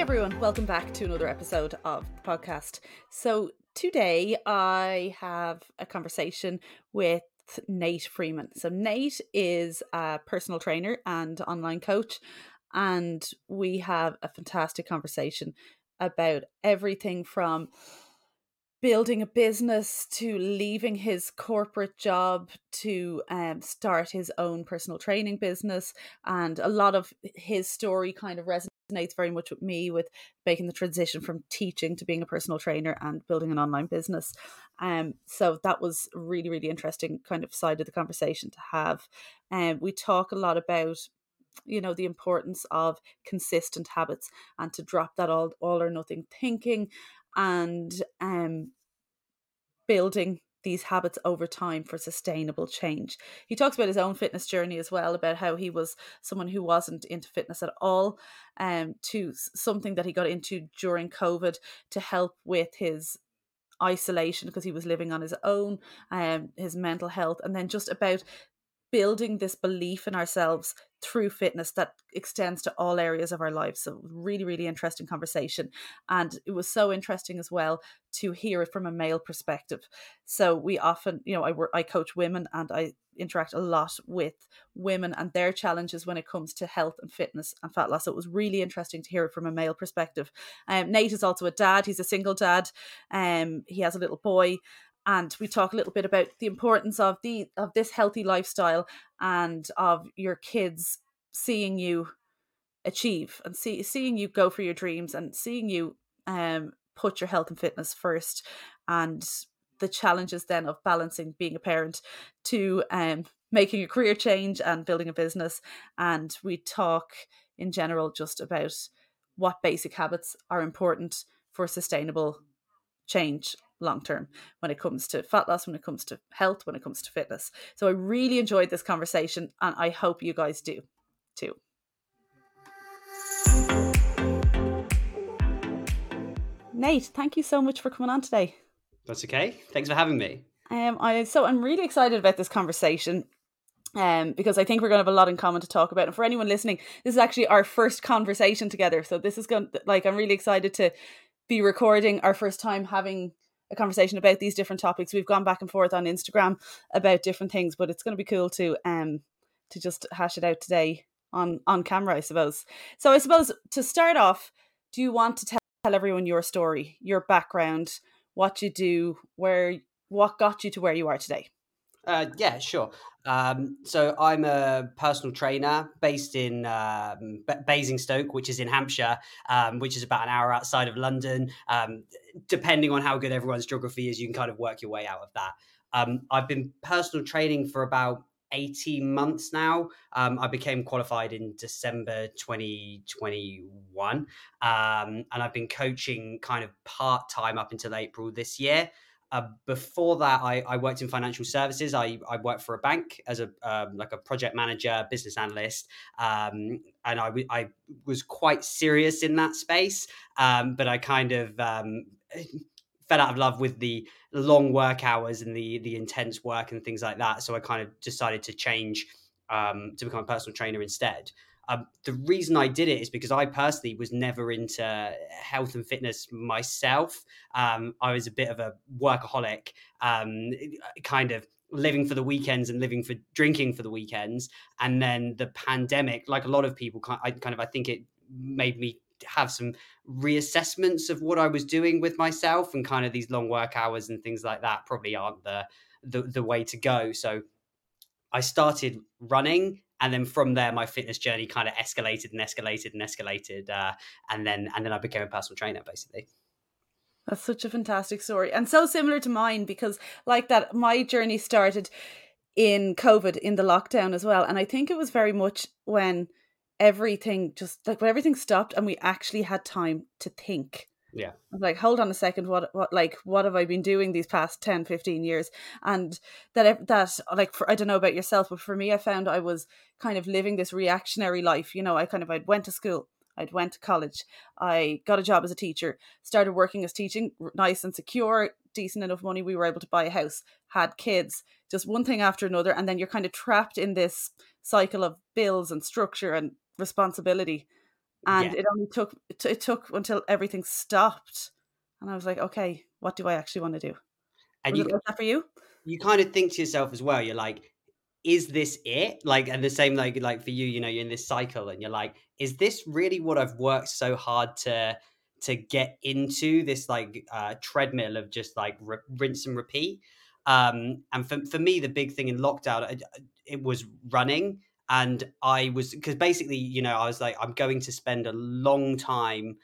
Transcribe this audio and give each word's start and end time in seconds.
Hey 0.00 0.04
everyone, 0.04 0.40
welcome 0.40 0.64
back 0.64 0.94
to 0.94 1.04
another 1.04 1.28
episode 1.28 1.74
of 1.84 2.06
the 2.14 2.22
podcast. 2.22 2.80
So, 3.10 3.50
today 3.74 4.34
I 4.46 5.14
have 5.20 5.60
a 5.78 5.84
conversation 5.84 6.60
with 6.94 7.20
Nate 7.68 8.08
Freeman. 8.10 8.48
So, 8.56 8.70
Nate 8.70 9.20
is 9.34 9.82
a 9.92 10.18
personal 10.24 10.58
trainer 10.58 10.96
and 11.04 11.38
online 11.42 11.80
coach, 11.80 12.18
and 12.72 13.22
we 13.46 13.80
have 13.80 14.16
a 14.22 14.30
fantastic 14.30 14.88
conversation 14.88 15.52
about 16.00 16.44
everything 16.64 17.22
from 17.22 17.68
building 18.80 19.20
a 19.20 19.26
business 19.26 20.06
to 20.12 20.38
leaving 20.38 20.94
his 20.94 21.30
corporate 21.30 21.98
job 21.98 22.48
to 22.72 23.22
um, 23.28 23.60
start 23.60 24.12
his 24.12 24.32
own 24.38 24.64
personal 24.64 24.98
training 24.98 25.36
business 25.36 25.92
and 26.24 26.58
a 26.58 26.68
lot 26.68 26.94
of 26.94 27.12
his 27.34 27.68
story 27.68 28.14
kind 28.14 28.38
of 28.38 28.46
resonates 28.46 28.69
very 29.16 29.30
much 29.30 29.50
with 29.50 29.62
me 29.62 29.90
with 29.90 30.08
making 30.46 30.66
the 30.66 30.72
transition 30.72 31.20
from 31.20 31.44
teaching 31.50 31.96
to 31.96 32.04
being 32.04 32.22
a 32.22 32.26
personal 32.26 32.58
trainer 32.58 32.96
and 33.00 33.26
building 33.26 33.50
an 33.50 33.58
online 33.58 33.86
business. 33.86 34.32
Um, 34.80 35.14
so 35.26 35.58
that 35.62 35.80
was 35.80 36.08
really 36.14 36.50
really 36.50 36.68
interesting 36.68 37.20
kind 37.28 37.44
of 37.44 37.54
side 37.54 37.80
of 37.80 37.86
the 37.86 37.92
conversation 37.92 38.50
to 38.50 38.58
have. 38.72 39.08
And 39.50 39.74
um, 39.74 39.78
we 39.80 39.92
talk 39.92 40.32
a 40.32 40.36
lot 40.36 40.56
about 40.56 40.98
you 41.64 41.80
know 41.80 41.94
the 41.94 42.04
importance 42.04 42.64
of 42.70 42.98
consistent 43.26 43.88
habits 43.94 44.30
and 44.58 44.72
to 44.72 44.82
drop 44.82 45.16
that 45.16 45.30
all 45.30 45.52
all 45.60 45.82
or 45.82 45.90
nothing 45.90 46.26
thinking 46.40 46.88
and 47.36 48.02
um, 48.20 48.72
building 49.86 50.40
these 50.62 50.84
habits 50.84 51.18
over 51.24 51.46
time 51.46 51.84
for 51.84 51.98
sustainable 51.98 52.66
change. 52.66 53.18
He 53.46 53.56
talks 53.56 53.76
about 53.76 53.88
his 53.88 53.96
own 53.96 54.14
fitness 54.14 54.46
journey 54.46 54.78
as 54.78 54.90
well, 54.90 55.14
about 55.14 55.36
how 55.36 55.56
he 55.56 55.70
was 55.70 55.96
someone 56.22 56.48
who 56.48 56.62
wasn't 56.62 57.04
into 57.06 57.28
fitness 57.28 57.62
at 57.62 57.72
all, 57.80 58.18
um, 58.58 58.94
to 59.02 59.32
something 59.34 59.94
that 59.94 60.06
he 60.06 60.12
got 60.12 60.26
into 60.26 60.68
during 60.78 61.08
COVID 61.08 61.56
to 61.90 62.00
help 62.00 62.36
with 62.44 62.68
his 62.76 63.18
isolation 63.82 64.46
because 64.46 64.64
he 64.64 64.72
was 64.72 64.86
living 64.86 65.12
on 65.12 65.22
his 65.22 65.34
own, 65.42 65.78
um, 66.10 66.50
his 66.56 66.76
mental 66.76 67.08
health, 67.08 67.40
and 67.42 67.56
then 67.56 67.68
just 67.68 67.88
about 67.88 68.22
building 68.92 69.38
this 69.38 69.54
belief 69.54 70.06
in 70.06 70.14
ourselves 70.14 70.74
through 71.02 71.30
fitness 71.30 71.72
that 71.72 71.94
extends 72.12 72.62
to 72.62 72.74
all 72.78 73.00
areas 73.00 73.32
of 73.32 73.40
our 73.40 73.50
lives. 73.50 73.80
So, 73.80 74.00
really, 74.02 74.44
really 74.44 74.66
interesting 74.66 75.06
conversation. 75.06 75.70
And 76.08 76.38
it 76.46 76.52
was 76.52 76.68
so 76.68 76.92
interesting 76.92 77.38
as 77.38 77.50
well 77.50 77.80
to 78.12 78.32
hear 78.32 78.62
it 78.62 78.72
from 78.72 78.86
a 78.86 78.92
male 78.92 79.18
perspective. 79.18 79.80
So, 80.24 80.54
we 80.54 80.78
often, 80.78 81.20
you 81.24 81.34
know, 81.34 81.42
I 81.44 81.52
work, 81.52 81.70
I 81.74 81.82
coach 81.82 82.16
women 82.16 82.46
and 82.52 82.70
I 82.72 82.92
interact 83.18 83.52
a 83.52 83.58
lot 83.58 83.92
with 84.06 84.46
women 84.74 85.12
and 85.16 85.32
their 85.32 85.52
challenges 85.52 86.06
when 86.06 86.16
it 86.16 86.26
comes 86.26 86.54
to 86.54 86.66
health 86.66 86.94
and 87.02 87.12
fitness 87.12 87.54
and 87.62 87.72
fat 87.74 87.90
loss. 87.90 88.04
So, 88.04 88.12
it 88.12 88.16
was 88.16 88.28
really 88.28 88.62
interesting 88.62 89.02
to 89.02 89.10
hear 89.10 89.24
it 89.24 89.32
from 89.34 89.46
a 89.46 89.52
male 89.52 89.74
perspective. 89.74 90.30
Um, 90.68 90.90
Nate 90.90 91.12
is 91.12 91.22
also 91.22 91.46
a 91.46 91.50
dad, 91.50 91.86
he's 91.86 92.00
a 92.00 92.04
single 92.04 92.34
dad, 92.34 92.70
um, 93.10 93.62
he 93.66 93.80
has 93.82 93.94
a 93.96 93.98
little 93.98 94.20
boy 94.22 94.56
and 95.06 95.36
we 95.40 95.48
talk 95.48 95.72
a 95.72 95.76
little 95.76 95.92
bit 95.92 96.04
about 96.04 96.28
the 96.38 96.46
importance 96.46 97.00
of 97.00 97.16
the 97.22 97.48
of 97.56 97.72
this 97.74 97.90
healthy 97.90 98.24
lifestyle 98.24 98.86
and 99.20 99.68
of 99.76 100.08
your 100.16 100.36
kids 100.36 100.98
seeing 101.32 101.78
you 101.78 102.08
achieve 102.84 103.40
and 103.44 103.56
see, 103.56 103.82
seeing 103.82 104.16
you 104.16 104.28
go 104.28 104.50
for 104.50 104.62
your 104.62 104.74
dreams 104.74 105.14
and 105.14 105.34
seeing 105.34 105.68
you 105.68 105.96
um 106.26 106.72
put 106.96 107.20
your 107.20 107.28
health 107.28 107.48
and 107.48 107.58
fitness 107.58 107.94
first 107.94 108.46
and 108.88 109.28
the 109.78 109.88
challenges 109.88 110.44
then 110.44 110.66
of 110.68 110.82
balancing 110.84 111.34
being 111.38 111.56
a 111.56 111.60
parent 111.60 112.02
to 112.44 112.82
um 112.90 113.24
making 113.52 113.82
a 113.82 113.88
career 113.88 114.14
change 114.14 114.60
and 114.60 114.84
building 114.84 115.08
a 115.08 115.12
business. 115.12 115.60
And 115.98 116.36
we 116.42 116.56
talk 116.56 117.12
in 117.58 117.72
general 117.72 118.12
just 118.12 118.40
about 118.40 118.74
what 119.36 119.62
basic 119.62 119.94
habits 119.94 120.36
are 120.50 120.62
important 120.62 121.24
for 121.52 121.66
sustainable 121.66 122.38
change 123.06 123.56
long 123.80 124.02
term 124.02 124.28
when 124.60 124.70
it 124.70 124.78
comes 124.78 125.08
to 125.08 125.22
fat 125.22 125.48
loss, 125.48 125.66
when 125.66 125.76
it 125.76 125.82
comes 125.82 126.04
to 126.06 126.20
health, 126.32 126.66
when 126.66 126.76
it 126.76 126.82
comes 126.82 127.02
to 127.02 127.10
fitness. 127.10 127.50
So 127.74 127.88
I 127.88 127.90
really 127.90 128.38
enjoyed 128.38 128.70
this 128.70 128.82
conversation 128.82 129.52
and 129.60 129.74
I 129.76 129.90
hope 129.90 130.22
you 130.22 130.34
guys 130.34 130.60
do 130.60 130.82
too. 131.36 131.56
Nate, 136.72 137.04
thank 137.06 137.36
you 137.36 137.42
so 137.42 137.60
much 137.60 137.80
for 137.80 137.90
coming 137.90 138.10
on 138.10 138.20
today. 138.20 138.54
That's 139.06 139.24
okay. 139.24 139.56
Thanks 139.72 139.88
for 139.88 139.94
having 139.94 140.16
me. 140.16 140.44
Um, 140.70 140.98
I 141.00 141.24
so 141.24 141.44
I'm 141.44 141.62
really 141.62 141.84
excited 141.84 142.18
about 142.18 142.36
this 142.36 142.48
conversation 142.48 143.24
um, 143.94 144.32
because 144.32 144.56
I 144.56 144.64
think 144.64 144.80
we're 144.80 144.88
going 144.88 144.98
to 144.98 145.04
have 145.04 145.12
a 145.12 145.16
lot 145.16 145.28
in 145.28 145.36
common 145.36 145.60
to 145.60 145.66
talk 145.66 145.92
about. 145.92 146.06
And 146.06 146.14
for 146.14 146.24
anyone 146.24 146.48
listening, 146.48 146.78
this 147.04 147.14
is 147.14 147.18
actually 147.18 147.48
our 147.48 147.64
first 147.64 148.02
conversation 148.02 148.68
together. 148.68 149.02
So 149.02 149.18
this 149.18 149.36
is 149.36 149.46
going 149.46 149.68
like 149.84 150.06
I'm 150.06 150.16
really 150.16 150.34
excited 150.34 150.72
to 150.74 150.90
be 151.48 151.60
recording 151.60 152.20
our 152.20 152.34
first 152.34 152.60
time 152.60 152.84
having 152.84 153.32
a 153.70 153.76
conversation 153.76 154.18
about 154.18 154.40
these 154.40 154.54
different 154.54 154.80
topics. 154.80 155.12
We've 155.12 155.24
gone 155.24 155.44
back 155.44 155.60
and 155.60 155.70
forth 155.70 155.94
on 155.94 156.04
Instagram 156.04 156.60
about 156.94 157.22
different 157.22 157.52
things, 157.52 157.76
but 157.76 157.90
it's 157.90 158.02
going 158.02 158.12
to 158.12 158.16
be 158.16 158.24
cool 158.24 158.50
to 158.50 158.76
um 158.84 159.20
to 159.70 159.80
just 159.80 160.06
hash 160.12 160.36
it 160.36 160.44
out 160.44 160.60
today 160.60 161.04
on 161.32 161.60
on 161.66 161.82
camera, 161.82 162.16
I 162.16 162.20
suppose. 162.20 162.64
So 162.98 163.10
I 163.12 163.18
suppose 163.18 163.52
to 163.70 163.82
start 163.82 164.16
off, 164.16 164.52
do 164.92 165.02
you 165.02 165.12
want 165.12 165.36
to 165.38 165.46
tell, 165.46 165.58
tell 165.84 165.94
everyone 165.94 166.26
your 166.26 166.42
story, 166.42 166.98
your 167.00 167.20
background, 167.20 168.00
what 168.34 168.62
you 168.62 168.70
do, 168.70 169.18
where 169.36 169.76
what 170.08 170.38
got 170.38 170.64
you 170.64 170.70
to 170.72 170.80
where 170.80 170.94
you 170.94 171.08
are 171.08 171.18
today? 171.18 171.48
Uh, 172.06 172.26
yeah, 172.36 172.58
sure. 172.58 172.90
Um, 173.26 173.76
so 173.84 174.14
I'm 174.18 174.44
a 174.44 174.88
personal 174.96 175.32
trainer 175.34 175.90
based 176.00 176.34
in 176.34 176.64
um, 176.64 177.44
Basingstoke, 177.66 178.32
which 178.32 178.48
is 178.48 178.58
in 178.58 178.68
Hampshire, 178.68 179.18
um, 179.50 179.78
which 179.78 179.96
is 179.96 180.02
about 180.02 180.22
an 180.22 180.30
hour 180.30 180.52
outside 180.52 180.88
of 180.88 180.96
London. 180.96 181.50
Um, 181.68 182.04
depending 182.48 182.90
on 182.90 183.02
how 183.02 183.18
good 183.18 183.32
everyone's 183.32 183.66
geography 183.66 184.08
is, 184.08 184.18
you 184.18 184.26
can 184.26 184.34
kind 184.34 184.50
of 184.50 184.58
work 184.58 184.80
your 184.80 184.90
way 184.90 185.06
out 185.06 185.20
of 185.20 185.28
that. 185.34 185.52
Um, 185.92 186.22
I've 186.30 186.48
been 186.48 186.72
personal 186.82 187.24
training 187.24 187.68
for 187.68 187.82
about 187.82 188.24
18 188.52 189.12
months 189.12 189.52
now. 189.52 189.90
Um, 190.14 190.38
I 190.38 190.46
became 190.46 190.82
qualified 190.82 191.32
in 191.34 191.54
December 191.56 192.28
2021. 192.28 194.16
Um, 194.16 194.26
and 194.62 195.26
I've 195.42 195.52
been 195.52 195.68
coaching 195.68 196.38
kind 196.40 196.64
of 196.64 196.70
part 196.84 197.28
time 197.28 197.58
up 197.58 197.72
until 197.72 197.94
April 197.94 198.32
this 198.32 198.58
year. 198.58 198.90
Uh, 199.32 199.48
before 199.64 200.16
that, 200.16 200.40
I, 200.42 200.62
I, 200.62 200.76
worked 200.76 201.02
in 201.02 201.08
financial 201.08 201.44
services. 201.44 201.94
I, 201.94 202.18
I 202.28 202.36
worked 202.36 202.62
for 202.62 202.74
a 202.74 202.78
bank 202.78 203.20
as 203.28 203.38
a 203.38 203.50
um, 203.62 203.96
like 203.96 204.12
a 204.12 204.16
project 204.16 204.56
manager, 204.56 205.06
business 205.08 205.36
analyst, 205.36 205.88
um, 206.18 206.80
and 207.04 207.20
I, 207.20 207.30
I 207.48 207.68
was 208.06 208.24
quite 208.24 208.64
serious 208.64 209.22
in 209.22 209.36
that 209.36 209.54
space. 209.54 210.08
Um, 210.36 210.74
but 210.74 210.88
I 210.88 210.98
kind 210.98 211.30
of 211.30 211.58
um, 211.60 212.06
fell 213.08 213.20
out 213.20 213.30
of 213.30 213.38
love 213.38 213.60
with 213.60 213.78
the 213.78 214.08
long 214.32 214.72
work 214.72 215.04
hours 215.04 215.42
and 215.42 215.54
the 215.54 215.78
the 215.78 215.94
intense 215.94 216.42
work 216.42 216.72
and 216.72 216.84
things 216.84 217.02
like 217.02 217.18
that. 217.18 217.44
So 217.44 217.54
I 217.54 217.60
kind 217.60 217.82
of 217.82 218.00
decided 218.00 218.42
to 218.44 218.52
change 218.52 219.06
um, 219.48 219.92
to 219.98 220.06
become 220.06 220.20
a 220.20 220.26
personal 220.26 220.54
trainer 220.54 220.82
instead. 220.82 221.30
Um, 221.70 221.86
the 222.04 222.14
reason 222.14 222.56
I 222.56 222.66
did 222.66 222.88
it 222.88 223.00
is 223.00 223.10
because 223.10 223.30
I 223.30 223.46
personally 223.46 223.94
was 223.94 224.10
never 224.10 224.50
into 224.50 225.14
health 225.30 225.76
and 225.76 225.86
fitness 225.86 226.26
myself. 226.32 227.24
Um, 227.54 227.94
I 228.02 228.12
was 228.12 228.26
a 228.26 228.32
bit 228.32 228.48
of 228.48 228.58
a 228.58 228.72
workaholic, 229.00 229.68
um, 230.00 230.50
kind 231.04 231.30
of 231.30 231.46
living 231.70 232.08
for 232.08 232.16
the 232.16 232.24
weekends 232.24 232.70
and 232.70 232.80
living 232.80 233.04
for 233.04 233.14
drinking 233.34 233.74
for 233.74 233.84
the 233.84 233.90
weekends. 233.90 234.48
And 234.80 235.00
then 235.00 235.36
the 235.38 235.46
pandemic, 235.46 236.24
like 236.26 236.44
a 236.44 236.48
lot 236.48 236.64
of 236.64 236.74
people, 236.74 237.00
I 237.22 237.30
kind 237.30 237.54
of 237.54 237.60
I 237.60 237.66
think 237.66 237.88
it 237.88 238.00
made 238.28 238.76
me 238.76 238.98
have 239.24 239.52
some 239.52 239.74
reassessments 240.08 241.08
of 241.08 241.22
what 241.22 241.38
I 241.38 241.46
was 241.46 241.64
doing 241.64 242.00
with 242.00 242.18
myself 242.18 242.74
and 242.74 242.84
kind 242.84 243.06
of 243.06 243.12
these 243.12 243.30
long 243.30 243.48
work 243.48 243.76
hours 243.76 244.08
and 244.08 244.20
things 244.24 244.42
like 244.42 244.62
that 244.62 244.86
probably 244.86 245.14
aren't 245.14 245.44
the 245.44 245.66
the, 246.02 246.22
the 246.22 246.42
way 246.42 246.64
to 246.64 246.76
go. 246.76 247.12
So 247.12 247.42
I 248.32 248.40
started 248.40 248.98
running 249.20 249.82
and 250.00 250.12
then 250.12 250.24
from 250.24 250.54
there 250.54 250.72
my 250.72 250.86
fitness 250.86 251.18
journey 251.18 251.46
kind 251.46 251.68
of 251.68 251.74
escalated 251.74 252.32
and 252.32 252.40
escalated 252.40 252.92
and 252.92 253.02
escalated 253.02 253.68
uh, 253.70 253.92
and 254.30 254.46
then 254.46 254.68
and 254.74 254.84
then 254.84 254.92
i 254.92 254.98
became 254.98 255.22
a 255.22 255.26
personal 255.26 255.56
trainer 255.56 255.82
basically. 255.84 256.28
That's 257.26 257.42
such 257.42 257.64
a 257.64 257.70
fantastic 257.70 258.22
story 258.22 258.52
and 258.52 258.68
so 258.68 258.86
similar 258.86 259.20
to 259.20 259.28
mine 259.28 259.64
because 259.64 259.98
like 260.26 260.48
that 260.48 260.74
my 260.74 261.02
journey 261.02 261.38
started 261.38 261.90
in 262.56 262.94
covid 262.96 263.36
in 263.36 263.54
the 263.54 263.62
lockdown 263.62 264.14
as 264.14 264.24
well 264.24 264.42
and 264.42 264.58
i 264.58 264.64
think 264.64 264.90
it 264.90 264.96
was 264.96 265.10
very 265.10 265.32
much 265.32 265.68
when 265.84 266.26
everything 266.80 267.52
just 267.54 267.86
like 267.86 268.00
when 268.00 268.10
everything 268.10 268.34
stopped 268.34 268.72
and 268.72 268.86
we 268.86 268.96
actually 268.96 269.42
had 269.42 269.64
time 269.64 270.06
to 270.18 270.30
think 270.30 270.88
yeah 271.12 271.32
like 271.52 271.76
hold 271.76 272.00
on 272.00 272.10
a 272.10 272.14
second 272.14 272.46
what 272.46 272.70
what 272.72 272.92
like 272.92 273.16
what 273.24 273.44
have 273.44 273.56
i 273.56 273.64
been 273.64 273.82
doing 273.82 274.12
these 274.12 274.26
past 274.26 274.62
10 274.62 274.84
15 274.84 275.24
years 275.24 275.50
and 275.82 276.20
that 276.54 276.86
that 276.86 277.18
like 277.34 277.52
for 277.52 277.70
i 277.70 277.74
don't 277.74 277.88
know 277.88 277.96
about 277.96 278.14
yourself 278.14 278.48
but 278.50 278.60
for 278.60 278.76
me 278.76 278.92
i 278.92 278.98
found 278.98 279.28
i 279.28 279.38
was 279.38 279.66
kind 279.98 280.16
of 280.16 280.26
living 280.26 280.56
this 280.56 280.72
reactionary 280.72 281.42
life 281.42 281.74
you 281.74 281.82
know 281.82 281.96
i 281.96 282.06
kind 282.06 282.22
of 282.22 282.30
i 282.30 282.38
went 282.46 282.64
to 282.64 282.72
school 282.72 283.08
I'd 283.36 283.52
went 283.52 283.72
to 283.72 283.78
college. 283.78 284.24
I 284.58 285.00
got 285.06 285.18
a 285.18 285.22
job 285.22 285.44
as 285.44 285.50
a 285.50 285.54
teacher, 285.54 285.98
started 286.22 286.52
working 286.52 286.84
as 286.84 286.92
teaching, 286.92 287.32
nice 287.54 287.84
and 287.84 287.94
secure, 287.94 288.50
decent 288.74 289.02
enough 289.02 289.22
money. 289.22 289.40
We 289.40 289.56
were 289.56 289.64
able 289.64 289.80
to 289.80 289.86
buy 289.86 290.04
a 290.04 290.10
house, 290.10 290.42
had 290.68 290.98
kids, 290.98 291.42
just 291.70 291.88
one 291.88 292.04
thing 292.04 292.20
after 292.20 292.46
another. 292.46 292.72
And 292.72 292.88
then 292.88 292.98
you're 292.98 293.08
kind 293.08 293.24
of 293.24 293.32
trapped 293.32 293.78
in 293.78 293.94
this 293.94 294.30
cycle 294.62 295.02
of 295.02 295.16
bills 295.34 295.70
and 295.70 295.82
structure 295.82 296.34
and 296.34 296.52
responsibility 296.78 297.66
and 298.26 298.52
Yeah. 298.52 298.54
it 298.54 298.66
only 298.72 298.86
took 298.86 299.14
it, 299.28 299.44
it 299.46 299.60
took 299.60 299.90
until 299.90 300.22
everything 300.28 300.64
stopped, 300.64 301.52
and 302.00 302.10
I 302.10 302.14
was 302.14 302.26
like, 302.26 302.38
okay, 302.38 302.84
what 303.00 303.16
do 303.16 303.28
I 303.28 303.34
actually 303.34 303.62
want 303.62 303.74
to 303.74 303.80
do? 303.92 303.96
And 304.64 304.76
Was 304.76 304.78
you 304.78 304.84
like 304.84 305.02
that 305.06 305.16
for 305.16 305.22
you? 305.24 305.44
you 305.84 305.98
kind 305.98 306.20
of 306.20 306.32
think 306.32 306.52
to 306.54 306.62
yourself 306.62 306.92
as 306.92 307.02
well, 307.02 307.22
you're 307.22 307.34
like, 307.34 307.72
is 308.24 308.48
this 308.48 308.78
it? 308.84 309.20
Like, 309.24 309.48
and 309.48 309.64
the 309.64 309.70
same 309.70 309.94
like 309.94 310.20
like 310.20 310.42
for 310.44 310.50
you, 310.50 310.66
you 310.66 310.80
know, 310.80 310.88
you're 310.88 311.02
in 311.02 311.08
this 311.08 311.26
cycle 311.26 311.68
and 311.70 311.80
you're 311.80 311.90
like, 311.90 312.16
is 312.38 312.56
this 312.58 312.84
really 312.86 313.20
what 313.20 313.38
I've 313.38 313.58
worked 313.58 313.88
so 313.88 314.16
hard 314.16 314.56
to 314.58 314.98
to 315.42 315.56
get 315.56 315.98
into 316.02 316.64
this 316.64 316.88
like 316.88 317.26
uh, 317.32 317.54
treadmill 317.62 318.18
of 318.18 318.30
just 318.30 318.56
like 318.56 318.76
re- 318.80 318.98
rinse 319.08 319.46
and 319.46 319.56
repeat? 319.56 320.02
Um, 320.46 321.04
and 321.12 321.28
for 321.28 321.44
for 321.46 321.58
me, 321.58 321.80
the 321.80 321.88
big 321.88 322.12
thing 322.12 322.28
in 322.28 322.38
lockdown, 322.38 322.90
it, 322.92 323.02
it 323.46 323.62
was 323.62 323.86
running, 324.10 324.62
and 324.90 325.22
I 325.40 325.70
was 325.70 325.94
because 325.94 326.16
basically, 326.16 326.56
you 326.56 326.82
know, 326.82 326.96
I 326.96 327.06
was 327.06 327.20
like, 327.20 327.36
I'm 327.40 327.52
going 327.52 327.80
to 327.80 327.92
spend 327.92 328.26
a 328.26 328.32
long 328.32 328.96
time 328.96 329.56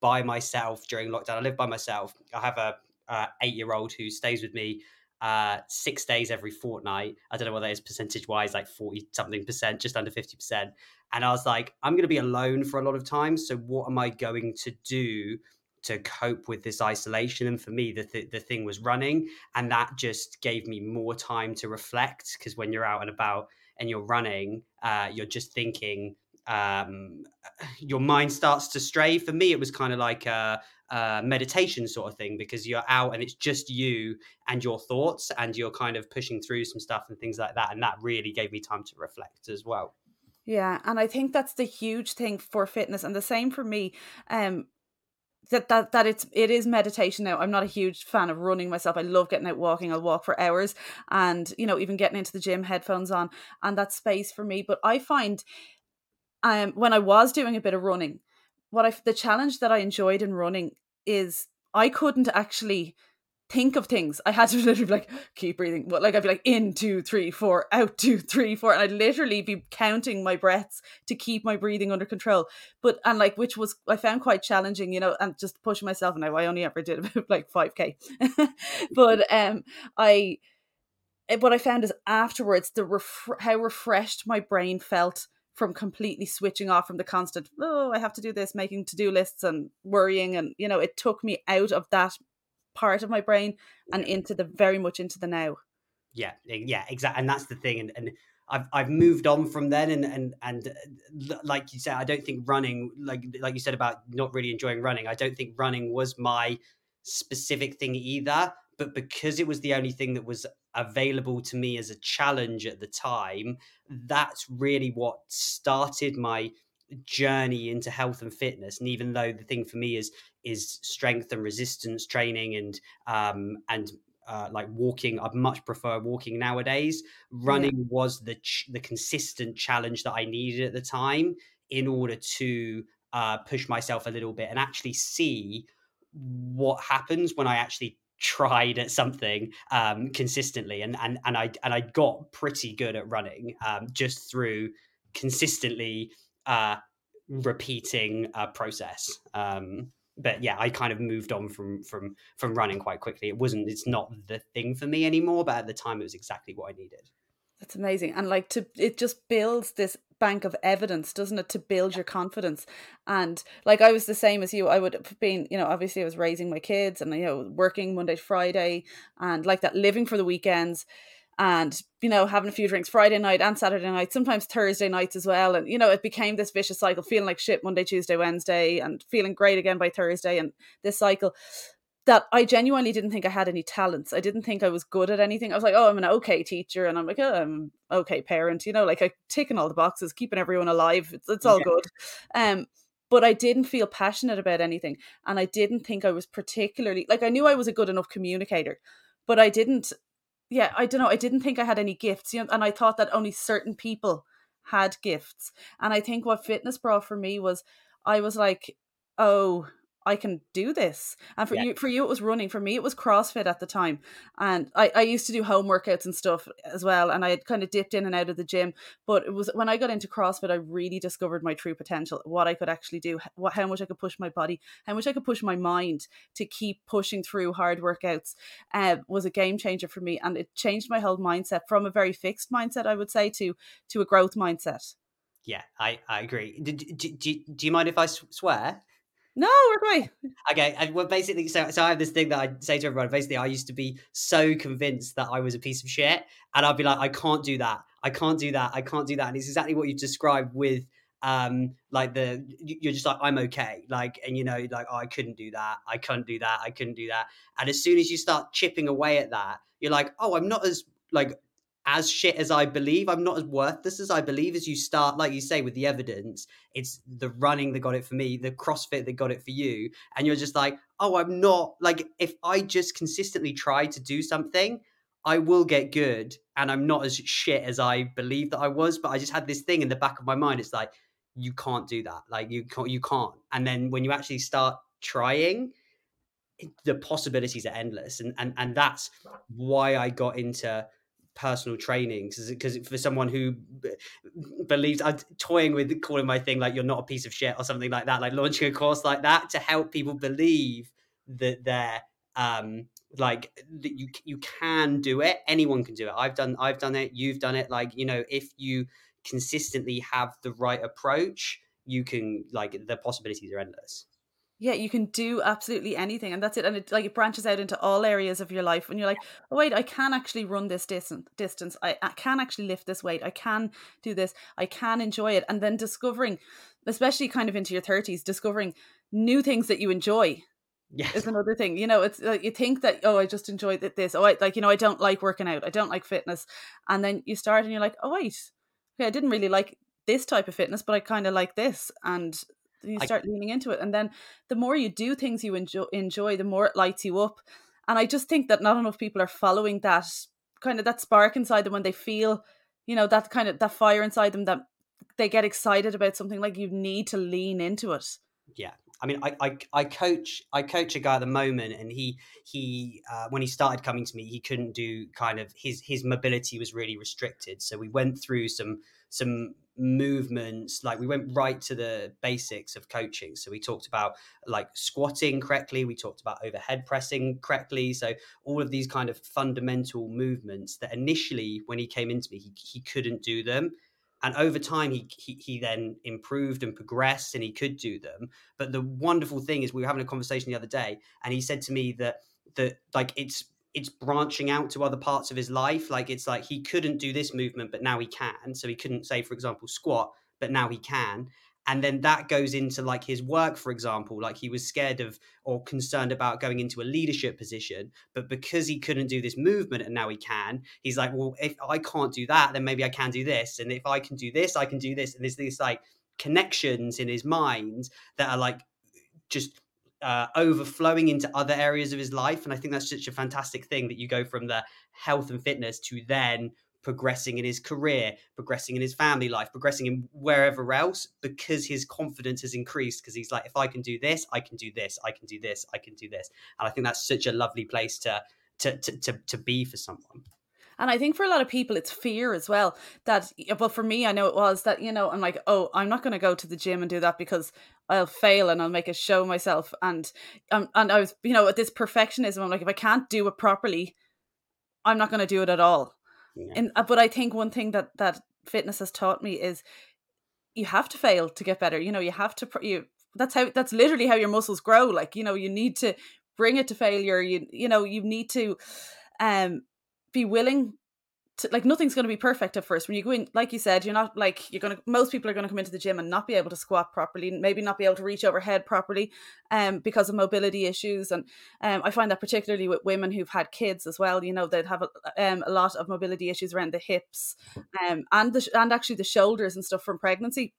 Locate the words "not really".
104.08-104.50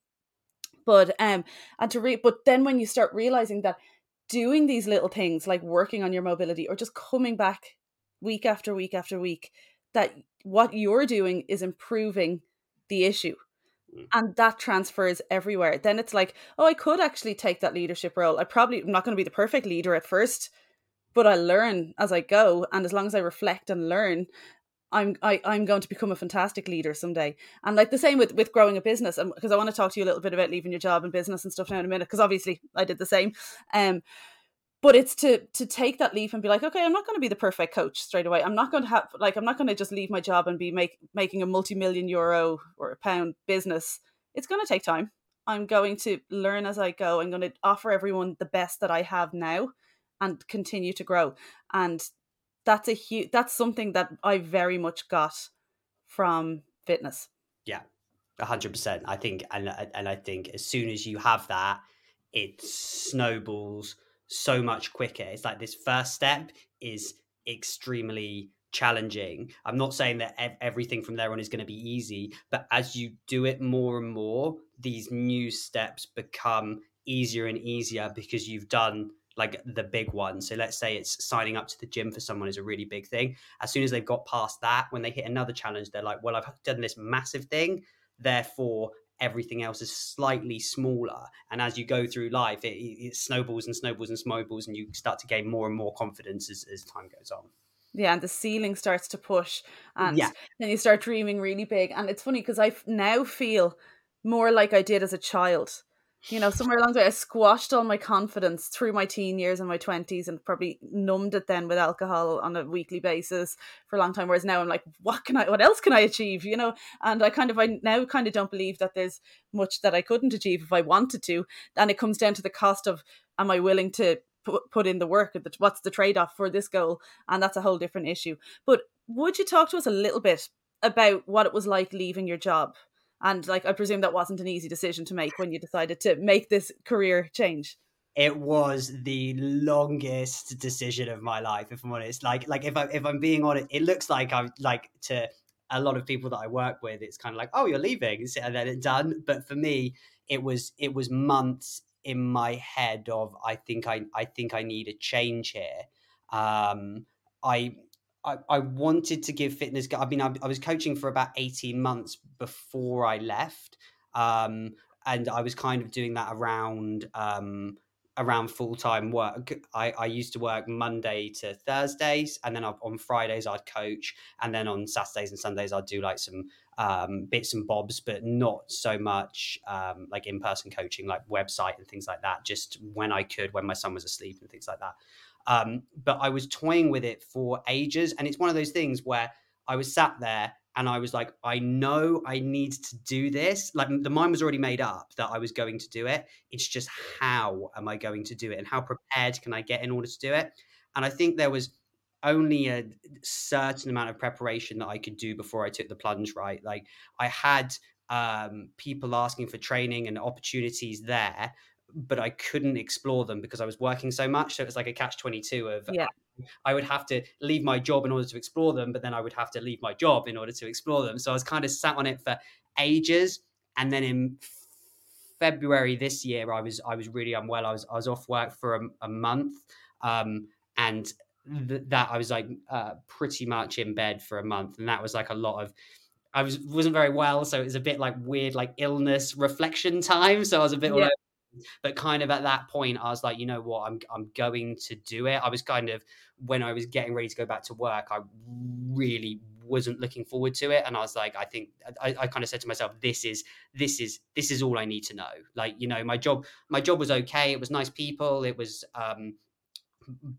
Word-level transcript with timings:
But 0.86 1.12
um 1.20 1.44
and 1.80 1.92
to 1.92 2.00
re 2.00 2.16
but 2.16 2.46
then 2.46 2.64
when 2.64 2.80
you 2.80 2.88
start 2.88 3.14
realizing 3.14 3.62
that 3.62 3.78
doing 4.30 4.66
these 4.66 4.88
little 4.88 5.10
things 5.10 5.46
like 5.46 5.62
working 5.62 6.04
on 6.04 6.14
your 6.14 6.24
mobility 6.24 6.68
or 6.68 6.76
just 6.76 6.96
coming 6.96 7.36
back 7.36 7.76
week 8.22 8.46
after 8.46 8.74
week 8.74 8.94
after 8.94 9.20
week 9.20 9.52
that 9.94 10.14
what 10.44 10.74
you're 10.74 11.06
doing 11.06 11.44
is 11.48 11.62
improving 11.62 12.42
the 12.88 13.04
issue 13.04 13.36
mm. 13.96 14.08
and 14.14 14.36
that 14.36 14.60
transfers 14.60 15.22
everywhere. 15.30 15.78
Then 15.78 16.00
it's 16.00 16.14
like 16.14 16.36
oh 16.58 16.66
i 16.66 16.74
could 16.74 17.00
actually 17.00 17.36
take 17.36 17.62
that 17.62 17.74
leadership 17.74 18.16
role. 18.16 18.40
I 18.40 18.44
probably 18.44 18.82
am 18.82 18.92
not 18.92 19.04
going 19.04 19.16
to 19.16 19.20
be 19.20 19.24
the 19.24 19.32
perfect 19.32 19.66
leader 19.66 19.96
at 19.96 20.06
first 20.06 20.50
but 21.14 21.28
i 21.28 21.36
learn 21.36 21.94
as 21.98 22.12
i 22.12 22.22
go 22.22 22.66
and 22.72 22.86
as 22.86 22.94
long 22.94 23.08
as 23.08 23.16
i 23.16 23.20
reflect 23.20 23.70
and 23.70 23.90
learn 23.90 24.26
i'm 24.92 25.16
I, 25.22 25.42
i'm 25.46 25.66
going 25.66 25.82
to 25.82 25.90
become 25.90 26.12
a 26.12 26.16
fantastic 26.16 26.68
leader 26.68 26.94
someday. 26.94 27.36
And 27.64 27.76
like 27.76 27.92
the 27.92 27.98
same 27.98 28.18
with 28.18 28.34
with 28.34 28.52
growing 28.52 28.78
a 28.78 28.82
business 28.82 29.18
because 29.36 29.52
i 29.52 29.56
want 29.56 29.70
to 29.70 29.76
talk 29.76 29.92
to 29.94 30.00
you 30.00 30.04
a 30.04 30.08
little 30.08 30.22
bit 30.22 30.34
about 30.34 30.52
leaving 30.52 30.72
your 30.72 30.80
job 30.80 31.04
and 31.04 31.14
business 31.14 31.44
and 31.44 31.54
stuff 31.54 31.70
now 31.70 31.80
in 31.80 31.86
a 31.86 31.88
minute 31.88 32.08
because 32.08 32.20
obviously 32.20 32.62
i 32.76 32.84
did 32.84 33.00
the 33.00 33.06
same. 33.06 33.34
Um 33.74 34.02
but 34.82 34.96
it's 34.96 35.16
to 35.16 35.40
to 35.54 35.66
take 35.66 36.00
that 36.00 36.14
leap 36.14 36.34
and 36.34 36.42
be 36.42 36.50
like 36.50 36.64
okay 36.64 36.84
i'm 36.84 36.92
not 36.92 37.06
going 37.06 37.16
to 37.16 37.22
be 37.22 37.28
the 37.28 37.36
perfect 37.36 37.74
coach 37.74 38.00
straight 38.00 38.26
away. 38.26 38.44
I'm 38.44 38.56
not 38.56 38.72
going 38.72 38.84
to 38.84 38.90
have 38.90 39.10
like 39.20 39.36
i'm 39.36 39.46
not 39.46 39.58
going 39.58 39.68
to 39.68 39.76
just 39.76 39.92
leave 39.92 40.10
my 40.10 40.22
job 40.22 40.48
and 40.48 40.58
be 40.60 40.72
make, 40.72 40.98
making 41.14 41.42
a 41.42 41.46
multi-million 41.46 42.08
euro 42.08 42.60
or 42.78 42.92
a 42.92 42.98
pound 42.98 43.36
business. 43.48 44.00
It's 44.34 44.48
going 44.48 44.62
to 44.62 44.68
take 44.68 44.84
time. 44.84 45.12
I'm 45.48 45.66
going 45.66 45.98
to 45.98 46.20
learn 46.30 46.66
as 46.66 46.78
i 46.78 46.92
go. 46.92 47.22
I'm 47.22 47.30
going 47.30 47.42
to 47.42 47.54
offer 47.64 47.92
everyone 47.92 48.36
the 48.40 48.46
best 48.46 48.80
that 48.82 48.92
i 48.92 49.02
have 49.02 49.34
now 49.34 49.70
and 50.20 50.46
continue 50.48 50.94
to 50.94 51.04
grow. 51.04 51.34
And 51.74 52.04
that's 52.66 52.88
a 52.88 52.94
huge 52.94 53.32
that's 53.32 53.54
something 53.54 53.94
that 53.94 54.10
i 54.24 54.38
very 54.38 54.78
much 54.78 55.08
got 55.10 55.34
from 56.08 56.62
fitness. 56.86 57.30
Yeah 57.66 57.82
100% 58.40 59.02
i 59.06 59.16
think 59.16 59.44
and 59.52 59.70
and 59.94 60.10
i 60.10 60.16
think 60.16 60.50
as 60.50 60.66
soon 60.66 60.90
as 60.90 61.06
you 61.06 61.20
have 61.20 61.48
that 61.48 61.80
it 62.34 62.60
snowballs 62.62 63.96
so 64.32 64.62
much 64.62 64.94
quicker. 64.94 65.24
It's 65.24 65.46
like 65.46 65.60
this 65.60 65.76
first 65.76 66.14
step 66.16 66.52
is 66.80 67.16
extremely 67.48 68.50
challenging. 68.72 69.52
I'm 69.66 69.78
not 69.78 69.94
saying 69.94 70.20
that 70.20 70.36
ev- 70.38 70.58
everything 70.62 71.04
from 71.04 71.16
there 71.16 71.32
on 71.32 71.40
is 71.40 71.50
going 71.50 71.60
to 71.60 71.66
be 71.66 71.90
easy, 71.90 72.34
but 72.50 72.66
as 72.72 72.96
you 72.96 73.14
do 73.28 73.46
it 73.46 73.62
more 73.62 73.98
and 73.98 74.10
more, 74.10 74.56
these 74.80 75.12
new 75.12 75.52
steps 75.52 76.06
become 76.06 76.80
easier 77.06 77.48
and 77.48 77.58
easier 77.58 78.12
because 78.16 78.48
you've 78.48 78.70
done 78.70 79.12
like 79.38 79.62
the 79.66 79.84
big 79.84 80.14
one. 80.14 80.42
So 80.42 80.56
let's 80.56 80.78
say 80.78 80.96
it's 80.96 81.26
signing 81.26 81.58
up 81.58 81.68
to 81.68 81.80
the 81.80 81.88
gym 81.88 82.12
for 82.12 82.20
someone 82.20 82.50
is 82.50 82.58
a 82.58 82.64
really 82.64 82.86
big 82.86 83.08
thing. 83.08 83.36
As 83.62 83.72
soon 83.72 83.84
as 83.84 83.92
they've 83.92 84.06
got 84.06 84.26
past 84.26 84.62
that, 84.62 84.88
when 84.92 85.02
they 85.02 85.12
hit 85.12 85.26
another 85.26 85.54
challenge, 85.54 85.90
they're 85.90 86.04
like, 86.04 86.22
well, 86.24 86.36
I've 86.36 86.50
done 86.64 86.82
this 86.82 86.98
massive 86.98 87.46
thing. 87.46 87.84
Therefore, 88.20 88.92
everything 89.22 89.64
else 89.64 89.82
is 89.82 89.96
slightly 89.96 90.60
smaller. 90.60 91.28
And 91.52 91.62
as 91.62 91.78
you 91.78 91.86
go 91.86 92.06
through 92.06 92.30
life, 92.30 92.66
it, 92.66 92.76
it 92.76 93.16
snowballs 93.16 93.68
and 93.68 93.76
snowballs 93.76 94.10
and 94.10 94.20
snowballs, 94.20 94.68
and 94.68 94.76
you 94.76 94.88
start 94.92 95.20
to 95.20 95.28
gain 95.28 95.50
more 95.50 95.68
and 95.68 95.76
more 95.76 95.94
confidence 95.94 96.50
as, 96.50 96.66
as 96.74 96.84
time 96.84 97.08
goes 97.18 97.32
on. 97.32 97.46
Yeah, 97.94 98.14
and 98.14 98.22
the 98.22 98.28
ceiling 98.28 98.76
starts 98.76 99.08
to 99.10 99.18
push, 99.18 99.62
and 99.96 100.18
yeah. 100.18 100.32
then 100.60 100.70
you 100.70 100.78
start 100.78 101.02
dreaming 101.02 101.40
really 101.40 101.66
big. 101.66 101.92
And 101.96 102.10
it's 102.10 102.24
funny 102.24 102.40
because 102.42 102.60
I 102.60 102.74
now 102.88 103.24
feel 103.24 103.78
more 104.24 104.52
like 104.52 104.74
I 104.74 104.82
did 104.82 105.04
as 105.04 105.14
a 105.14 105.18
child 105.18 105.84
you 106.30 106.40
know, 106.40 106.52
somewhere 106.52 106.78
along 106.78 106.94
the 106.94 107.00
way, 107.00 107.06
I 107.06 107.10
squashed 107.10 107.74
all 107.74 107.84
my 107.84 107.98
confidence 107.98 108.68
through 108.68 108.94
my 108.94 109.06
teen 109.06 109.40
years 109.40 109.60
and 109.60 109.68
my 109.68 109.80
20s 109.80 110.28
and 110.28 110.44
probably 110.44 110.78
numbed 110.82 111.34
it 111.34 111.48
then 111.48 111.68
with 111.68 111.80
alcohol 111.80 112.40
on 112.40 112.56
a 112.56 112.64
weekly 112.64 113.00
basis 113.00 113.58
for 113.88 113.96
a 113.96 114.00
long 114.00 114.14
time. 114.14 114.28
Whereas 114.28 114.46
now 114.46 114.62
I'm 114.62 114.68
like, 114.68 114.84
what 115.02 115.26
can 115.26 115.36
I, 115.36 115.50
what 115.50 115.62
else 115.62 115.82
can 115.82 115.94
I 115.94 116.02
achieve? 116.02 116.46
You 116.46 116.58
know, 116.58 116.74
and 117.02 117.24
I 117.24 117.32
kind 117.32 117.50
of, 117.50 117.58
I 117.58 117.80
now 117.82 118.06
kind 118.06 118.28
of 118.28 118.34
don't 118.34 118.52
believe 118.52 118.78
that 118.78 118.94
there's 118.94 119.20
much 119.52 119.82
that 119.82 119.96
I 119.96 120.04
couldn't 120.04 120.34
achieve 120.34 120.62
if 120.62 120.72
I 120.72 120.82
wanted 120.82 121.24
to. 121.24 121.46
And 121.76 121.90
it 121.90 121.98
comes 121.98 122.20
down 122.20 122.36
to 122.36 122.44
the 122.44 122.50
cost 122.50 122.86
of, 122.86 123.04
am 123.40 123.50
I 123.50 123.60
willing 123.60 123.92
to 123.94 124.18
put, 124.46 124.70
put 124.70 124.86
in 124.86 125.00
the 125.00 125.08
work? 125.08 125.36
What's 125.58 125.82
the 125.82 125.90
trade 125.90 126.18
off 126.18 126.38
for 126.38 126.52
this 126.52 126.68
goal? 126.68 127.02
And 127.28 127.42
that's 127.42 127.58
a 127.58 127.62
whole 127.62 127.80
different 127.80 128.08
issue. 128.08 128.36
But 128.68 128.82
would 129.08 129.40
you 129.40 129.46
talk 129.46 129.72
to 129.72 129.78
us 129.78 129.88
a 129.88 129.92
little 129.92 130.22
bit 130.22 130.50
about 130.84 131.24
what 131.28 131.48
it 131.48 131.54
was 131.54 131.66
like 131.66 131.94
leaving 131.94 132.28
your 132.28 132.38
job? 132.38 132.76
And 133.24 133.48
like 133.48 133.66
I 133.66 133.74
presume 133.74 134.02
that 134.02 134.14
wasn't 134.14 134.40
an 134.40 134.48
easy 134.48 134.68
decision 134.68 135.06
to 135.06 135.14
make 135.14 135.38
when 135.38 135.52
you 135.52 135.60
decided 135.60 136.00
to 136.02 136.16
make 136.16 136.50
this 136.50 136.72
career 136.86 137.30
change. 137.34 137.78
It 138.16 138.36
was 138.36 138.92
the 139.04 139.36
longest 139.38 140.60
decision 140.60 141.08
of 141.08 141.22
my 141.22 141.40
life, 141.40 141.72
if 141.72 141.84
I'm 141.84 141.94
honest. 141.94 142.24
Like, 142.24 142.48
like 142.48 142.66
if 142.66 142.76
I 142.76 142.86
if 142.86 143.06
I'm 143.06 143.20
being 143.20 143.46
honest, 143.46 143.68
it 143.70 143.84
looks 143.84 144.10
like 144.10 144.34
I'm 144.34 144.52
like 144.60 144.90
to 145.04 145.30
a 145.72 145.82
lot 145.82 145.96
of 145.98 146.06
people 146.06 146.30
that 146.32 146.38
I 146.38 146.48
work 146.48 146.84
with, 146.84 147.02
it's 147.02 147.18
kind 147.18 147.34
of 147.34 147.38
like, 147.38 147.50
oh, 147.54 147.66
you're 147.66 147.80
leaving, 147.80 148.28
and 148.42 148.54
then 148.54 148.68
it's 148.68 148.84
done. 148.84 149.24
But 149.26 149.48
for 149.48 149.56
me, 149.56 149.96
it 150.28 150.44
was 150.44 150.74
it 150.78 150.94
was 150.94 151.10
months 151.10 151.84
in 152.04 152.20
my 152.20 152.56
head 152.56 153.08
of 153.10 153.36
I 153.46 153.56
think 153.56 153.88
I 153.88 154.02
I 154.14 154.26
think 154.26 154.54
I 154.54 154.64
need 154.64 154.88
a 154.88 154.94
change 154.94 155.52
here. 155.52 155.84
Um, 156.32 157.06
I 157.44 157.76
I, 158.24 158.38
I 158.50 158.60
wanted 158.60 159.24
to 159.24 159.34
give 159.34 159.54
fitness. 159.54 159.88
I 159.98 160.06
mean, 160.06 160.22
I, 160.22 160.34
I, 160.42 160.48
was 160.48 160.60
coaching 160.60 160.96
for 160.96 161.10
about 161.10 161.30
18 161.38 161.82
months 161.82 162.18
before 162.38 163.06
I 163.06 163.18
left. 163.18 163.78
Um, 164.14 164.76
and 165.06 165.30
I 165.30 165.42
was 165.42 165.56
kind 165.56 165.82
of 165.82 165.92
doing 165.92 166.14
that 166.14 166.30
around 166.32 167.10
um, 167.14 167.78
around 168.18 168.50
full 168.50 168.76
time 168.76 169.12
work. 169.12 169.54
I, 169.74 169.92
I 169.98 170.06
used 170.06 170.34
to 170.34 170.40
work 170.40 170.68
Monday 170.68 171.30
to 171.40 171.54
Thursdays, 171.54 172.40
and 172.44 172.56
then 172.56 172.64
on 172.64 172.98
Fridays 172.98 173.48
I'd 173.48 173.66
coach, 173.66 174.16
and 174.42 174.54
then 174.54 174.68
on 174.68 174.88
Saturdays 174.88 175.32
and 175.32 175.40
Sundays 175.40 175.74
I'd 175.74 175.86
do 175.86 176.02
like 176.02 176.20
some 176.20 176.50
um, 176.78 177.26
bits 177.26 177.54
and 177.54 177.66
bobs, 177.66 178.00
but 178.00 178.24
not 178.24 178.72
so 178.72 178.98
much 178.98 179.60
um, 179.68 180.08
like 180.12 180.28
in 180.28 180.40
person 180.40 180.72
coaching, 180.72 181.08
like 181.08 181.28
website 181.28 181.78
and 181.78 181.88
things 181.88 182.08
like 182.08 182.22
that. 182.22 182.46
Just 182.46 182.78
when 182.94 183.12
I 183.12 183.24
could, 183.24 183.54
when 183.54 183.66
my 183.66 183.74
son 183.74 183.94
was 183.94 184.04
asleep 184.04 184.38
and 184.42 184.50
things 184.50 184.68
like 184.68 184.80
that. 184.80 184.96
Um, 185.48 185.84
but 186.04 186.18
I 186.22 186.30
was 186.30 186.48
toying 186.48 186.90
with 186.90 187.04
it 187.04 187.24
for 187.24 187.62
ages. 187.68 188.14
And 188.14 188.28
it's 188.28 188.40
one 188.40 188.50
of 188.50 188.56
those 188.56 188.72
things 188.72 189.02
where 189.04 189.32
I 189.68 189.76
was 189.76 189.94
sat 189.94 190.16
there 190.20 190.54
and 190.76 190.88
I 190.88 191.00
was 191.00 191.14
like, 191.14 191.34
I 191.44 191.60
know 191.60 192.22
I 192.26 192.40
need 192.40 192.74
to 192.74 192.98
do 193.06 193.30
this. 193.30 193.72
Like 193.76 193.90
the 193.90 194.10
mind 194.10 194.32
was 194.32 194.42
already 194.42 194.58
made 194.58 194.82
up 194.82 195.12
that 195.18 195.30
I 195.30 195.38
was 195.38 195.52
going 195.52 195.80
to 195.80 195.90
do 195.90 196.08
it. 196.08 196.26
It's 196.50 196.68
just 196.68 196.90
how 197.20 197.72
am 197.76 197.88
I 197.88 197.98
going 197.98 198.24
to 198.26 198.36
do 198.36 198.52
it 198.52 198.58
and 198.58 198.68
how 198.68 198.82
prepared 198.82 199.42
can 199.42 199.54
I 199.54 199.62
get 199.62 199.84
in 199.84 199.92
order 199.92 200.08
to 200.08 200.20
do 200.20 200.34
it? 200.34 200.52
And 200.96 201.04
I 201.04 201.10
think 201.10 201.38
there 201.38 201.50
was 201.50 201.72
only 202.24 202.68
a 202.68 202.86
certain 203.24 203.90
amount 203.90 204.10
of 204.10 204.20
preparation 204.20 204.78
that 204.80 204.88
I 204.88 204.98
could 204.98 205.18
do 205.18 205.36
before 205.36 205.66
I 205.66 205.70
took 205.70 205.90
the 205.90 205.96
plunge, 205.96 206.36
right? 206.36 206.64
Like 206.64 206.86
I 207.20 207.28
had 207.28 207.76
um, 208.10 208.70
people 208.78 209.16
asking 209.16 209.48
for 209.48 209.58
training 209.58 210.08
and 210.08 210.20
opportunities 210.20 211.02
there, 211.02 211.54
but 211.96 212.20
I 212.20 212.30
couldn't 212.30 212.78
explore 212.78 213.26
them 213.26 213.42
because 213.42 213.62
I 213.62 213.66
was 213.66 213.80
working 213.80 214.12
so 214.12 214.28
much. 214.28 214.56
So 214.56 214.64
it 214.64 214.66
was 214.66 214.76
like 214.76 214.88
a 214.88 214.94
catch 214.94 215.18
22 215.18 215.68
of 215.68 215.90
yeah. 215.92 216.08
I 216.66 216.74
would 216.74 216.84
have 216.84 217.06
to 217.08 217.22
leave 217.42 217.64
my 217.64 217.80
job 217.80 218.06
in 218.06 218.12
order 218.12 218.28
to 218.28 218.38
explore 218.38 218.74
them, 218.74 218.92
but 218.92 219.02
then 219.02 219.14
I 219.14 219.22
would 219.22 219.34
have 219.34 219.52
to 219.52 219.62
leave 219.62 219.82
my 219.82 219.94
job 219.94 220.28
in 220.28 220.38
order 220.38 220.52
to 220.52 220.68
explore 220.68 221.04
them. 221.04 221.20
So 221.20 221.32
I 221.32 221.34
was 221.34 221.44
kind 221.44 221.66
of 221.66 221.72
sat 221.72 221.98
on 221.98 222.06
it 222.06 222.22
for 222.22 222.38
ages. 222.80 223.42
And 223.78 223.92
then 223.92 224.04
in 224.04 224.38
February 225.40 225.96
this 225.96 226.24
year, 226.26 226.52
I 226.52 226.62
was 226.62 226.82
I 226.88 226.96
was 226.96 227.10
really 227.10 227.34
unwell. 227.34 227.66
I 227.66 227.72
was 227.72 227.86
I 227.92 227.96
was 227.96 228.08
off 228.08 228.28
work 228.30 228.54
for 228.54 228.76
a, 228.76 228.82
a 229.02 229.10
month, 229.10 229.56
um, 230.02 230.48
and 230.78 231.12
th- 231.68 231.84
that 231.88 232.10
I 232.12 232.18
was 232.18 232.30
like 232.30 232.48
uh, 232.70 232.92
pretty 233.08 233.46
much 233.46 233.80
in 233.80 233.96
bed 233.96 234.22
for 234.22 234.40
a 234.40 234.46
month, 234.46 234.78
and 234.78 234.88
that 234.88 235.02
was 235.02 235.14
like 235.14 235.30
a 235.30 235.36
lot 235.36 235.64
of. 235.64 235.74
I 236.34 236.44
was 236.44 236.60
wasn't 236.60 236.94
very 236.94 237.10
well, 237.10 237.44
so 237.44 237.60
it 237.60 237.64
was 237.64 237.76
a 237.76 237.80
bit 237.80 238.00
like 238.00 238.16
weird, 238.20 238.56
like 238.56 238.74
illness 238.78 239.36
reflection 239.36 240.00
time. 240.02 240.46
So 240.46 240.60
I 240.60 240.64
was 240.64 240.74
a 240.74 240.78
bit 240.78 240.94
yeah 240.96 241.10
but 241.82 241.96
kind 241.96 242.24
of 242.24 242.30
at 242.30 242.44
that 242.44 242.68
point 242.68 242.98
i 243.02 243.10
was 243.10 243.24
like 243.24 243.38
you 243.38 243.46
know 243.46 243.62
what? 243.62 243.88
I'm 243.88 244.00
i'm 244.14 244.32
going 244.36 244.76
to 244.88 244.96
do 244.96 245.28
it. 245.28 245.36
I 245.44 245.50
was 245.50 245.62
kind 245.62 245.90
of 245.90 246.04
when 246.46 246.64
i 246.64 246.74
was 246.74 246.86
getting 246.86 247.14
ready 247.14 247.28
to 247.28 247.36
go 247.36 247.46
back 247.46 247.64
to 247.64 247.74
work 247.74 248.08
i 248.12 248.20
really 248.94 249.40
wasn't 249.64 250.00
looking 250.00 250.26
forward 250.26 250.54
to 250.54 250.72
it 250.72 250.84
and 250.86 250.98
i 250.98 251.00
was 251.00 251.16
like 251.16 251.36
i 251.36 251.46
think 251.46 251.70
I, 252.02 252.16
I 252.20 252.28
kind 252.28 252.44
of 252.44 252.50
said 252.50 252.62
to 252.62 252.68
myself 252.68 253.00
this 253.00 253.24
is 253.24 253.44
this 253.74 254.02
is 254.02 254.20
this 254.36 254.52
is 254.52 254.62
all 254.62 254.78
i 254.78 254.86
need 254.86 255.04
to 255.06 255.16
know. 255.16 255.30
Like 255.56 255.76
you 255.78 255.88
know 255.88 256.04
my 256.04 256.18
job 256.18 256.46
my 256.70 256.82
job 256.82 257.00
was 257.00 257.12
okay 257.12 257.52
it 257.52 257.60
was 257.60 257.72
nice 257.72 257.90
people 257.90 258.44
it 258.44 258.58
was 258.58 258.84
um 258.96 259.36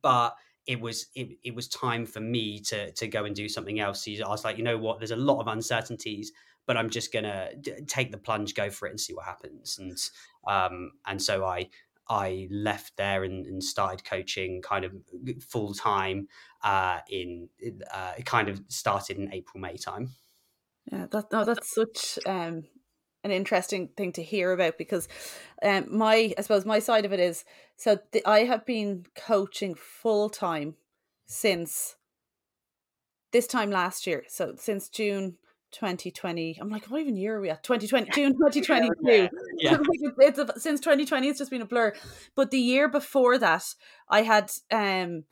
but 0.02 0.36
it 0.66 0.80
was 0.80 1.06
it, 1.14 1.38
it 1.42 1.54
was 1.54 1.68
time 1.68 2.06
for 2.06 2.20
me 2.20 2.58
to 2.60 2.92
to 2.92 3.08
go 3.08 3.24
and 3.24 3.34
do 3.34 3.48
something 3.48 3.80
else. 3.80 4.06
I 4.06 4.28
was 4.28 4.44
like 4.44 4.58
you 4.58 4.64
know 4.64 4.78
what? 4.78 4.98
There's 4.98 5.10
a 5.10 5.16
lot 5.16 5.40
of 5.40 5.48
uncertainties 5.48 6.32
but 6.66 6.76
I'm 6.76 6.90
just 6.90 7.12
gonna 7.12 7.50
take 7.86 8.12
the 8.12 8.18
plunge, 8.18 8.54
go 8.54 8.70
for 8.70 8.86
it, 8.86 8.90
and 8.90 9.00
see 9.00 9.14
what 9.14 9.24
happens. 9.24 9.78
And 9.78 9.98
um, 10.46 10.92
and 11.06 11.20
so 11.20 11.44
I 11.44 11.68
I 12.08 12.48
left 12.50 12.96
there 12.96 13.24
and, 13.24 13.46
and 13.46 13.62
started 13.62 14.04
coaching 14.04 14.60
kind 14.60 14.84
of 14.84 14.92
full 15.40 15.74
time. 15.74 16.28
Uh, 16.62 17.00
in 17.08 17.48
uh, 17.92 18.12
it 18.18 18.26
kind 18.26 18.48
of 18.48 18.60
started 18.68 19.16
in 19.18 19.32
April 19.32 19.60
May 19.60 19.76
time. 19.76 20.10
Yeah, 20.90 21.06
that 21.10 21.32
no, 21.32 21.44
that's 21.44 21.74
such 21.74 22.18
um, 22.26 22.64
an 23.24 23.30
interesting 23.30 23.88
thing 23.96 24.12
to 24.12 24.22
hear 24.22 24.52
about 24.52 24.78
because 24.78 25.08
um, 25.62 25.86
my 25.96 26.34
I 26.36 26.40
suppose 26.42 26.64
my 26.64 26.80
side 26.80 27.04
of 27.04 27.12
it 27.12 27.20
is 27.20 27.44
so 27.76 27.98
the, 28.12 28.26
I 28.26 28.44
have 28.44 28.66
been 28.66 29.06
coaching 29.16 29.74
full 29.74 30.28
time 30.28 30.74
since 31.26 31.96
this 33.32 33.46
time 33.46 33.70
last 33.70 34.06
year. 34.06 34.24
So 34.28 34.54
since 34.58 34.88
June 34.88 35.38
2020 35.72 36.58
i'm 36.60 36.68
like 36.68 36.84
what 36.86 37.00
even 37.00 37.16
year 37.16 37.36
are 37.36 37.40
we 37.40 37.50
at? 37.50 37.62
2020 37.62 38.10
june 38.14 38.32
2022 38.32 39.28
yeah, 39.58 39.78
it's 40.18 40.38
a, 40.38 40.60
since 40.60 40.80
2020 40.80 41.28
it's 41.28 41.38
just 41.38 41.50
been 41.50 41.62
a 41.62 41.66
blur. 41.66 41.92
But 42.34 42.50
the 42.50 42.58
year 42.58 42.88
before 42.88 43.38
that 43.38 43.64
i 44.08 44.22
had 44.22 44.50
um 44.70 45.24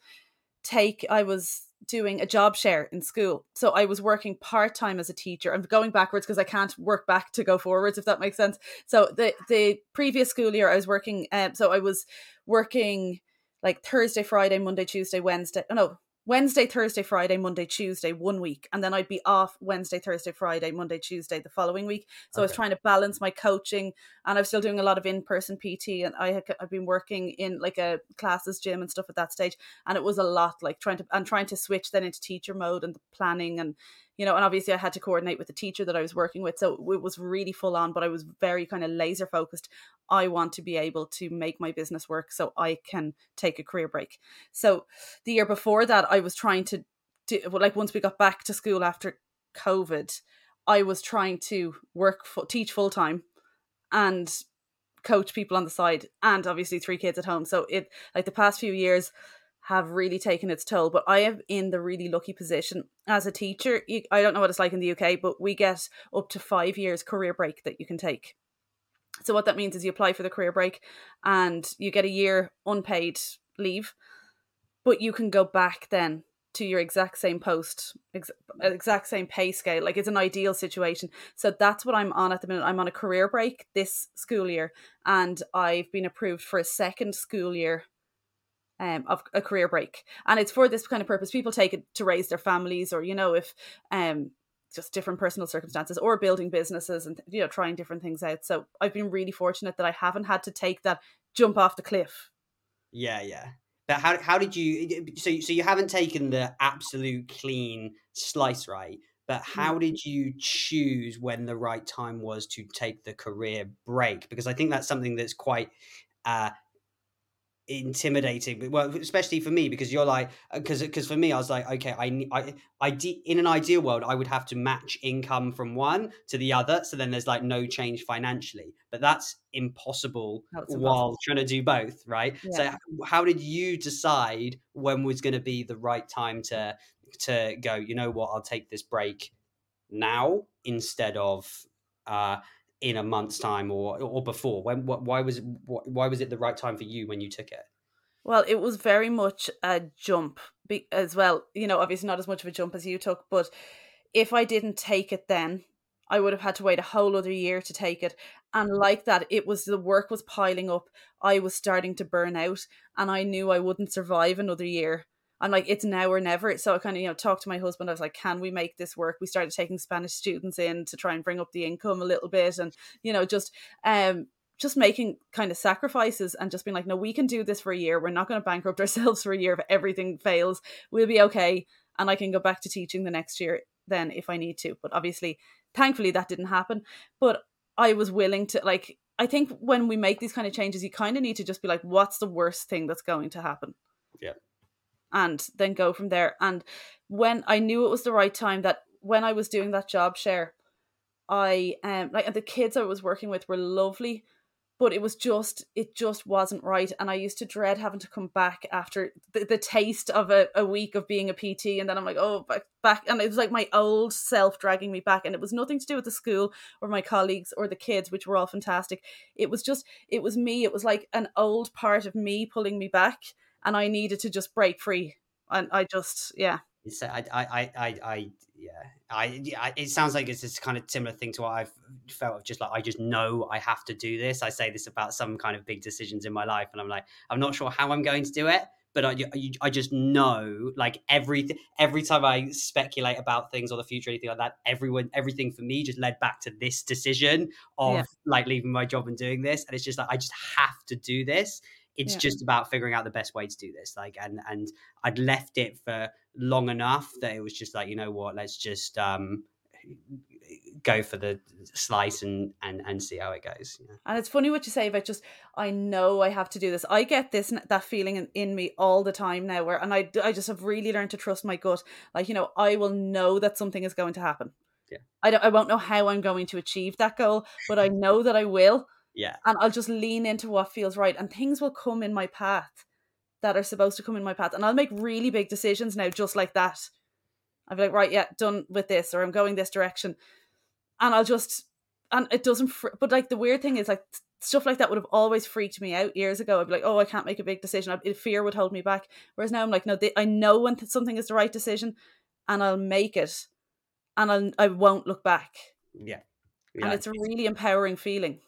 take 0.62 1.04
i 1.08 1.22
was 1.22 1.62
doing 1.86 2.20
a 2.20 2.26
job 2.26 2.54
share 2.56 2.84
in 2.92 3.02
school. 3.02 3.46
So 3.54 3.70
i 3.70 3.84
was 3.84 4.02
working 4.02 4.36
part-time 4.36 5.00
as 5.00 5.08
a 5.08 5.14
teacher. 5.14 5.52
I'm 5.52 5.62
going 5.62 5.90
backwards 5.90 6.26
because 6.26 6.38
i 6.38 6.44
can't 6.44 6.76
work 6.78 7.06
back 7.06 7.32
to 7.32 7.44
go 7.44 7.58
forwards 7.58 7.98
if 7.98 8.04
that 8.04 8.20
makes 8.20 8.36
sense. 8.36 8.58
So 8.86 9.08
the 9.16 9.34
the 9.48 9.78
previous 9.92 10.28
school 10.28 10.54
year 10.54 10.70
i 10.70 10.76
was 10.76 10.86
working 10.86 11.26
um 11.32 11.54
so 11.54 11.72
i 11.72 11.78
was 11.78 12.06
working 12.46 13.20
like 13.62 13.82
thursday 13.82 14.22
friday 14.22 14.58
monday 14.58 14.84
tuesday 14.84 15.20
wednesday 15.20 15.64
oh 15.70 15.74
no 15.74 15.98
Wednesday, 16.30 16.64
Thursday, 16.64 17.02
Friday, 17.02 17.36
Monday, 17.36 17.66
Tuesday, 17.66 18.12
one 18.12 18.40
week, 18.40 18.68
and 18.72 18.84
then 18.84 18.94
I'd 18.94 19.08
be 19.08 19.20
off 19.26 19.56
Wednesday, 19.60 19.98
Thursday, 19.98 20.30
Friday, 20.30 20.70
Monday, 20.70 21.00
Tuesday 21.00 21.40
the 21.40 21.48
following 21.48 21.86
week. 21.86 22.06
So 22.30 22.38
okay. 22.38 22.42
I 22.42 22.44
was 22.44 22.52
trying 22.52 22.70
to 22.70 22.78
balance 22.84 23.20
my 23.20 23.30
coaching, 23.30 23.92
and 24.24 24.38
I 24.38 24.40
was 24.40 24.46
still 24.46 24.60
doing 24.60 24.78
a 24.78 24.84
lot 24.84 24.96
of 24.96 25.06
in 25.06 25.24
person 25.24 25.56
PT, 25.56 26.04
and 26.04 26.14
I 26.20 26.30
had 26.30 26.44
I've 26.60 26.70
been 26.70 26.86
working 26.86 27.30
in 27.30 27.58
like 27.58 27.78
a 27.78 27.98
classes 28.16 28.60
gym 28.60 28.80
and 28.80 28.88
stuff 28.88 29.06
at 29.08 29.16
that 29.16 29.32
stage, 29.32 29.56
and 29.88 29.96
it 29.96 30.04
was 30.04 30.18
a 30.18 30.22
lot 30.22 30.62
like 30.62 30.78
trying 30.78 30.98
to 30.98 31.06
and 31.10 31.26
trying 31.26 31.46
to 31.46 31.56
switch 31.56 31.90
then 31.90 32.04
into 32.04 32.20
teacher 32.20 32.54
mode 32.54 32.84
and 32.84 32.94
the 32.94 33.00
planning 33.12 33.58
and 33.58 33.74
you 34.20 34.26
know, 34.26 34.36
and 34.36 34.44
obviously 34.44 34.74
I 34.74 34.76
had 34.76 34.92
to 34.92 35.00
coordinate 35.00 35.38
with 35.38 35.46
the 35.46 35.54
teacher 35.54 35.82
that 35.86 35.96
I 35.96 36.02
was 36.02 36.14
working 36.14 36.42
with. 36.42 36.58
So 36.58 36.74
it 36.74 37.00
was 37.00 37.16
really 37.16 37.52
full 37.52 37.74
on, 37.74 37.94
but 37.94 38.04
I 38.04 38.08
was 38.08 38.26
very 38.38 38.66
kind 38.66 38.84
of 38.84 38.90
laser 38.90 39.26
focused. 39.26 39.70
I 40.10 40.28
want 40.28 40.52
to 40.52 40.62
be 40.62 40.76
able 40.76 41.06
to 41.06 41.30
make 41.30 41.58
my 41.58 41.72
business 41.72 42.06
work 42.06 42.30
so 42.30 42.52
I 42.54 42.76
can 42.86 43.14
take 43.38 43.58
a 43.58 43.64
career 43.64 43.88
break. 43.88 44.18
So 44.52 44.84
the 45.24 45.32
year 45.32 45.46
before 45.46 45.86
that, 45.86 46.04
I 46.12 46.20
was 46.20 46.34
trying 46.34 46.64
to 46.64 46.84
do, 47.28 47.40
like, 47.50 47.74
once 47.74 47.94
we 47.94 48.00
got 48.00 48.18
back 48.18 48.44
to 48.44 48.52
school 48.52 48.84
after 48.84 49.16
COVID, 49.56 50.20
I 50.66 50.82
was 50.82 51.00
trying 51.00 51.38
to 51.44 51.76
work, 51.94 52.26
for, 52.26 52.44
teach 52.44 52.72
full 52.72 52.90
time 52.90 53.22
and 53.90 54.30
coach 55.02 55.32
people 55.32 55.56
on 55.56 55.64
the 55.64 55.70
side 55.70 56.08
and 56.22 56.46
obviously 56.46 56.78
three 56.78 56.98
kids 56.98 57.18
at 57.18 57.24
home. 57.24 57.46
So 57.46 57.64
it, 57.70 57.88
like 58.14 58.26
the 58.26 58.32
past 58.32 58.60
few 58.60 58.74
years, 58.74 59.12
have 59.70 59.92
really 59.92 60.18
taken 60.18 60.50
its 60.50 60.64
toll. 60.64 60.90
But 60.90 61.04
I 61.06 61.20
am 61.20 61.40
in 61.48 61.70
the 61.70 61.80
really 61.80 62.08
lucky 62.08 62.32
position 62.32 62.84
as 63.06 63.24
a 63.24 63.32
teacher. 63.32 63.82
I 64.10 64.20
don't 64.20 64.34
know 64.34 64.40
what 64.40 64.50
it's 64.50 64.58
like 64.58 64.72
in 64.72 64.80
the 64.80 64.90
UK, 64.90 65.20
but 65.22 65.40
we 65.40 65.54
get 65.54 65.88
up 66.14 66.28
to 66.30 66.40
five 66.40 66.76
years 66.76 67.04
career 67.04 67.32
break 67.32 67.62
that 67.62 67.78
you 67.78 67.86
can 67.86 67.96
take. 67.96 68.34
So 69.22 69.32
what 69.32 69.44
that 69.44 69.56
means 69.56 69.76
is 69.76 69.84
you 69.84 69.90
apply 69.90 70.12
for 70.12 70.24
the 70.24 70.30
career 70.30 70.50
break 70.50 70.80
and 71.24 71.64
you 71.78 71.92
get 71.92 72.04
a 72.04 72.08
year 72.08 72.50
unpaid 72.66 73.20
leave, 73.58 73.94
but 74.84 75.00
you 75.00 75.12
can 75.12 75.30
go 75.30 75.44
back 75.44 75.86
then 75.90 76.24
to 76.54 76.64
your 76.64 76.80
exact 76.80 77.18
same 77.18 77.38
post, 77.38 77.96
ex- 78.12 78.30
exact 78.60 79.06
same 79.06 79.28
pay 79.28 79.52
scale. 79.52 79.84
Like 79.84 79.96
it's 79.96 80.08
an 80.08 80.16
ideal 80.16 80.52
situation. 80.52 81.10
So 81.36 81.54
that's 81.56 81.86
what 81.86 81.94
I'm 81.94 82.12
on 82.14 82.32
at 82.32 82.40
the 82.40 82.48
minute. 82.48 82.64
I'm 82.64 82.80
on 82.80 82.88
a 82.88 82.92
career 82.92 83.28
break 83.28 83.66
this 83.72 84.08
school 84.16 84.50
year, 84.50 84.72
and 85.06 85.40
I've 85.54 85.92
been 85.92 86.06
approved 86.06 86.42
for 86.42 86.58
a 86.58 86.64
second 86.64 87.14
school 87.14 87.54
year 87.54 87.84
um, 88.80 89.04
of 89.06 89.22
a 89.32 89.42
career 89.42 89.68
break. 89.68 90.04
And 90.26 90.40
it's 90.40 90.50
for 90.50 90.68
this 90.68 90.86
kind 90.86 91.00
of 91.00 91.06
purpose. 91.06 91.30
People 91.30 91.52
take 91.52 91.74
it 91.74 91.84
to 91.94 92.04
raise 92.04 92.28
their 92.28 92.38
families, 92.38 92.92
or 92.92 93.02
you 93.02 93.14
know, 93.14 93.34
if 93.34 93.54
um, 93.92 94.32
just 94.74 94.92
different 94.92 95.20
personal 95.20 95.46
circumstances, 95.46 95.98
or 95.98 96.18
building 96.18 96.50
businesses, 96.50 97.06
and 97.06 97.20
you 97.28 97.40
know, 97.40 97.46
trying 97.46 97.76
different 97.76 98.02
things 98.02 98.22
out. 98.22 98.44
So 98.44 98.64
I've 98.80 98.94
been 98.94 99.10
really 99.10 99.32
fortunate 99.32 99.76
that 99.76 99.86
I 99.86 99.92
haven't 99.92 100.24
had 100.24 100.42
to 100.44 100.50
take 100.50 100.82
that 100.82 101.00
jump 101.34 101.58
off 101.58 101.76
the 101.76 101.82
cliff. 101.82 102.30
Yeah, 102.90 103.20
yeah. 103.20 103.50
But 103.86 103.98
how 104.00 104.20
how 104.20 104.38
did 104.38 104.56
you? 104.56 105.06
So 105.16 105.38
so 105.40 105.52
you 105.52 105.62
haven't 105.62 105.90
taken 105.90 106.30
the 106.30 106.56
absolute 106.58 107.28
clean 107.28 107.94
slice 108.14 108.66
right. 108.66 108.98
But 109.28 109.42
how 109.42 109.78
did 109.78 110.04
you 110.04 110.32
choose 110.40 111.20
when 111.20 111.46
the 111.46 111.56
right 111.56 111.86
time 111.86 112.20
was 112.20 112.48
to 112.48 112.64
take 112.74 113.04
the 113.04 113.12
career 113.12 113.70
break? 113.86 114.28
Because 114.28 114.48
I 114.48 114.54
think 114.54 114.70
that's 114.70 114.88
something 114.88 115.14
that's 115.14 115.34
quite 115.34 115.70
uh, 116.24 116.50
intimidating 117.70 118.68
well 118.72 118.92
especially 118.96 119.38
for 119.38 119.50
me 119.50 119.68
because 119.68 119.92
you're 119.92 120.04
like 120.04 120.28
because 120.52 120.82
uh, 120.82 120.86
because 120.86 121.06
for 121.06 121.16
me 121.16 121.30
i 121.30 121.36
was 121.36 121.48
like 121.48 121.70
okay 121.70 121.92
i 121.92 122.26
i 122.32 122.54
i 122.80 122.88
in 123.24 123.38
an 123.38 123.46
ideal 123.46 123.80
world 123.80 124.02
i 124.04 124.12
would 124.12 124.26
have 124.26 124.44
to 124.44 124.56
match 124.56 124.98
income 125.02 125.52
from 125.52 125.76
one 125.76 126.12
to 126.26 126.36
the 126.36 126.52
other 126.52 126.80
so 126.82 126.96
then 126.96 127.12
there's 127.12 127.28
like 127.28 127.44
no 127.44 127.64
change 127.64 128.02
financially 128.02 128.74
but 128.90 129.00
that's 129.00 129.36
impossible, 129.52 130.42
that's 130.52 130.74
impossible. 130.74 130.82
while 130.82 131.16
trying 131.22 131.36
to 131.36 131.44
do 131.44 131.62
both 131.62 132.02
right 132.08 132.36
yeah. 132.42 132.72
so 132.72 133.04
how 133.04 133.24
did 133.24 133.40
you 133.40 133.76
decide 133.76 134.56
when 134.72 135.04
was 135.04 135.20
going 135.20 135.34
to 135.34 135.40
be 135.40 135.62
the 135.62 135.76
right 135.76 136.08
time 136.08 136.42
to 136.42 136.76
to 137.20 137.56
go 137.60 137.76
you 137.76 137.94
know 137.94 138.10
what 138.10 138.30
i'll 138.34 138.42
take 138.42 138.68
this 138.68 138.82
break 138.82 139.30
now 139.92 140.42
instead 140.64 141.16
of 141.16 141.48
uh 142.08 142.38
in 142.80 142.96
a 142.96 143.02
month's 143.02 143.38
time 143.38 143.70
or 143.70 144.00
or 144.00 144.22
before? 144.22 144.62
When 144.62 144.86
what, 144.86 145.02
why 145.02 145.20
was 145.20 145.38
it, 145.38 145.44
why 145.64 146.08
was 146.08 146.20
it 146.20 146.30
the 146.30 146.38
right 146.38 146.56
time 146.56 146.76
for 146.76 146.84
you 146.84 147.06
when 147.06 147.20
you 147.20 147.30
took 147.30 147.50
it? 147.52 147.64
Well, 148.24 148.44
it 148.46 148.60
was 148.60 148.76
very 148.76 149.10
much 149.10 149.50
a 149.62 149.82
jump 149.96 150.40
as 150.92 151.16
well. 151.16 151.44
You 151.54 151.66
know, 151.66 151.78
obviously 151.78 152.06
not 152.06 152.18
as 152.18 152.28
much 152.28 152.42
of 152.42 152.48
a 152.48 152.52
jump 152.52 152.74
as 152.74 152.86
you 152.86 152.98
took, 152.98 153.24
but 153.30 153.50
if 154.12 154.32
I 154.32 154.44
didn't 154.44 154.76
take 154.76 155.12
it 155.12 155.28
then, 155.28 155.64
I 156.10 156.20
would 156.20 156.32
have 156.32 156.42
had 156.42 156.56
to 156.56 156.64
wait 156.64 156.78
a 156.78 156.82
whole 156.82 157.16
other 157.16 157.30
year 157.30 157.62
to 157.62 157.72
take 157.72 158.02
it. 158.02 158.16
And 158.52 158.76
like 158.76 159.04
that, 159.04 159.26
it 159.30 159.46
was 159.46 159.64
the 159.64 159.78
work 159.78 160.10
was 160.10 160.22
piling 160.22 160.68
up. 160.68 160.88
I 161.22 161.38
was 161.38 161.54
starting 161.54 161.94
to 161.96 162.04
burn 162.04 162.36
out, 162.36 162.66
and 162.98 163.10
I 163.10 163.22
knew 163.22 163.50
I 163.50 163.60
wouldn't 163.60 163.92
survive 163.92 164.38
another 164.38 164.64
year. 164.64 165.06
I'm 165.40 165.50
like, 165.50 165.64
it's 165.68 165.84
now 165.84 166.10
or 166.12 166.20
never. 166.20 166.56
So 166.58 166.74
I 166.74 166.78
kind 166.78 166.96
of, 166.96 167.00
you 167.00 167.08
know, 167.08 167.14
talked 167.14 167.42
to 167.42 167.48
my 167.48 167.58
husband. 167.58 167.88
I 167.88 167.92
was 167.92 168.00
like, 168.00 168.14
can 168.14 168.40
we 168.40 168.50
make 168.50 168.76
this 168.76 168.96
work? 168.96 169.16
We 169.20 169.26
started 169.26 169.52
taking 169.52 169.78
Spanish 169.78 170.12
students 170.12 170.58
in 170.58 170.84
to 170.86 170.96
try 170.96 171.14
and 171.14 171.24
bring 171.24 171.40
up 171.40 171.52
the 171.52 171.64
income 171.64 172.02
a 172.02 172.06
little 172.06 172.28
bit 172.28 172.58
and, 172.58 172.74
you 173.02 173.12
know, 173.12 173.24
just 173.24 173.52
um 173.84 174.26
just 174.58 174.76
making 174.76 175.16
kind 175.32 175.50
of 175.50 175.56
sacrifices 175.56 176.34
and 176.34 176.50
just 176.50 176.66
being 176.66 176.74
like, 176.74 176.86
no, 176.86 176.94
we 176.94 177.14
can 177.14 177.26
do 177.26 177.42
this 177.42 177.60
for 177.60 177.72
a 177.72 177.78
year. 177.78 177.98
We're 177.98 178.10
not 178.10 178.28
going 178.28 178.40
to 178.40 178.44
bankrupt 178.44 178.80
ourselves 178.80 179.22
for 179.22 179.32
a 179.32 179.38
year 179.38 179.54
if 179.54 179.64
everything 179.70 180.18
fails. 180.18 180.60
We'll 180.90 181.06
be 181.06 181.22
okay. 181.22 181.66
And 181.98 182.10
I 182.10 182.16
can 182.16 182.30
go 182.30 182.38
back 182.38 182.60
to 182.62 182.68
teaching 182.68 183.04
the 183.04 183.10
next 183.10 183.40
year 183.40 183.60
then 183.88 184.10
if 184.10 184.28
I 184.28 184.36
need 184.36 184.58
to. 184.58 184.76
But 184.82 184.92
obviously, 184.92 185.38
thankfully, 185.74 186.10
that 186.12 186.28
didn't 186.28 186.46
happen. 186.46 186.82
But 187.18 187.42
I 187.78 187.94
was 187.94 188.12
willing 188.12 188.46
to, 188.48 188.60
like, 188.62 188.98
I 189.18 189.26
think 189.26 189.50
when 189.60 189.88
we 189.88 189.96
make 189.96 190.20
these 190.20 190.32
kind 190.32 190.46
of 190.46 190.52
changes, 190.52 190.84
you 190.84 190.90
kind 190.90 191.16
of 191.16 191.22
need 191.22 191.36
to 191.36 191.44
just 191.44 191.62
be 191.62 191.68
like, 191.68 191.82
what's 191.82 192.18
the 192.18 192.28
worst 192.28 192.68
thing 192.68 192.86
that's 192.86 193.02
going 193.02 193.30
to 193.30 193.42
happen? 193.42 193.74
Yeah 194.20 194.34
and 195.12 195.46
then 195.56 195.74
go 195.74 195.92
from 195.92 196.08
there. 196.08 196.36
And 196.40 196.64
when 197.08 197.44
I 197.46 197.58
knew 197.58 197.84
it 197.86 197.90
was 197.90 198.02
the 198.02 198.12
right 198.12 198.32
time, 198.32 198.62
that 198.62 198.82
when 199.00 199.24
I 199.24 199.32
was 199.32 199.48
doing 199.48 199.70
that 199.72 199.88
job 199.88 200.16
share, 200.16 200.54
I 201.28 201.76
um 201.84 202.10
like 202.12 202.26
and 202.26 202.34
the 202.34 202.42
kids 202.42 202.76
I 202.76 202.82
was 202.82 203.02
working 203.02 203.30
with 203.30 203.48
were 203.48 203.56
lovely, 203.56 204.24
but 204.80 204.92
it 204.92 205.02
was 205.02 205.14
just 205.14 205.64
it 205.76 205.94
just 205.94 206.26
wasn't 206.26 206.64
right. 206.64 206.90
And 206.98 207.10
I 207.10 207.14
used 207.14 207.38
to 207.38 207.44
dread 207.44 207.78
having 207.78 208.00
to 208.00 208.08
come 208.08 208.28
back 208.28 208.66
after 208.72 209.12
the, 209.32 209.44
the 209.44 209.58
taste 209.58 210.10
of 210.10 210.30
a, 210.30 210.48
a 210.56 210.64
week 210.64 210.94
of 210.94 211.06
being 211.06 211.30
a 211.30 211.34
PT, 211.34 211.78
and 211.78 211.88
then 211.88 211.96
I'm 211.96 212.04
like, 212.04 212.16
oh 212.18 212.44
back 212.48 212.62
back, 212.82 213.04
and 213.08 213.20
it 213.20 213.28
was 213.28 213.36
like 213.36 213.52
my 213.52 213.68
old 213.72 214.12
self 214.12 214.58
dragging 214.58 214.90
me 214.90 215.00
back, 215.00 215.24
and 215.24 215.34
it 215.34 215.40
was 215.40 215.52
nothing 215.52 215.78
to 215.78 215.86
do 215.86 215.96
with 215.96 216.04
the 216.04 216.10
school 216.10 216.52
or 216.80 216.88
my 216.88 217.02
colleagues 217.02 217.54
or 217.56 217.68
the 217.68 217.76
kids, 217.76 218.10
which 218.10 218.26
were 218.26 218.36
all 218.36 218.46
fantastic. 218.46 219.02
It 219.36 219.50
was 219.50 219.62
just 219.62 219.86
it 220.08 220.22
was 220.22 220.36
me. 220.36 220.64
It 220.64 220.72
was 220.72 220.84
like 220.84 221.08
an 221.12 221.28
old 221.36 221.72
part 221.74 222.06
of 222.06 222.14
me 222.14 222.46
pulling 222.46 222.78
me 222.78 222.88
back 222.88 223.18
and 223.64 223.76
I 223.76 223.88
needed 223.88 224.20
to 224.20 224.30
just 224.30 224.54
break 224.54 224.80
free. 224.80 225.16
And 225.50 225.68
I 225.72 225.84
just, 225.84 226.32
yeah. 226.36 226.58
It's, 226.84 227.02
uh, 227.02 227.08
I, 227.12 227.24
I, 227.32 227.70
I, 227.76 227.98
I, 228.02 228.30
yeah, 228.56 228.70
I, 229.10 229.42
I, 229.58 229.72
it 229.76 229.90
sounds 229.90 230.14
like 230.14 230.28
it's 230.28 230.40
this 230.40 230.58
kind 230.58 230.78
of 230.78 230.84
similar 230.88 231.12
thing 231.12 231.32
to 231.32 231.42
what 231.42 231.52
I've 231.52 231.72
felt 232.08 232.36
of 232.36 232.44
just 232.44 232.60
like, 232.60 232.70
I 232.72 232.80
just 232.80 233.00
know 233.00 233.48
I 233.50 233.58
have 233.58 233.84
to 233.86 233.94
do 233.94 234.18
this. 234.18 234.42
I 234.42 234.50
say 234.50 234.70
this 234.70 234.86
about 234.86 235.12
some 235.14 235.36
kind 235.36 235.56
of 235.56 235.66
big 235.66 235.82
decisions 235.82 236.24
in 236.24 236.32
my 236.32 236.44
life, 236.44 236.68
and 236.72 236.80
I'm 236.80 236.88
like, 236.88 237.04
I'm 237.28 237.40
not 237.40 237.54
sure 237.54 237.70
how 237.70 237.90
I'm 237.90 238.02
going 238.02 238.22
to 238.24 238.30
do 238.30 238.46
it, 238.46 238.62
but 238.92 239.04
I, 239.04 239.14
I 239.60 239.70
just 239.70 239.92
know 239.92 240.72
like 240.76 241.02
everything 241.08 241.56
every 241.78 242.02
time 242.02 242.24
i 242.24 242.50
speculate 242.50 243.18
about 243.18 243.52
things 243.52 243.70
or 243.70 243.76
the 243.76 243.84
future 243.84 244.10
anything 244.10 244.28
like 244.28 244.38
that 244.38 244.56
everyone 244.66 245.10
everything 245.14 245.52
for 245.52 245.62
me 245.62 245.82
just 245.82 245.98
led 245.98 246.18
back 246.20 246.40
to 246.40 246.52
this 246.60 246.82
decision 246.82 247.50
of 247.78 247.94
yeah. 247.94 248.02
like 248.26 248.46
leaving 248.46 248.72
my 248.72 248.84
job 248.84 249.06
and 249.08 249.16
doing 249.16 249.42
this 249.42 249.64
and 249.64 249.74
it's 249.74 249.84
just 249.84 249.98
like 249.98 250.08
i 250.10 250.16
just 250.16 250.32
have 250.56 250.84
to 250.86 250.96
do 250.96 251.24
this 251.24 251.60
it's 251.96 252.14
yeah. 252.14 252.18
just 252.18 252.42
about 252.42 252.70
figuring 252.70 252.94
out 252.94 253.04
the 253.04 253.10
best 253.10 253.34
way 253.34 253.46
to 253.46 253.56
do 253.56 253.72
this 253.72 253.94
like 253.96 254.16
and 254.20 254.40
and 254.48 254.68
i'd 255.04 255.18
left 255.18 255.58
it 255.58 255.78
for 255.84 256.08
long 256.36 256.68
enough 256.68 257.12
that 257.20 257.34
it 257.34 257.40
was 257.40 257.52
just 257.52 257.74
like 257.74 257.88
you 257.88 257.96
know 257.96 258.10
what? 258.10 258.34
Let's 258.34 258.56
just 258.56 258.98
um 258.98 259.44
go 260.82 261.02
for 261.02 261.16
the 261.16 261.40
slice 261.72 262.22
and 262.22 262.52
and 262.62 262.82
and 262.86 263.02
see 263.02 263.16
how 263.16 263.30
it 263.32 263.42
goes 263.42 263.80
yeah. 263.80 263.94
and 264.04 264.18
it's 264.18 264.28
funny 264.28 264.50
what 264.50 264.66
you 264.66 264.72
say 264.72 264.88
about 264.88 265.04
just 265.04 265.22
i 265.56 265.70
know 265.70 266.20
i 266.20 266.28
have 266.28 266.50
to 266.50 266.58
do 266.58 266.70
this. 266.70 266.84
I 266.90 267.04
get 267.04 267.32
this 267.32 267.52
that 267.68 267.84
feeling 267.84 268.16
in, 268.16 268.28
in 268.34 268.54
me 268.54 268.72
all 268.76 269.02
the 269.02 269.12
time 269.12 269.46
now 269.46 269.64
where 269.64 269.82
and 269.82 269.94
i 269.94 270.10
i 270.22 270.32
just 270.32 270.48
have 270.48 270.64
really 270.64 270.92
learned 270.92 271.10
to 271.10 271.16
trust 271.16 271.44
my 271.44 271.56
gut. 271.56 271.82
Like 272.14 272.28
you 272.28 272.34
know 272.34 272.50
i 272.56 272.76
will 272.76 272.90
know 272.90 273.38
that 273.38 273.58
something 273.58 273.84
is 273.84 273.94
going 273.94 274.14
to 274.14 274.20
happen. 274.20 274.52
Yeah. 274.90 274.98
I 275.22 275.30
don't 275.30 275.44
i 275.44 275.48
won't 275.48 275.68
know 275.68 275.78
how 275.78 276.08
i'm 276.08 276.20
going 276.20 276.46
to 276.46 276.58
achieve 276.58 276.96
that 276.96 277.16
goal 277.16 277.46
but 277.68 277.78
i 277.78 277.88
know 278.04 278.22
that 278.22 278.36
i 278.36 278.44
will 278.44 278.86
yeah. 279.14 279.36
And 279.44 279.56
I'll 279.60 279.70
just 279.70 279.88
lean 279.88 280.26
into 280.26 280.48
what 280.48 280.72
feels 280.72 280.96
right 280.96 281.16
and 281.18 281.30
things 281.30 281.60
will 281.60 281.70
come 281.70 282.02
in 282.02 282.14
my 282.14 282.26
path 282.26 282.84
that 283.42 283.56
are 283.56 283.62
supposed 283.62 283.96
to 283.96 284.02
come 284.02 284.16
in 284.16 284.24
my 284.24 284.34
path. 284.34 284.52
And 284.54 284.64
I'll 284.64 284.74
make 284.74 284.90
really 284.92 285.30
big 285.30 285.48
decisions 285.48 285.96
now 285.96 286.08
just 286.08 286.36
like 286.36 286.54
that. 286.54 286.88
I'll 287.68 287.76
be 287.76 287.84
like, 287.84 287.92
right, 287.92 288.12
yeah, 288.12 288.26
done 288.36 288.66
with 288.68 288.88
this, 288.88 289.14
or 289.14 289.22
I'm 289.22 289.30
going 289.30 289.54
this 289.54 289.70
direction. 289.70 290.16
And 291.00 291.14
I'll 291.14 291.24
just, 291.24 291.64
and 292.12 292.26
it 292.30 292.42
doesn't, 292.42 292.68
fr- 292.68 292.88
but 292.98 293.12
like 293.12 293.28
the 293.28 293.36
weird 293.36 293.62
thing 293.62 293.76
is 293.76 293.88
like 293.88 294.02
stuff 294.40 294.66
like 294.66 294.78
that 294.78 294.90
would 294.90 294.98
have 294.98 295.06
always 295.12 295.46
freaked 295.46 295.80
me 295.80 295.94
out 295.94 296.16
years 296.16 296.40
ago. 296.40 296.60
I'd 296.60 296.66
be 296.66 296.72
like, 296.72 296.82
oh, 296.84 296.98
I 296.98 297.04
can't 297.04 297.26
make 297.26 297.38
a 297.38 297.44
big 297.44 297.62
decision. 297.62 297.98
I, 298.04 298.12
fear 298.12 298.42
would 298.42 298.54
hold 298.54 298.72
me 298.72 298.82
back. 298.82 299.08
Whereas 299.34 299.52
now 299.52 299.62
I'm 299.62 299.70
like, 299.70 299.86
no, 299.86 299.96
they, 299.96 300.12
I 300.16 300.24
know 300.24 300.58
when 300.60 300.76
th- 300.76 300.90
something 300.90 301.16
is 301.16 301.28
the 301.28 301.34
right 301.34 301.52
decision 301.52 301.94
and 302.48 302.62
I'll 302.62 302.76
make 302.76 303.16
it 303.16 303.46
and 304.16 304.32
I'll, 304.32 304.50
I 304.58 304.68
won't 304.68 305.06
look 305.06 305.22
back. 305.22 305.54
Yeah. 305.94 306.20
yeah. 306.74 306.84
And 306.84 306.94
it's 306.94 307.06
a 307.06 307.12
really 307.12 307.46
empowering 307.46 307.96
feeling. 307.96 308.40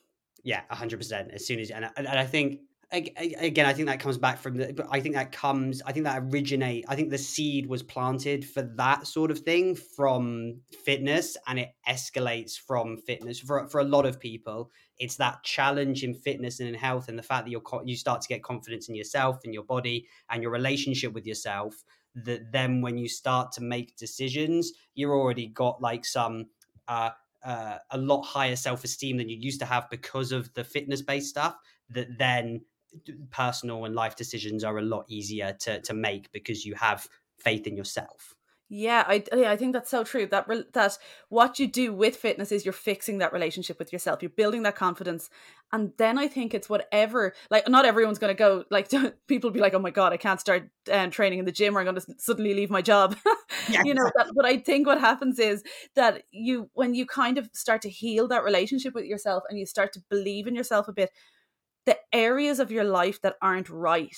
Yeah, 0.42 0.62
hundred 0.70 0.98
percent. 0.98 1.30
As 1.32 1.46
soon 1.46 1.60
as 1.60 1.70
and, 1.70 1.88
and 1.96 2.08
I 2.08 2.26
think 2.26 2.60
again, 2.92 3.64
I 3.64 3.72
think 3.72 3.88
that 3.88 4.00
comes 4.00 4.18
back 4.18 4.38
from 4.38 4.56
the. 4.56 4.86
I 4.90 5.00
think 5.00 5.14
that 5.14 5.32
comes. 5.32 5.80
I 5.86 5.92
think 5.92 6.04
that 6.04 6.22
originate. 6.22 6.84
I 6.88 6.94
think 6.94 7.10
the 7.10 7.18
seed 7.18 7.66
was 7.66 7.82
planted 7.82 8.44
for 8.44 8.62
that 8.76 9.06
sort 9.06 9.30
of 9.30 9.38
thing 9.40 9.74
from 9.74 10.60
fitness, 10.84 11.36
and 11.46 11.58
it 11.58 11.70
escalates 11.88 12.52
from 12.58 12.98
fitness 12.98 13.40
for 13.40 13.66
for 13.68 13.80
a 13.80 13.84
lot 13.84 14.04
of 14.04 14.20
people. 14.20 14.70
It's 14.98 15.16
that 15.16 15.42
challenge 15.42 16.04
in 16.04 16.14
fitness 16.14 16.60
and 16.60 16.68
in 16.68 16.74
health, 16.74 17.08
and 17.08 17.18
the 17.18 17.22
fact 17.22 17.46
that 17.46 17.50
you 17.50 17.62
you 17.84 17.96
start 17.96 18.20
to 18.22 18.28
get 18.28 18.42
confidence 18.42 18.88
in 18.88 18.94
yourself 18.94 19.40
and 19.44 19.54
your 19.54 19.64
body 19.64 20.06
and 20.30 20.42
your 20.42 20.52
relationship 20.52 21.12
with 21.12 21.26
yourself. 21.26 21.74
That 22.14 22.52
then, 22.52 22.82
when 22.82 22.98
you 22.98 23.08
start 23.08 23.52
to 23.52 23.62
make 23.62 23.96
decisions, 23.96 24.70
you're 24.94 25.14
already 25.14 25.46
got 25.46 25.80
like 25.80 26.04
some 26.04 26.48
uh, 26.86 27.10
uh, 27.44 27.78
a 27.90 27.98
lot 27.98 28.22
higher 28.22 28.56
self 28.56 28.84
esteem 28.84 29.16
than 29.16 29.28
you 29.28 29.36
used 29.36 29.60
to 29.60 29.66
have 29.66 29.90
because 29.90 30.32
of 30.32 30.52
the 30.54 30.64
fitness 30.64 31.02
based 31.02 31.28
stuff, 31.28 31.56
that 31.90 32.18
then 32.18 32.62
personal 33.30 33.84
and 33.84 33.94
life 33.94 34.16
decisions 34.16 34.64
are 34.64 34.78
a 34.78 34.82
lot 34.82 35.04
easier 35.08 35.56
to, 35.60 35.80
to 35.80 35.94
make 35.94 36.30
because 36.32 36.64
you 36.64 36.74
have 36.74 37.08
faith 37.38 37.66
in 37.66 37.76
yourself. 37.76 38.34
Yeah, 38.74 39.04
I 39.06 39.22
yeah, 39.34 39.50
I 39.50 39.56
think 39.56 39.74
that's 39.74 39.90
so 39.90 40.02
true. 40.02 40.26
That 40.26 40.48
that 40.72 40.96
what 41.28 41.58
you 41.58 41.66
do 41.66 41.92
with 41.92 42.16
fitness 42.16 42.50
is 42.50 42.64
you're 42.64 42.72
fixing 42.72 43.18
that 43.18 43.30
relationship 43.30 43.78
with 43.78 43.92
yourself. 43.92 44.22
You're 44.22 44.30
building 44.30 44.62
that 44.62 44.76
confidence, 44.76 45.28
and 45.72 45.92
then 45.96 46.18
I 46.18 46.28
think 46.28 46.52
it's 46.52 46.68
whatever. 46.68 47.32
Like, 47.50 47.68
not 47.68 47.86
everyone's 47.86 48.18
going 48.18 48.34
to 48.34 48.38
go. 48.38 48.64
Like, 48.70 48.90
people 49.26 49.50
be 49.50 49.60
like, 49.60 49.74
"Oh 49.74 49.78
my 49.78 49.90
god, 49.90 50.12
I 50.12 50.18
can't 50.18 50.40
start 50.40 50.68
um, 50.92 51.10
training 51.10 51.38
in 51.38 51.44
the 51.44 51.52
gym, 51.52 51.76
or 51.76 51.80
I'm 51.80 51.86
going 51.86 51.96
to 51.96 52.14
suddenly 52.18 52.54
leave 52.54 52.70
my 52.70 52.82
job." 52.82 53.16
Yeah. 53.68 53.82
you 53.84 53.94
know. 53.94 54.10
That, 54.16 54.32
but 54.34 54.44
I 54.44 54.58
think 54.58 54.88
what 54.88 54.98
happens 54.98 55.38
is 55.38 55.62
that 55.94 56.24
you, 56.32 56.68
when 56.72 56.94
you 56.94 57.06
kind 57.06 57.38
of 57.38 57.48
start 57.52 57.80
to 57.82 57.88
heal 57.88 58.26
that 58.28 58.42
relationship 58.42 58.92
with 58.92 59.04
yourself, 59.04 59.44
and 59.48 59.58
you 59.58 59.66
start 59.66 59.92
to 59.92 60.02
believe 60.10 60.48
in 60.48 60.56
yourself 60.56 60.88
a 60.88 60.92
bit, 60.92 61.10
the 61.86 61.96
areas 62.12 62.58
of 62.58 62.72
your 62.72 62.82
life 62.82 63.20
that 63.22 63.36
aren't 63.40 63.68
right 63.68 64.16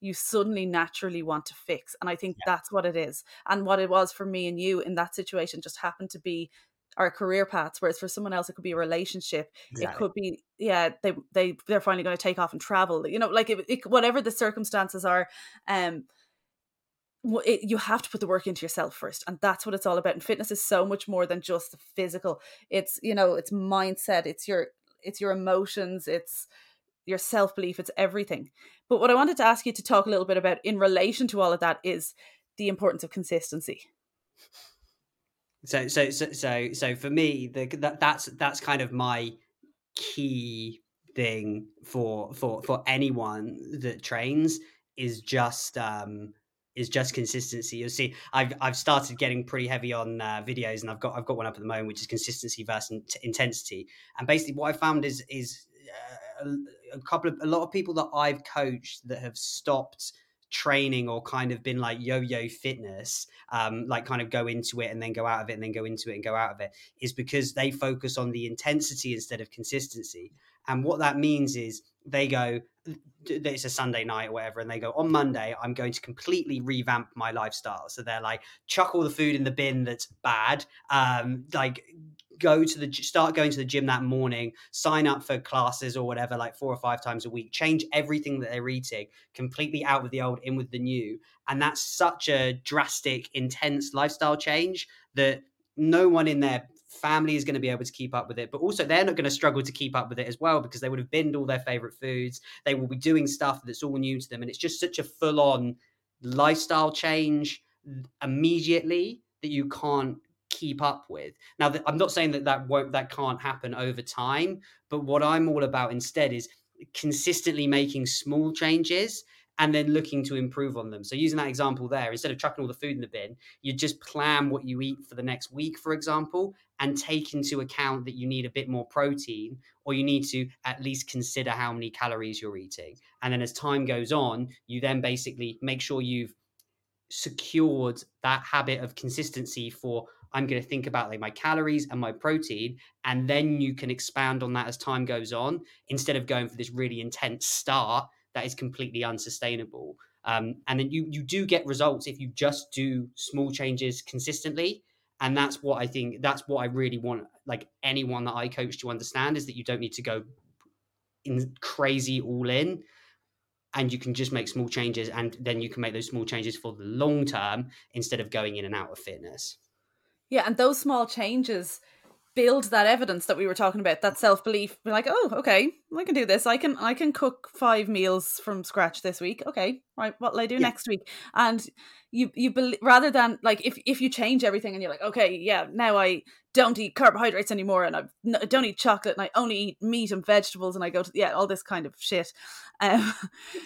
you 0.00 0.14
suddenly 0.14 0.64
naturally 0.64 1.22
want 1.22 1.46
to 1.46 1.54
fix. 1.54 1.94
And 2.00 2.08
I 2.08 2.16
think 2.16 2.36
yeah. 2.38 2.54
that's 2.54 2.72
what 2.72 2.86
it 2.86 2.96
is. 2.96 3.22
And 3.48 3.66
what 3.66 3.78
it 3.78 3.90
was 3.90 4.12
for 4.12 4.24
me 4.24 4.48
and 4.48 4.58
you 4.58 4.80
in 4.80 4.94
that 4.94 5.14
situation 5.14 5.60
just 5.60 5.80
happened 5.80 6.10
to 6.10 6.18
be 6.18 6.50
our 7.00 7.10
career 7.10 7.44
paths 7.44 7.80
whereas 7.80 7.98
for 7.98 8.08
someone 8.08 8.32
else 8.32 8.48
it 8.48 8.52
could 8.52 8.62
be 8.62 8.70
a 8.70 8.76
relationship 8.76 9.50
exactly. 9.72 9.94
it 9.94 9.98
could 9.98 10.14
be 10.14 10.42
yeah 10.58 10.90
they 11.02 11.12
they 11.32 11.56
they're 11.66 11.80
finally 11.80 12.04
going 12.04 12.16
to 12.16 12.22
take 12.22 12.38
off 12.38 12.52
and 12.52 12.60
travel 12.60 13.06
you 13.06 13.18
know 13.18 13.28
like 13.28 13.50
it, 13.50 13.64
it, 13.68 13.86
whatever 13.86 14.20
the 14.20 14.30
circumstances 14.30 15.04
are 15.04 15.28
um 15.66 16.04
it, 17.44 17.68
you 17.68 17.76
have 17.76 18.00
to 18.00 18.08
put 18.08 18.20
the 18.20 18.26
work 18.26 18.46
into 18.46 18.64
yourself 18.64 18.94
first 18.94 19.24
and 19.26 19.38
that's 19.42 19.66
what 19.66 19.74
it's 19.74 19.84
all 19.84 19.98
about 19.98 20.14
and 20.14 20.22
fitness 20.22 20.50
is 20.50 20.64
so 20.64 20.86
much 20.86 21.08
more 21.08 21.26
than 21.26 21.40
just 21.40 21.72
the 21.72 21.78
physical 21.96 22.40
it's 22.70 22.98
you 23.02 23.14
know 23.14 23.34
it's 23.34 23.50
mindset 23.50 24.26
it's 24.26 24.46
your 24.46 24.68
it's 25.02 25.20
your 25.20 25.32
emotions 25.32 26.06
it's 26.06 26.46
your 27.06 27.18
self 27.18 27.54
belief, 27.54 27.78
it's 27.78 27.90
everything. 27.96 28.50
But 28.88 29.00
what 29.00 29.10
I 29.10 29.14
wanted 29.14 29.36
to 29.38 29.44
ask 29.44 29.66
you 29.66 29.72
to 29.72 29.82
talk 29.82 30.06
a 30.06 30.10
little 30.10 30.24
bit 30.24 30.36
about 30.36 30.58
in 30.64 30.78
relation 30.78 31.26
to 31.28 31.40
all 31.40 31.52
of 31.52 31.60
that 31.60 31.80
is 31.84 32.14
the 32.56 32.68
importance 32.68 33.04
of 33.04 33.10
consistency. 33.10 33.82
So, 35.64 35.88
so, 35.88 36.10
so, 36.10 36.32
so, 36.32 36.72
so 36.72 36.94
for 36.94 37.10
me, 37.10 37.48
the, 37.48 37.66
that, 37.66 38.00
that's 38.00 38.26
that's 38.26 38.60
kind 38.60 38.80
of 38.80 38.92
my 38.92 39.32
key 39.94 40.82
thing 41.14 41.66
for 41.84 42.32
for 42.32 42.62
for 42.62 42.82
anyone 42.86 43.58
that 43.80 44.02
trains 44.02 44.58
is 44.96 45.20
just 45.20 45.76
um 45.76 46.32
is 46.76 46.88
just 46.88 47.14
consistency. 47.14 47.76
You'll 47.78 47.90
see, 47.90 48.14
I've 48.32 48.54
I've 48.60 48.76
started 48.76 49.18
getting 49.18 49.44
pretty 49.44 49.66
heavy 49.66 49.92
on 49.92 50.20
uh, 50.20 50.42
videos, 50.46 50.80
and 50.80 50.90
I've 50.90 51.00
got 51.00 51.16
I've 51.16 51.26
got 51.26 51.36
one 51.36 51.46
up 51.46 51.54
at 51.54 51.60
the 51.60 51.66
moment, 51.66 51.88
which 51.88 52.00
is 52.00 52.06
consistency 52.06 52.64
versus 52.64 53.02
intensity. 53.22 53.88
And 54.18 54.26
basically, 54.26 54.54
what 54.54 54.74
I 54.74 54.78
found 54.78 55.04
is 55.04 55.22
is 55.28 55.66
uh, 56.42 56.52
a 56.92 56.98
couple 57.00 57.30
of 57.30 57.38
a 57.42 57.46
lot 57.46 57.62
of 57.62 57.70
people 57.70 57.92
that 57.94 58.08
I've 58.14 58.42
coached 58.44 59.06
that 59.08 59.18
have 59.18 59.36
stopped 59.36 60.12
training 60.50 61.08
or 61.08 61.22
kind 61.22 61.52
of 61.52 61.62
been 61.62 61.78
like 61.78 61.98
yo-yo 62.00 62.48
fitness 62.48 63.26
um 63.52 63.86
like 63.86 64.04
kind 64.04 64.20
of 64.20 64.30
go 64.30 64.46
into 64.46 64.80
it 64.80 64.90
and 64.90 65.00
then 65.00 65.12
go 65.12 65.26
out 65.26 65.42
of 65.42 65.48
it 65.48 65.54
and 65.54 65.62
then 65.62 65.72
go 65.72 65.84
into 65.84 66.10
it 66.10 66.14
and 66.14 66.24
go 66.24 66.34
out 66.34 66.50
of 66.52 66.60
it 66.60 66.72
is 67.00 67.12
because 67.12 67.52
they 67.52 67.70
focus 67.70 68.18
on 68.18 68.30
the 68.30 68.46
intensity 68.46 69.14
instead 69.14 69.40
of 69.40 69.50
consistency. 69.50 70.32
And 70.68 70.84
what 70.84 70.98
that 70.98 71.18
means 71.18 71.56
is 71.56 71.82
they 72.04 72.26
go 72.26 72.60
it's 73.26 73.66
a 73.66 73.70
sunday 73.70 74.04
night 74.04 74.30
or 74.30 74.32
whatever 74.32 74.60
and 74.60 74.70
they 74.70 74.78
go 74.78 74.92
on 74.92 75.12
monday 75.12 75.54
i'm 75.62 75.74
going 75.74 75.92
to 75.92 76.00
completely 76.00 76.60
revamp 76.60 77.08
my 77.14 77.30
lifestyle. 77.30 77.88
So 77.88 78.02
they're 78.02 78.22
like 78.22 78.42
chuck 78.66 78.94
all 78.94 79.02
the 79.02 79.10
food 79.10 79.34
in 79.34 79.44
the 79.44 79.50
bin 79.50 79.84
that's 79.84 80.06
bad 80.22 80.64
um 80.88 81.44
like 81.52 81.84
go 82.40 82.64
to 82.64 82.78
the 82.78 82.92
start 82.92 83.34
going 83.34 83.50
to 83.50 83.56
the 83.58 83.64
gym 83.64 83.86
that 83.86 84.02
morning, 84.02 84.52
sign 84.72 85.06
up 85.06 85.22
for 85.22 85.38
classes 85.38 85.96
or 85.96 86.06
whatever, 86.06 86.36
like 86.36 86.56
four 86.56 86.72
or 86.72 86.76
five 86.76 87.02
times 87.02 87.26
a 87.26 87.30
week, 87.30 87.52
change 87.52 87.84
everything 87.92 88.40
that 88.40 88.50
they're 88.50 88.68
eating 88.68 89.06
completely 89.34 89.84
out 89.84 90.02
with 90.02 90.10
the 90.10 90.22
old, 90.22 90.40
in 90.42 90.56
with 90.56 90.70
the 90.70 90.78
new. 90.78 91.18
And 91.48 91.62
that's 91.62 91.80
such 91.80 92.28
a 92.28 92.54
drastic, 92.64 93.28
intense 93.34 93.94
lifestyle 93.94 94.36
change 94.36 94.88
that 95.14 95.42
no 95.76 96.08
one 96.08 96.26
in 96.26 96.40
their 96.40 96.68
family 96.88 97.36
is 97.36 97.44
going 97.44 97.54
to 97.54 97.60
be 97.60 97.68
able 97.68 97.84
to 97.84 97.92
keep 97.92 98.14
up 98.14 98.26
with 98.26 98.38
it. 98.38 98.50
But 98.50 98.60
also 98.60 98.84
they're 98.84 99.04
not 99.04 99.14
going 99.14 99.24
to 99.24 99.30
struggle 99.30 99.62
to 99.62 99.72
keep 99.72 99.94
up 99.94 100.08
with 100.08 100.18
it 100.18 100.26
as 100.26 100.40
well 100.40 100.60
because 100.60 100.80
they 100.80 100.88
would 100.88 100.98
have 100.98 101.10
binned 101.10 101.36
all 101.36 101.46
their 101.46 101.60
favorite 101.60 101.94
foods. 101.94 102.40
They 102.64 102.74
will 102.74 102.88
be 102.88 102.96
doing 102.96 103.26
stuff 103.26 103.60
that's 103.64 103.82
all 103.82 103.96
new 103.96 104.20
to 104.20 104.28
them. 104.28 104.42
And 104.42 104.48
it's 104.48 104.58
just 104.58 104.80
such 104.80 104.98
a 104.98 105.04
full-on 105.04 105.76
lifestyle 106.22 106.90
change 106.92 107.62
immediately 108.22 109.20
that 109.42 109.50
you 109.50 109.68
can't 109.68 110.18
keep 110.50 110.82
up 110.82 111.06
with. 111.08 111.34
Now, 111.58 111.72
I'm 111.86 111.96
not 111.96 112.12
saying 112.12 112.32
that 112.32 112.44
that 112.44 112.68
won't 112.68 112.92
that 112.92 113.10
can't 113.10 113.40
happen 113.40 113.74
over 113.74 114.02
time, 114.02 114.60
but 114.88 115.04
what 115.04 115.22
I'm 115.22 115.48
all 115.48 115.64
about 115.64 115.92
instead 115.92 116.32
is 116.32 116.48
consistently 116.94 117.66
making 117.66 118.06
small 118.06 118.52
changes 118.52 119.24
and 119.60 119.74
then 119.74 119.92
looking 119.92 120.24
to 120.24 120.36
improve 120.36 120.78
on 120.78 120.90
them. 120.90 121.04
So 121.04 121.14
using 121.14 121.36
that 121.36 121.48
example 121.48 121.86
there, 121.86 122.10
instead 122.10 122.30
of 122.30 122.38
chucking 122.38 122.62
all 122.62 122.68
the 122.68 122.72
food 122.72 122.94
in 122.94 123.02
the 123.02 123.06
bin, 123.06 123.36
you 123.60 123.74
just 123.74 124.00
plan 124.00 124.48
what 124.48 124.64
you 124.64 124.80
eat 124.80 124.96
for 125.06 125.16
the 125.16 125.22
next 125.22 125.52
week, 125.52 125.78
for 125.78 125.92
example, 125.92 126.54
and 126.78 126.96
take 126.96 127.34
into 127.34 127.60
account 127.60 128.06
that 128.06 128.14
you 128.14 128.26
need 128.26 128.46
a 128.46 128.50
bit 128.50 128.70
more 128.70 128.86
protein 128.86 129.58
or 129.84 129.92
you 129.92 130.02
need 130.02 130.24
to 130.28 130.48
at 130.64 130.82
least 130.82 131.10
consider 131.10 131.50
how 131.50 131.74
many 131.74 131.90
calories 131.90 132.40
you're 132.40 132.56
eating. 132.56 132.96
And 133.20 133.34
then 133.34 133.42
as 133.42 133.52
time 133.52 133.84
goes 133.84 134.12
on, 134.12 134.48
you 134.66 134.80
then 134.80 135.02
basically 135.02 135.58
make 135.60 135.82
sure 135.82 136.00
you've 136.00 136.32
secured 137.10 138.02
that 138.22 138.42
habit 138.50 138.80
of 138.80 138.94
consistency 138.94 139.68
for 139.68 140.06
I'm 140.32 140.46
going 140.46 140.62
to 140.62 140.68
think 140.68 140.86
about 140.86 141.10
like 141.10 141.20
my 141.20 141.30
calories 141.30 141.88
and 141.90 142.00
my 142.00 142.12
protein, 142.12 142.78
and 143.04 143.28
then 143.28 143.60
you 143.60 143.74
can 143.74 143.90
expand 143.90 144.42
on 144.42 144.52
that 144.54 144.68
as 144.68 144.76
time 144.76 145.04
goes 145.04 145.32
on 145.32 145.60
instead 145.88 146.16
of 146.16 146.26
going 146.26 146.48
for 146.48 146.56
this 146.56 146.70
really 146.70 147.00
intense 147.00 147.46
start 147.46 148.08
that 148.34 148.46
is 148.46 148.54
completely 148.54 149.02
unsustainable. 149.02 149.96
Um, 150.24 150.56
and 150.68 150.78
then 150.78 150.90
you 150.90 151.06
you 151.10 151.22
do 151.22 151.46
get 151.46 151.66
results 151.66 152.06
if 152.06 152.20
you 152.20 152.28
just 152.34 152.70
do 152.72 153.08
small 153.14 153.50
changes 153.50 154.02
consistently, 154.02 154.82
and 155.20 155.36
that's 155.36 155.62
what 155.62 155.82
I 155.82 155.86
think. 155.86 156.22
That's 156.22 156.42
what 156.46 156.58
I 156.58 156.66
really 156.66 156.98
want. 156.98 157.24
Like 157.46 157.68
anyone 157.82 158.24
that 158.24 158.34
I 158.34 158.48
coach 158.48 158.78
to 158.80 158.90
understand 158.90 159.36
is 159.36 159.46
that 159.46 159.56
you 159.56 159.64
don't 159.64 159.80
need 159.80 159.92
to 159.94 160.02
go 160.02 160.22
in 161.24 161.54
crazy 161.60 162.20
all 162.20 162.48
in 162.48 162.82
and 163.74 163.92
you 163.92 163.98
can 163.98 164.14
just 164.14 164.32
make 164.32 164.48
small 164.48 164.68
changes 164.68 165.08
and 165.10 165.36
then 165.40 165.60
you 165.60 165.68
can 165.68 165.80
make 165.80 165.92
those 165.92 166.08
small 166.08 166.24
changes 166.24 166.56
for 166.56 166.72
the 166.72 166.84
long 166.84 167.24
term 167.24 167.68
instead 167.92 168.20
of 168.20 168.30
going 168.30 168.56
in 168.56 168.64
and 168.64 168.74
out 168.74 168.90
of 168.90 168.98
fitness 168.98 169.58
yeah, 170.30 170.44
and 170.46 170.56
those 170.56 170.78
small 170.78 171.06
changes 171.06 171.80
build 172.36 172.64
that 172.64 172.86
evidence 172.86 173.26
that 173.26 173.36
we 173.36 173.46
were 173.46 173.54
talking 173.54 173.80
about, 173.80 174.00
that 174.02 174.18
self 174.18 174.44
belief. 174.44 174.78
Be 174.84 174.90
like, 174.90 175.06
oh, 175.08 175.30
okay, 175.32 175.72
I 175.96 176.04
can 176.04 176.14
do 176.14 176.24
this. 176.24 176.46
I 176.46 176.56
can 176.56 176.76
I 176.78 176.94
can 176.94 177.12
cook 177.12 177.50
five 177.54 177.88
meals 177.88 178.40
from 178.44 178.64
scratch 178.64 179.02
this 179.02 179.20
week. 179.20 179.42
Okay, 179.46 179.82
right, 179.96 180.14
what'll 180.18 180.40
I 180.40 180.46
do 180.46 180.54
yeah. 180.54 180.60
next 180.60 180.88
week? 180.88 181.00
And 181.34 181.64
you 182.10 182.30
you 182.34 182.52
believe 182.52 182.78
rather 182.82 183.10
than 183.10 183.38
like 183.42 183.66
if 183.66 183.76
if 183.86 184.00
you 184.00 184.08
change 184.08 184.44
everything 184.44 184.74
and 184.74 184.82
you're 184.82 184.92
like, 184.92 185.02
okay, 185.02 185.34
yeah, 185.34 185.66
now 185.72 185.96
I 185.98 186.22
don't 186.52 186.78
eat 186.78 186.94
carbohydrates 186.94 187.50
anymore 187.50 187.84
and 187.84 187.96
I 187.96 188.02
don't 188.46 188.64
eat 188.64 188.78
chocolate 188.78 189.16
and 189.16 189.22
I 189.22 189.30
only 189.38 189.56
eat 189.56 189.82
meat 189.82 190.10
and 190.10 190.24
vegetables 190.24 190.74
and 190.74 190.84
I 190.84 190.90
go 190.90 191.02
to 191.02 191.10
yeah 191.14 191.32
all 191.32 191.46
this 191.46 191.62
kind 191.62 191.86
of 191.86 191.94
shit. 191.98 192.32
Um, 192.82 193.12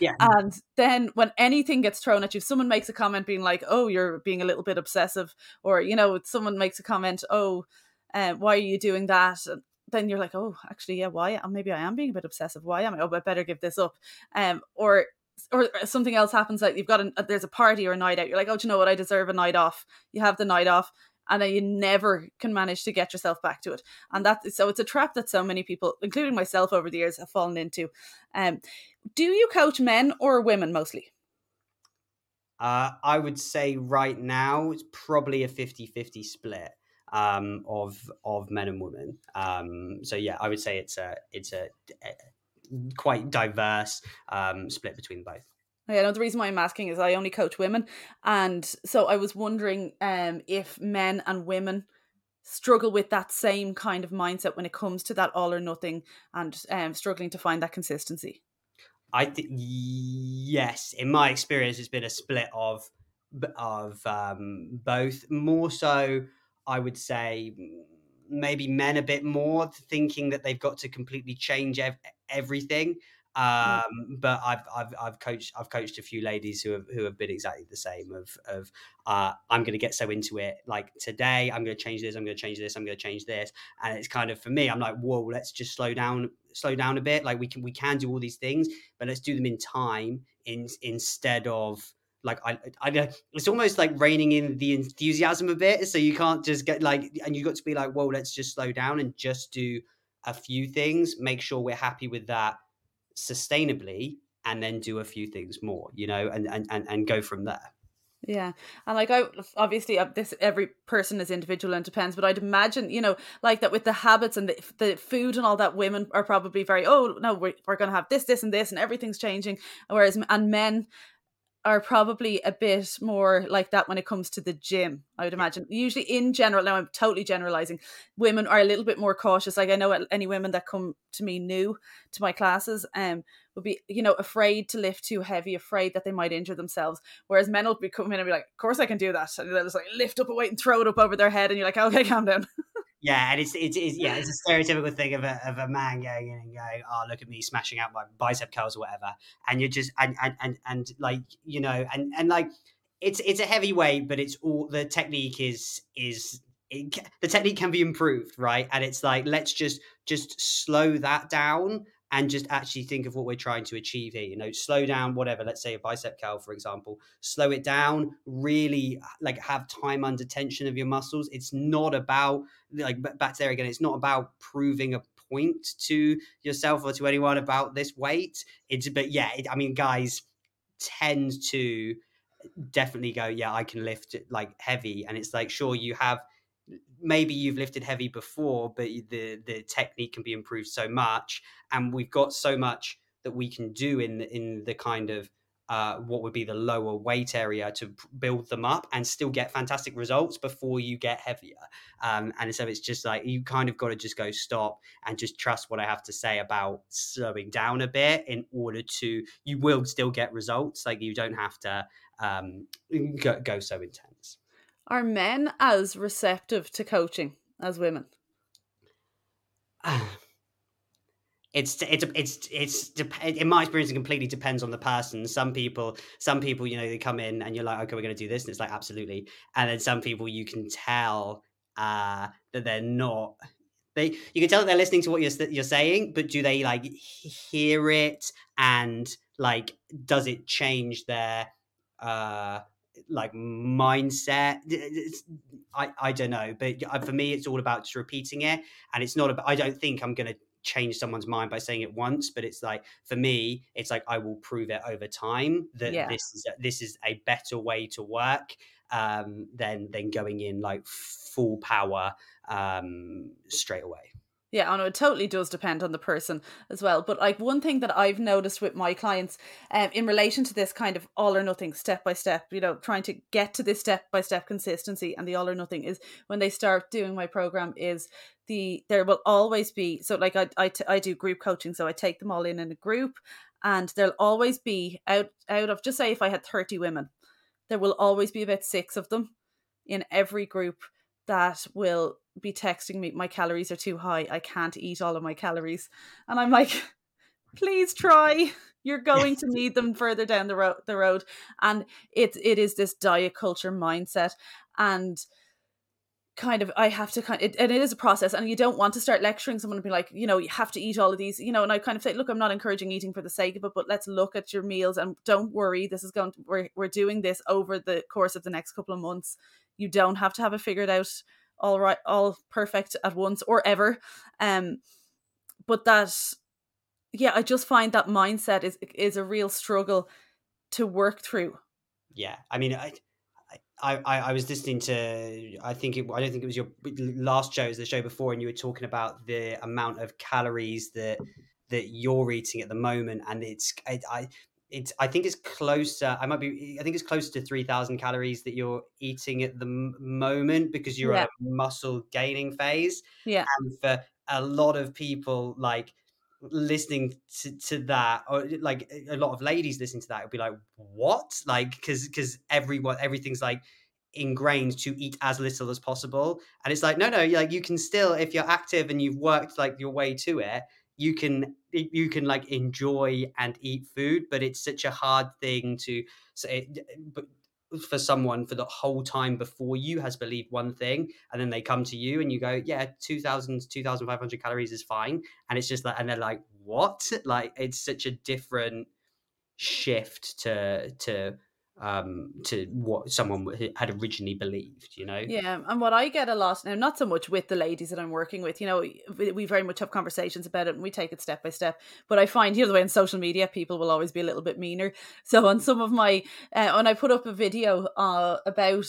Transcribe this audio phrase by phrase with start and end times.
[0.00, 0.14] yeah.
[0.18, 3.86] And then when anything gets thrown at you, someone makes a comment being like, "Oh,
[3.86, 7.64] you're being a little bit obsessive," or you know, someone makes a comment, "Oh,
[8.12, 11.36] uh, why are you doing that?" And then you're like, "Oh, actually, yeah, why?
[11.36, 12.64] Uh, maybe I am being a bit obsessive.
[12.64, 13.02] Why am I?
[13.02, 13.94] Oh, I better give this up."
[14.34, 15.06] Um, or
[15.52, 18.28] or something else happens like you've got a there's a party or a night out
[18.28, 20.44] you're like oh do you know what i deserve a night off you have the
[20.44, 20.92] night off
[21.28, 23.82] and you never can manage to get yourself back to it
[24.12, 27.18] and that so it's a trap that so many people including myself over the years
[27.18, 27.88] have fallen into
[28.34, 28.60] um
[29.14, 31.12] do you coach men or women mostly
[32.60, 36.70] uh, I would say right now it's probably a 50-50 split
[37.12, 39.18] um, of of men and women.
[39.34, 41.68] Um, so yeah, I would say it's a it's a,
[42.02, 42.10] a
[42.96, 45.42] quite diverse um, split between both.
[45.88, 47.86] Yeah, the reason why I'm asking is I only coach women,
[48.24, 51.84] and so I was wondering um, if men and women
[52.42, 56.02] struggle with that same kind of mindset when it comes to that all or nothing
[56.32, 58.42] and um, struggling to find that consistency.
[59.12, 62.88] I think yes, in my experience, it's been a split of
[63.56, 65.30] of um, both.
[65.30, 66.26] More so,
[66.66, 67.54] I would say
[68.28, 72.96] maybe men a bit more thinking that they've got to completely change ev- everything
[73.36, 77.18] Um, but I've, I've I've coached I've coached a few ladies who have who have
[77.18, 78.70] been exactly the same of of
[79.06, 82.14] uh, I'm going to get so into it like today I'm going to change this
[82.14, 83.52] I'm going to change this I'm going to change this.
[83.82, 86.96] And it's kind of for me I'm like whoa let's just slow down slow down
[86.98, 87.24] a bit.
[87.24, 88.68] Like we can we can do all these things
[88.98, 91.82] but let's do them in time in instead of
[92.22, 96.44] like I, I it's almost like reining in the enthusiasm a bit so you can't
[96.44, 99.16] just get like and you got to be like whoa let's just slow down and
[99.16, 99.80] just do
[100.24, 102.56] a few things make sure we're happy with that
[103.16, 107.22] sustainably and then do a few things more you know and and and, and go
[107.22, 107.72] from there.
[108.26, 108.52] Yeah,
[108.86, 109.24] and like I
[109.56, 113.60] obviously uh, this every person is individual and depends, but I'd imagine you know like
[113.60, 116.86] that with the habits and the, the food and all that, women are probably very
[116.86, 120.50] oh no we're we're gonna have this this and this and everything's changing, whereas and
[120.50, 120.86] men
[121.64, 125.04] are probably a bit more like that when it comes to the gym.
[125.18, 125.66] I would imagine.
[125.68, 127.80] Usually, in general, now I'm totally generalizing.
[128.16, 129.56] Women are a little bit more cautious.
[129.56, 131.76] Like I know any women that come to me new
[132.12, 133.24] to my classes, um,
[133.54, 137.00] would be you know afraid to lift too heavy, afraid that they might injure themselves.
[137.28, 139.30] Whereas men will be coming in and be like, "Of course I can do that,"
[139.38, 141.50] and they'll just like lift up a weight and throw it up over their head,
[141.50, 142.46] and you're like, "Okay, calm down."
[143.04, 146.00] Yeah, and it's, it's, it's yeah, it's a stereotypical thing of a, of a man
[146.00, 149.14] going in and going, "Oh, look at me smashing out my bicep curls or whatever,"
[149.46, 152.48] and you're just and and and, and like you know, and and like
[153.02, 156.40] it's it's a heavy weight, but it's all the technique is is
[156.70, 158.70] it, the technique can be improved, right?
[158.72, 161.84] And it's like let's just just slow that down
[162.14, 164.22] and just actually think of what we're trying to achieve here.
[164.22, 165.42] You know, slow down, whatever.
[165.42, 167.00] Let's say a bicep curl, for example.
[167.20, 168.14] Slow it down.
[168.24, 171.28] Really, like have time under tension of your muscles.
[171.32, 173.66] It's not about like back there again.
[173.66, 178.44] It's not about proving a point to yourself or to anyone about this weight.
[178.68, 180.22] It's but yeah, it, I mean, guys
[180.78, 181.96] tend to
[182.70, 186.20] definitely go, yeah, I can lift it like heavy, and it's like sure you have
[187.00, 191.92] maybe you've lifted heavy before, but the the technique can be improved so much, and
[191.92, 195.30] we've got so much that we can do in in the kind of
[195.68, 199.50] uh, what would be the lower weight area to build them up and still get
[199.50, 201.56] fantastic results before you get heavier.
[202.02, 205.18] Um, and so it's just like you kind of got to just go stop and
[205.18, 209.22] just trust what I have to say about slowing down a bit in order to
[209.44, 210.84] you will still get results.
[210.84, 211.86] Like you don't have to
[212.18, 212.66] um,
[213.20, 214.38] go, go so intense.
[214.86, 218.06] Are men as receptive to coaching as women?
[221.54, 222.90] it's it's it's it's
[223.22, 226.86] in my experience it completely depends on the person some people some people you know
[226.86, 228.72] they come in and you're like okay we're going to do this and it's like
[228.72, 231.44] absolutely and then some people you can tell
[231.76, 233.36] uh that they're not
[233.94, 236.64] they you can tell that they're listening to what you're you're saying but do they
[236.64, 241.46] like hear it and like does it change their
[242.00, 242.58] uh
[243.08, 244.58] like mindset
[245.74, 248.60] i i don't know but uh, for me it's all about just repeating it
[248.92, 251.82] and it's not about i don't think i'm going to change someone's mind by saying
[251.82, 255.68] it once but it's like for me it's like i will prove it over time
[255.74, 256.08] that yeah.
[256.08, 258.56] this is a, this is a better way to work
[258.90, 262.12] um than than going in like full power
[262.48, 264.13] um straight away
[264.54, 266.40] yeah, I know it totally does depend on the person
[266.70, 267.02] as well.
[267.02, 269.36] But like one thing that I've noticed with my clients,
[269.72, 272.76] um, in relation to this kind of all or nothing, step by step, you know,
[272.76, 275.98] trying to get to this step by step consistency and the all or nothing is
[276.28, 278.06] when they start doing my program is
[278.46, 281.88] the there will always be so like I I, t- I do group coaching, so
[281.88, 283.18] I take them all in in a group,
[283.64, 287.08] and there'll always be out out of just say if I had thirty women,
[287.68, 289.34] there will always be about six of them
[289.84, 290.76] in every group
[291.26, 294.26] that will be texting me my calories are too high.
[294.30, 295.88] I can't eat all of my calories.
[296.28, 296.82] And i'm like
[297.56, 298.52] please try.
[298.82, 301.24] You're going to need them further down the road the road.
[301.62, 304.32] And it it is this diet culture mindset
[304.76, 305.18] and
[306.36, 308.56] kind of I have to kind of, it, and it is a process and you
[308.56, 310.98] don't want to start lecturing someone and be like you know you have to eat
[310.98, 313.12] all of these you know and I kind of say look I'm not encouraging eating
[313.12, 315.86] for the sake of it but let's look at your meals and don't worry.
[315.86, 318.94] This is going to, we're, we're doing this over the course of the next couple
[318.94, 319.36] of months
[319.76, 321.08] you don't have to have it figured out
[321.58, 323.98] all right all perfect at once or ever
[324.40, 324.78] um
[325.66, 326.12] but that
[327.12, 330.08] yeah i just find that mindset is is a real struggle
[330.70, 331.56] to work through.
[332.14, 332.92] Yeah i mean i
[333.82, 337.52] I, I, was listening to I think it, I don't think it was your last
[337.52, 340.92] show, it was the show before, and you were talking about the amount of calories
[340.92, 341.18] that
[341.70, 344.28] that you're eating at the moment, and it's I, I
[344.70, 346.16] it's I think it's closer.
[346.20, 346.78] I might be.
[346.80, 350.72] I think it's closer to three thousand calories that you're eating at the m- moment
[350.72, 351.22] because you're yeah.
[351.22, 353.02] at a muscle gaining phase.
[353.24, 355.92] Yeah, and for a lot of people, like
[356.40, 360.38] listening to, to that, or like a lot of ladies listening to that, would be
[360.38, 363.62] like, "What?" Like because because everyone everything's like
[364.14, 367.76] ingrained to eat as little as possible and it's like no no like you can
[367.76, 370.62] still if you're active and you've worked like your way to it
[370.96, 375.76] you can you can like enjoy and eat food but it's such a hard thing
[375.76, 377.24] to say eh, eh, but
[377.88, 381.60] for someone for the whole time before you has believed one thing and then they
[381.60, 385.20] come to you and you go yeah 2000 2500 calories is fine
[385.50, 387.10] and it's just like and they're like what?
[387.24, 388.88] Like it's such a different
[389.56, 391.38] shift to to
[391.80, 396.34] um to what someone had originally believed you know yeah and what i get a
[396.34, 398.84] lot now not so much with the ladies that i'm working with you know
[399.18, 402.18] we very much have conversations about it and we take it step by step but
[402.18, 404.42] i find you know the way in social media people will always be a little
[404.42, 404.92] bit meaner
[405.24, 406.22] so on some of my
[406.54, 408.86] uh, when i put up a video uh, about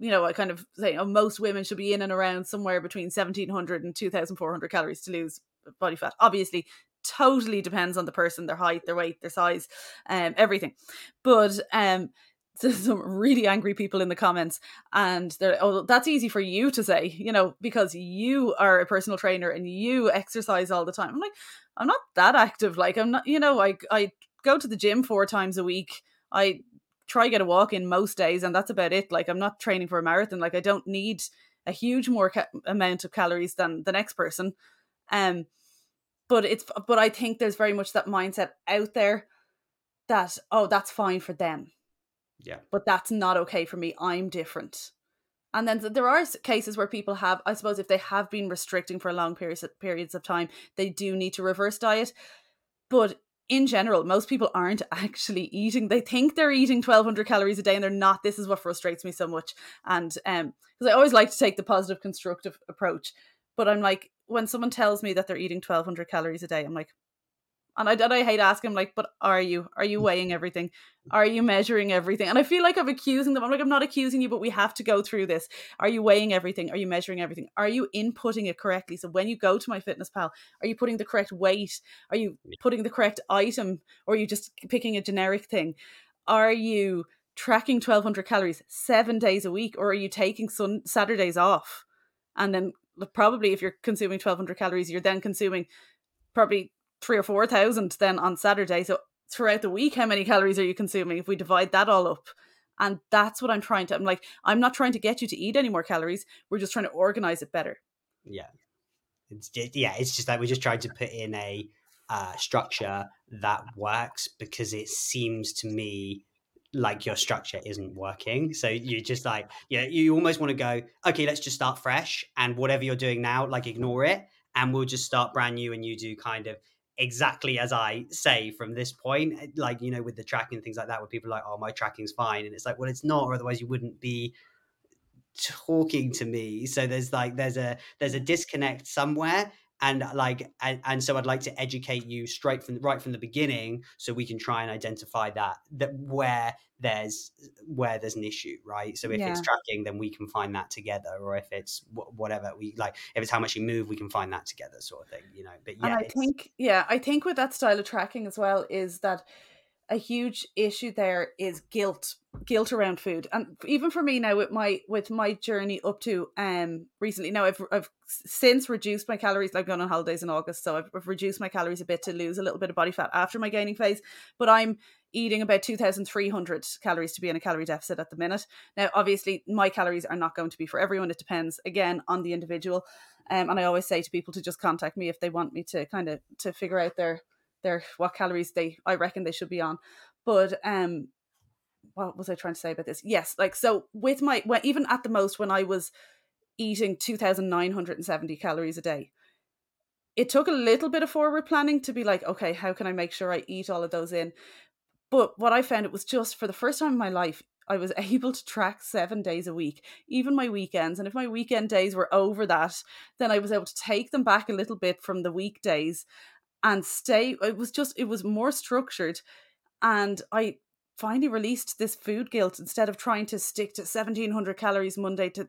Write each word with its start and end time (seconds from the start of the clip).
you 0.00 0.10
know, 0.10 0.24
I 0.24 0.32
kind 0.32 0.50
of 0.50 0.66
say 0.76 0.96
oh, 0.96 1.04
most 1.04 1.38
women 1.38 1.62
should 1.62 1.76
be 1.76 1.92
in 1.92 2.00
and 2.00 2.10
around 2.10 2.46
somewhere 2.46 2.80
between 2.80 3.10
1700 3.14 3.84
and 3.84 3.94
2400 3.94 4.70
calories 4.70 5.02
to 5.02 5.12
lose 5.12 5.40
body 5.78 5.94
fat. 5.94 6.14
Obviously, 6.18 6.66
totally 7.04 7.62
depends 7.62 7.96
on 7.96 8.04
the 8.04 8.12
person, 8.12 8.46
their 8.46 8.56
height, 8.56 8.86
their 8.86 8.94
weight, 8.94 9.20
their 9.20 9.30
size, 9.30 9.68
um, 10.08 10.34
everything. 10.36 10.74
But 11.22 11.60
um, 11.72 12.10
there's 12.62 12.78
some 12.78 13.00
really 13.00 13.46
angry 13.46 13.74
people 13.74 14.00
in 14.00 14.08
the 14.08 14.16
comments, 14.16 14.60
and 14.92 15.34
they're 15.40 15.58
oh, 15.60 15.82
that's 15.82 16.08
easy 16.08 16.28
for 16.28 16.40
you 16.40 16.70
to 16.72 16.84
say, 16.84 17.06
you 17.06 17.32
know, 17.32 17.54
because 17.60 17.94
you 17.94 18.54
are 18.58 18.80
a 18.80 18.86
personal 18.86 19.18
trainer 19.18 19.48
and 19.48 19.68
you 19.68 20.10
exercise 20.10 20.70
all 20.70 20.84
the 20.84 20.92
time. 20.92 21.10
I'm 21.14 21.20
like, 21.20 21.32
I'm 21.76 21.86
not 21.86 22.00
that 22.16 22.34
active. 22.34 22.76
Like, 22.76 22.98
I'm 22.98 23.10
not, 23.12 23.26
you 23.26 23.40
know, 23.40 23.60
I 23.60 23.76
I 23.90 24.12
go 24.42 24.58
to 24.58 24.68
the 24.68 24.76
gym 24.76 25.02
four 25.02 25.26
times 25.26 25.58
a 25.58 25.64
week. 25.64 26.02
I 26.32 26.60
try 27.06 27.28
get 27.28 27.40
a 27.40 27.44
walk 27.44 27.72
in 27.72 27.88
most 27.88 28.16
days, 28.16 28.42
and 28.42 28.54
that's 28.54 28.70
about 28.70 28.92
it. 28.92 29.10
Like, 29.10 29.28
I'm 29.28 29.38
not 29.38 29.60
training 29.60 29.88
for 29.88 29.98
a 29.98 30.02
marathon. 30.02 30.38
Like, 30.38 30.54
I 30.54 30.60
don't 30.60 30.86
need 30.86 31.22
a 31.66 31.72
huge 31.72 32.08
more 32.08 32.30
ca- 32.30 32.46
amount 32.66 33.04
of 33.04 33.12
calories 33.12 33.54
than 33.54 33.82
the 33.84 33.92
next 33.92 34.14
person. 34.14 34.52
Um, 35.10 35.46
but 36.30 36.44
it's 36.44 36.64
but 36.86 36.98
I 36.98 37.10
think 37.10 37.38
there's 37.38 37.56
very 37.56 37.74
much 37.74 37.92
that 37.92 38.06
mindset 38.06 38.50
out 38.68 38.94
there 38.94 39.26
that 40.08 40.38
oh 40.50 40.68
that's 40.68 40.90
fine 40.90 41.20
for 41.20 41.34
them. 41.34 41.72
Yeah. 42.42 42.58
But 42.70 42.86
that's 42.86 43.10
not 43.10 43.36
okay 43.36 43.66
for 43.66 43.76
me. 43.76 43.94
I'm 43.98 44.30
different. 44.30 44.92
And 45.52 45.66
then 45.66 45.80
there 45.92 46.08
are 46.08 46.24
cases 46.44 46.76
where 46.76 46.86
people 46.86 47.16
have, 47.16 47.42
I 47.44 47.54
suppose, 47.54 47.80
if 47.80 47.88
they 47.88 47.96
have 47.96 48.30
been 48.30 48.48
restricting 48.48 49.00
for 49.00 49.12
long 49.12 49.34
periods 49.34 49.64
periods 49.80 50.14
of 50.14 50.22
time, 50.22 50.48
they 50.76 50.88
do 50.88 51.16
need 51.16 51.34
to 51.34 51.42
reverse 51.42 51.76
diet. 51.78 52.12
But 52.88 53.20
in 53.48 53.66
general, 53.66 54.04
most 54.04 54.28
people 54.28 54.52
aren't 54.54 54.82
actually 54.92 55.46
eating. 55.46 55.88
They 55.88 56.00
think 56.00 56.36
they're 56.36 56.52
eating 56.52 56.78
1200 56.78 57.26
calories 57.26 57.58
a 57.58 57.62
day 57.64 57.74
and 57.74 57.82
they're 57.82 57.90
not. 57.90 58.22
This 58.22 58.38
is 58.38 58.46
what 58.46 58.60
frustrates 58.60 59.04
me 59.04 59.10
so 59.10 59.26
much. 59.26 59.54
And 59.84 60.16
um 60.24 60.54
because 60.78 60.92
I 60.92 60.94
always 60.94 61.12
like 61.12 61.32
to 61.32 61.38
take 61.38 61.56
the 61.56 61.64
positive 61.64 62.00
constructive 62.00 62.56
approach, 62.68 63.12
but 63.56 63.68
I'm 63.68 63.80
like 63.80 64.12
when 64.30 64.46
someone 64.46 64.70
tells 64.70 65.02
me 65.02 65.12
that 65.14 65.26
they're 65.26 65.36
eating 65.36 65.58
1200 65.58 66.08
calories 66.08 66.42
a 66.42 66.48
day, 66.48 66.64
I'm 66.64 66.74
like, 66.74 66.94
and 67.76 67.88
I, 67.88 67.92
and 67.92 68.12
I 68.12 68.24
hate 68.24 68.40
asking, 68.40 68.74
like, 68.74 68.94
but 68.94 69.10
are 69.20 69.40
you? 69.40 69.68
Are 69.76 69.84
you 69.84 70.00
weighing 70.08 70.32
everything? 70.32 70.70
Are 71.10 71.24
you 71.26 71.42
measuring 71.42 71.92
everything? 71.92 72.28
And 72.28 72.38
I 72.38 72.42
feel 72.42 72.62
like 72.62 72.76
I'm 72.76 72.88
accusing 72.88 73.34
them. 73.34 73.42
I'm 73.42 73.50
like, 73.50 73.60
I'm 73.60 73.68
not 73.68 73.82
accusing 73.82 74.20
you, 74.20 74.28
but 74.28 74.40
we 74.40 74.50
have 74.50 74.74
to 74.74 74.82
go 74.82 75.02
through 75.02 75.26
this. 75.26 75.48
Are 75.78 75.88
you 75.88 76.02
weighing 76.02 76.32
everything? 76.32 76.70
Are 76.70 76.76
you 76.76 76.86
measuring 76.86 77.20
everything? 77.20 77.48
Are 77.56 77.68
you 77.68 77.88
inputting 77.94 78.48
it 78.48 78.58
correctly? 78.58 78.96
So 78.96 79.08
when 79.08 79.28
you 79.28 79.36
go 79.36 79.58
to 79.58 79.70
my 79.70 79.80
fitness 79.80 80.10
pal, 80.10 80.32
are 80.60 80.66
you 80.66 80.76
putting 80.76 80.98
the 80.98 81.04
correct 81.04 81.32
weight? 81.32 81.80
Are 82.10 82.16
you 82.16 82.38
putting 82.60 82.82
the 82.82 82.90
correct 82.90 83.20
item? 83.30 83.80
Or 84.06 84.14
are 84.14 84.16
you 84.18 84.26
just 84.26 84.52
picking 84.68 84.96
a 84.96 85.02
generic 85.02 85.46
thing? 85.46 85.74
Are 86.26 86.52
you 86.52 87.06
tracking 87.34 87.76
1200 87.76 88.26
calories 88.26 88.62
seven 88.68 89.18
days 89.18 89.44
a 89.44 89.50
week? 89.50 89.74
Or 89.78 89.88
are 89.88 89.94
you 89.94 90.08
taking 90.08 90.48
sun 90.48 90.82
Saturdays 90.84 91.36
off? 91.38 91.84
And 92.36 92.54
then 92.54 92.72
probably 93.12 93.52
if 93.52 93.62
you're 93.62 93.76
consuming 93.82 94.16
1200 94.16 94.56
calories, 94.56 94.90
you're 94.90 95.00
then 95.00 95.20
consuming 95.20 95.66
probably 96.34 96.72
three 97.00 97.16
or 97.16 97.22
4,000 97.22 97.96
then 97.98 98.18
on 98.18 98.36
Saturday. 98.36 98.84
So 98.84 98.98
throughout 99.30 99.62
the 99.62 99.70
week, 99.70 99.94
how 99.94 100.06
many 100.06 100.24
calories 100.24 100.58
are 100.58 100.64
you 100.64 100.74
consuming 100.74 101.18
if 101.18 101.28
we 101.28 101.36
divide 101.36 101.72
that 101.72 101.88
all 101.88 102.06
up? 102.06 102.28
And 102.78 103.00
that's 103.10 103.42
what 103.42 103.50
I'm 103.50 103.60
trying 103.60 103.86
to, 103.88 103.94
I'm 103.94 104.04
like, 104.04 104.24
I'm 104.44 104.60
not 104.60 104.74
trying 104.74 104.92
to 104.92 104.98
get 104.98 105.20
you 105.20 105.28
to 105.28 105.36
eat 105.36 105.56
any 105.56 105.68
more 105.68 105.82
calories. 105.82 106.24
We're 106.48 106.58
just 106.58 106.72
trying 106.72 106.86
to 106.86 106.90
organize 106.90 107.42
it 107.42 107.52
better. 107.52 107.78
Yeah. 108.24 108.46
It's 109.30 109.48
just, 109.48 109.76
yeah, 109.76 109.94
it's 109.98 110.16
just 110.16 110.28
like 110.28 110.40
we're 110.40 110.46
just 110.46 110.62
trying 110.62 110.80
to 110.80 110.88
put 110.88 111.10
in 111.10 111.34
a 111.34 111.68
uh, 112.08 112.34
structure 112.36 113.08
that 113.30 113.62
works 113.76 114.28
because 114.28 114.72
it 114.72 114.88
seems 114.88 115.52
to 115.52 115.68
me 115.68 116.24
like 116.72 117.04
your 117.04 117.16
structure 117.16 117.60
isn't 117.64 117.94
working. 117.94 118.54
So 118.54 118.68
you 118.68 119.00
just 119.00 119.24
like, 119.24 119.50
yeah, 119.68 119.82
you 119.82 120.14
almost 120.14 120.40
want 120.40 120.50
to 120.50 120.54
go, 120.54 120.82
okay, 121.06 121.26
let's 121.26 121.40
just 121.40 121.56
start 121.56 121.78
fresh 121.78 122.24
and 122.36 122.56
whatever 122.56 122.84
you're 122.84 122.96
doing 122.96 123.20
now, 123.20 123.46
like 123.46 123.66
ignore 123.66 124.04
it 124.04 124.24
and 124.54 124.72
we'll 124.72 124.84
just 124.84 125.04
start 125.04 125.32
brand 125.32 125.56
new 125.56 125.72
and 125.72 125.84
you 125.84 125.96
do 125.96 126.16
kind 126.16 126.46
of 126.46 126.56
exactly 126.98 127.58
as 127.58 127.72
I 127.72 128.04
say 128.10 128.50
from 128.52 128.74
this 128.74 128.92
point, 128.92 129.38
eh, 129.40 129.46
like, 129.56 129.80
you 129.80 129.90
know, 129.90 130.02
with 130.02 130.16
the 130.16 130.24
tracking 130.24 130.56
and 130.56 130.64
things 130.64 130.76
like 130.76 130.88
that, 130.88 131.00
where 131.00 131.08
people 131.08 131.30
are 131.30 131.36
like, 131.36 131.44
oh, 131.46 131.58
my 131.58 131.70
tracking's 131.70 132.12
fine. 132.12 132.44
And 132.44 132.54
it's 132.54 132.66
like, 132.66 132.78
well, 132.78 132.90
it's 132.90 133.04
not, 133.04 133.24
or 133.24 133.34
otherwise 133.34 133.60
you 133.60 133.66
wouldn't 133.66 134.00
be 134.00 134.34
talking 135.40 136.12
to 136.12 136.24
me. 136.24 136.66
So 136.66 136.86
there's 136.86 137.12
like, 137.12 137.36
there's 137.36 137.56
a, 137.56 137.78
there's 137.98 138.14
a 138.14 138.20
disconnect 138.20 138.86
somewhere 138.86 139.50
and 139.80 140.04
like 140.14 140.50
and, 140.60 140.80
and, 140.84 141.02
so 141.02 141.16
i'd 141.16 141.26
like 141.26 141.40
to 141.40 141.60
educate 141.60 142.06
you 142.06 142.26
straight 142.26 142.62
from 142.62 142.78
right 142.80 143.00
from 143.00 143.12
the 143.12 143.18
beginning 143.18 143.82
so 143.96 144.12
we 144.12 144.26
can 144.26 144.38
try 144.38 144.62
and 144.62 144.70
identify 144.70 145.30
that 145.30 145.56
that 145.72 145.94
where 145.94 146.54
there's 146.80 147.32
where 147.66 147.98
there's 147.98 148.16
an 148.16 148.24
issue 148.24 148.56
right 148.64 148.96
so 148.96 149.10
if 149.10 149.18
yeah. 149.18 149.30
it's 149.30 149.40
tracking 149.40 149.84
then 149.84 149.98
we 149.98 150.10
can 150.10 150.26
find 150.26 150.54
that 150.54 150.70
together 150.70 151.10
or 151.20 151.36
if 151.36 151.48
it's 151.52 151.84
whatever 151.92 152.52
we 152.58 152.74
like 152.76 152.96
if 153.14 153.22
it's 153.22 153.30
how 153.30 153.40
much 153.40 153.54
you 153.54 153.62
move 153.62 153.88
we 153.88 153.96
can 153.96 154.08
find 154.08 154.32
that 154.32 154.46
together 154.46 154.76
sort 154.80 155.02
of 155.02 155.08
thing 155.08 155.22
you 155.34 155.44
know 155.44 155.50
but 155.64 155.74
yeah 155.78 155.86
and 155.86 155.94
i 155.94 156.02
think 156.02 156.50
yeah 156.58 156.84
i 156.88 156.98
think 156.98 157.24
with 157.24 157.36
that 157.36 157.52
style 157.52 157.78
of 157.78 157.84
tracking 157.84 158.26
as 158.26 158.38
well 158.38 158.64
is 158.70 159.00
that 159.00 159.22
a 159.90 159.96
huge 159.96 160.46
issue 160.56 160.92
there 160.92 161.30
is 161.38 161.60
guilt 161.70 162.14
guilt 162.46 162.72
around 162.72 163.00
food. 163.00 163.26
And 163.32 163.56
even 163.66 163.90
for 163.90 164.02
me 164.02 164.20
now 164.20 164.36
with 164.36 164.52
my 164.52 164.80
with 164.88 165.10
my 165.10 165.34
journey 165.34 165.80
up 165.82 166.00
to 166.02 166.28
um 166.36 166.86
recently 167.00 167.30
now 167.32 167.44
i've, 167.44 167.60
I've 167.72 167.90
since 168.06 168.68
reduced 168.68 169.08
my 169.08 169.16
calories 169.16 169.54
i've 169.54 169.66
gone 169.66 169.80
on 169.80 169.88
holidays 169.88 170.22
in 170.22 170.30
august 170.30 170.64
so 170.64 170.76
I've, 170.76 170.90
I've 170.94 171.08
reduced 171.08 171.40
my 171.40 171.48
calories 171.48 171.80
a 171.80 171.84
bit 171.84 172.02
to 172.04 172.12
lose 172.12 172.38
a 172.38 172.42
little 172.42 172.58
bit 172.58 172.70
of 172.70 172.76
body 172.76 172.92
fat 172.92 173.10
after 173.12 173.38
my 173.38 173.48
gaining 173.48 173.74
phase 173.74 174.00
but 174.38 174.48
i'm 174.48 174.78
eating 175.12 175.42
about 175.42 175.62
2300 175.62 176.66
calories 176.82 177.12
to 177.12 177.20
be 177.20 177.28
in 177.28 177.36
a 177.36 177.40
calorie 177.40 177.64
deficit 177.64 177.98
at 177.98 178.10
the 178.10 178.16
minute. 178.16 178.46
Now 178.76 178.90
obviously 178.94 179.42
my 179.46 179.68
calories 179.68 180.04
are 180.04 180.16
not 180.16 180.34
going 180.34 180.50
to 180.50 180.58
be 180.58 180.66
for 180.66 180.80
everyone. 180.80 181.10
It 181.10 181.18
depends 181.18 181.60
again 181.66 182.02
on 182.08 182.22
the 182.22 182.32
individual. 182.32 182.84
Um, 183.30 183.48
and 183.48 183.60
i 183.60 183.64
always 183.64 183.86
say 183.86 184.02
to 184.02 184.10
people 184.10 184.32
to 184.34 184.42
just 184.42 184.60
contact 184.60 184.96
me 184.96 185.08
if 185.08 185.20
they 185.20 185.30
want 185.30 185.52
me 185.52 185.62
to 185.64 185.86
kind 185.86 186.08
of 186.08 186.20
to 186.38 186.52
figure 186.52 186.80
out 186.80 186.96
their 186.96 187.20
their 187.62 187.82
what 187.96 188.14
calories 188.14 188.52
they 188.52 188.78
I 188.86 188.94
reckon 188.94 189.24
they 189.24 189.32
should 189.32 189.50
be 189.50 189.60
on. 189.60 189.78
But 190.24 190.58
um 190.64 191.08
what 191.94 192.16
was 192.16 192.28
I 192.28 192.34
trying 192.34 192.54
to 192.54 192.60
say 192.60 192.72
about 192.72 192.86
this? 192.86 193.02
Yes, 193.04 193.34
like 193.38 193.54
so 193.54 193.84
with 193.92 194.22
my 194.22 194.42
when 194.44 194.60
even 194.64 194.86
at 194.88 195.02
the 195.02 195.08
most 195.08 195.38
when 195.38 195.50
I 195.50 195.62
was 195.62 195.90
eating 196.58 196.96
2970 196.96 198.36
calories 198.36 198.76
a 198.76 198.82
day 198.82 199.10
it 200.16 200.28
took 200.28 200.48
a 200.48 200.52
little 200.52 200.90
bit 200.90 201.02
of 201.02 201.08
forward 201.10 201.46
planning 201.46 201.80
to 201.80 201.92
be 201.92 202.04
like 202.04 202.22
okay 202.24 202.52
how 202.52 202.72
can 202.72 202.86
i 202.86 202.92
make 202.92 203.12
sure 203.12 203.32
i 203.32 203.42
eat 203.46 203.70
all 203.70 203.82
of 203.82 203.90
those 203.90 204.12
in 204.12 204.32
but 205.10 205.38
what 205.38 205.52
i 205.52 205.62
found 205.62 205.86
it 205.86 205.92
was 205.92 206.04
just 206.04 206.36
for 206.36 206.46
the 206.46 206.52
first 206.52 206.78
time 206.78 206.92
in 206.92 206.98
my 206.98 207.08
life 207.08 207.42
i 207.68 207.76
was 207.76 207.92
able 207.96 208.32
to 208.32 208.44
track 208.44 208.82
seven 208.82 209.22
days 209.22 209.46
a 209.46 209.54
week 209.54 209.82
even 210.08 210.36
my 210.36 210.48
weekends 210.48 210.98
and 210.98 211.08
if 211.08 211.14
my 211.14 211.26
weekend 211.26 211.68
days 211.68 211.94
were 211.94 212.12
over 212.12 212.46
that 212.46 212.82
then 213.18 213.30
i 213.30 213.38
was 213.38 213.52
able 213.52 213.64
to 213.64 213.74
take 213.74 214.10
them 214.10 214.22
back 214.22 214.48
a 214.48 214.54
little 214.54 214.76
bit 214.76 215.02
from 215.02 215.22
the 215.22 215.32
weekdays 215.32 216.04
and 216.62 216.84
stay 216.84 217.36
it 217.42 217.56
was 217.56 217.70
just 217.70 217.92
it 217.96 218.04
was 218.04 218.24
more 218.24 218.52
structured 218.52 219.20
and 219.82 220.22
i 220.32 220.56
finally 220.96 221.28
released 221.28 221.78
this 221.78 221.94
food 221.94 222.30
guilt 222.30 222.58
instead 222.58 222.88
of 222.88 222.96
trying 222.96 223.26
to 223.26 223.38
stick 223.38 223.72
to 223.74 223.82
1700 223.82 224.56
calories 224.56 224.98
monday 224.98 225.28
to 225.28 225.48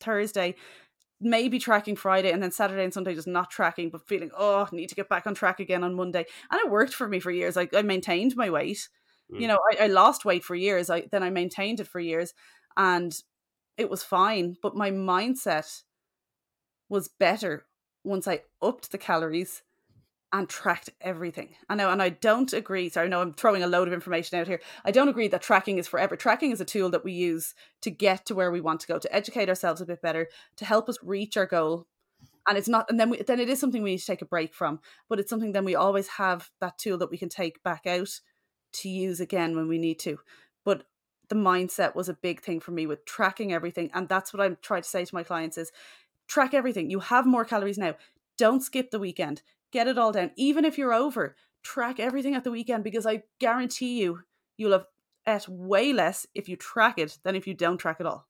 thursday 0.00 0.54
maybe 1.20 1.58
tracking 1.58 1.96
friday 1.96 2.30
and 2.30 2.42
then 2.42 2.50
saturday 2.50 2.84
and 2.84 2.94
sunday 2.94 3.14
just 3.14 3.28
not 3.28 3.50
tracking 3.50 3.90
but 3.90 4.06
feeling 4.06 4.30
oh 4.36 4.68
I 4.70 4.76
need 4.76 4.88
to 4.88 4.94
get 4.94 5.08
back 5.08 5.26
on 5.26 5.34
track 5.34 5.60
again 5.60 5.84
on 5.84 5.94
monday 5.94 6.24
and 6.50 6.60
it 6.60 6.70
worked 6.70 6.94
for 6.94 7.08
me 7.08 7.20
for 7.20 7.30
years 7.30 7.56
i, 7.56 7.68
I 7.72 7.82
maintained 7.82 8.36
my 8.36 8.50
weight 8.50 8.88
mm. 9.32 9.40
you 9.40 9.48
know 9.48 9.58
I, 9.72 9.84
I 9.84 9.86
lost 9.88 10.24
weight 10.24 10.44
for 10.44 10.54
years 10.54 10.90
i 10.90 11.02
then 11.10 11.22
i 11.22 11.30
maintained 11.30 11.80
it 11.80 11.88
for 11.88 12.00
years 12.00 12.34
and 12.76 13.12
it 13.76 13.90
was 13.90 14.02
fine 14.02 14.56
but 14.62 14.76
my 14.76 14.90
mindset 14.90 15.82
was 16.88 17.08
better 17.08 17.64
once 18.04 18.26
i 18.26 18.42
upped 18.60 18.90
the 18.90 18.98
calories 18.98 19.62
and 20.32 20.48
tracked 20.48 20.90
everything. 21.00 21.54
I 21.68 21.74
know, 21.74 21.90
and 21.90 22.02
I 22.02 22.08
don't 22.08 22.52
agree. 22.52 22.88
Sorry, 22.88 23.08
no, 23.08 23.20
I'm 23.20 23.34
throwing 23.34 23.62
a 23.62 23.66
load 23.66 23.86
of 23.86 23.94
information 23.94 24.38
out 24.38 24.46
here. 24.46 24.60
I 24.84 24.90
don't 24.90 25.08
agree 25.08 25.28
that 25.28 25.42
tracking 25.42 25.78
is 25.78 25.86
forever. 25.86 26.16
Tracking 26.16 26.52
is 26.52 26.60
a 26.60 26.64
tool 26.64 26.88
that 26.90 27.04
we 27.04 27.12
use 27.12 27.54
to 27.82 27.90
get 27.90 28.24
to 28.26 28.34
where 28.34 28.50
we 28.50 28.60
want 28.60 28.80
to 28.80 28.86
go, 28.86 28.98
to 28.98 29.14
educate 29.14 29.48
ourselves 29.48 29.80
a 29.80 29.86
bit 29.86 30.00
better, 30.00 30.28
to 30.56 30.64
help 30.64 30.88
us 30.88 30.98
reach 31.02 31.36
our 31.36 31.46
goal. 31.46 31.86
and 32.48 32.56
it's 32.58 32.68
not 32.68 32.90
and 32.90 32.98
then 32.98 33.10
we, 33.10 33.22
then 33.22 33.40
it 33.40 33.48
is 33.48 33.60
something 33.60 33.82
we 33.82 33.92
need 33.92 33.98
to 33.98 34.06
take 34.06 34.22
a 34.22 34.26
break 34.26 34.52
from 34.54 34.80
but 35.08 35.20
it's 35.20 35.30
something 35.30 35.52
then 35.52 35.64
we 35.64 35.76
always 35.76 36.08
have 36.08 36.50
that 36.60 36.76
tool 36.78 36.98
that 36.98 37.10
we 37.10 37.18
can 37.18 37.28
take 37.28 37.62
back 37.62 37.86
out 37.86 38.20
to 38.72 38.88
use 38.88 39.20
again 39.20 39.54
when 39.54 39.68
we 39.68 39.78
need 39.78 39.98
to 39.98 40.18
but 40.64 40.84
the 41.28 41.36
mindset 41.36 41.94
was 41.94 42.08
a 42.08 42.14
big 42.14 42.40
thing 42.40 42.58
for 42.60 42.72
me 42.72 42.86
with 42.86 43.04
tracking 43.04 43.52
everything 43.52 43.90
and 43.94 44.08
that's 44.08 44.32
what 44.32 44.40
i'm 44.40 44.56
trying 44.60 44.82
to 44.82 44.88
say 44.88 45.04
to 45.04 45.14
my 45.14 45.22
clients 45.22 45.56
is 45.56 45.70
track 46.26 46.52
everything 46.54 46.90
you 46.90 47.00
have 47.00 47.26
more 47.26 47.44
calories 47.44 47.78
now 47.78 47.94
don't 48.36 48.62
skip 48.62 48.90
the 48.90 48.98
weekend 48.98 49.42
get 49.72 49.88
it 49.88 49.98
all 49.98 50.12
down 50.12 50.30
even 50.36 50.64
if 50.64 50.78
you're 50.78 50.92
over 50.92 51.36
track 51.62 51.98
everything 52.00 52.34
at 52.34 52.44
the 52.44 52.50
weekend 52.50 52.84
because 52.84 53.06
i 53.06 53.22
guarantee 53.38 54.00
you 54.00 54.20
you'll 54.56 54.72
have 54.72 54.86
ate 55.26 55.48
way 55.48 55.92
less 55.92 56.26
if 56.34 56.48
you 56.48 56.56
track 56.56 56.98
it 56.98 57.18
than 57.24 57.36
if 57.36 57.46
you 57.46 57.54
don't 57.54 57.78
track 57.78 57.98
it 58.00 58.06
all 58.06 58.28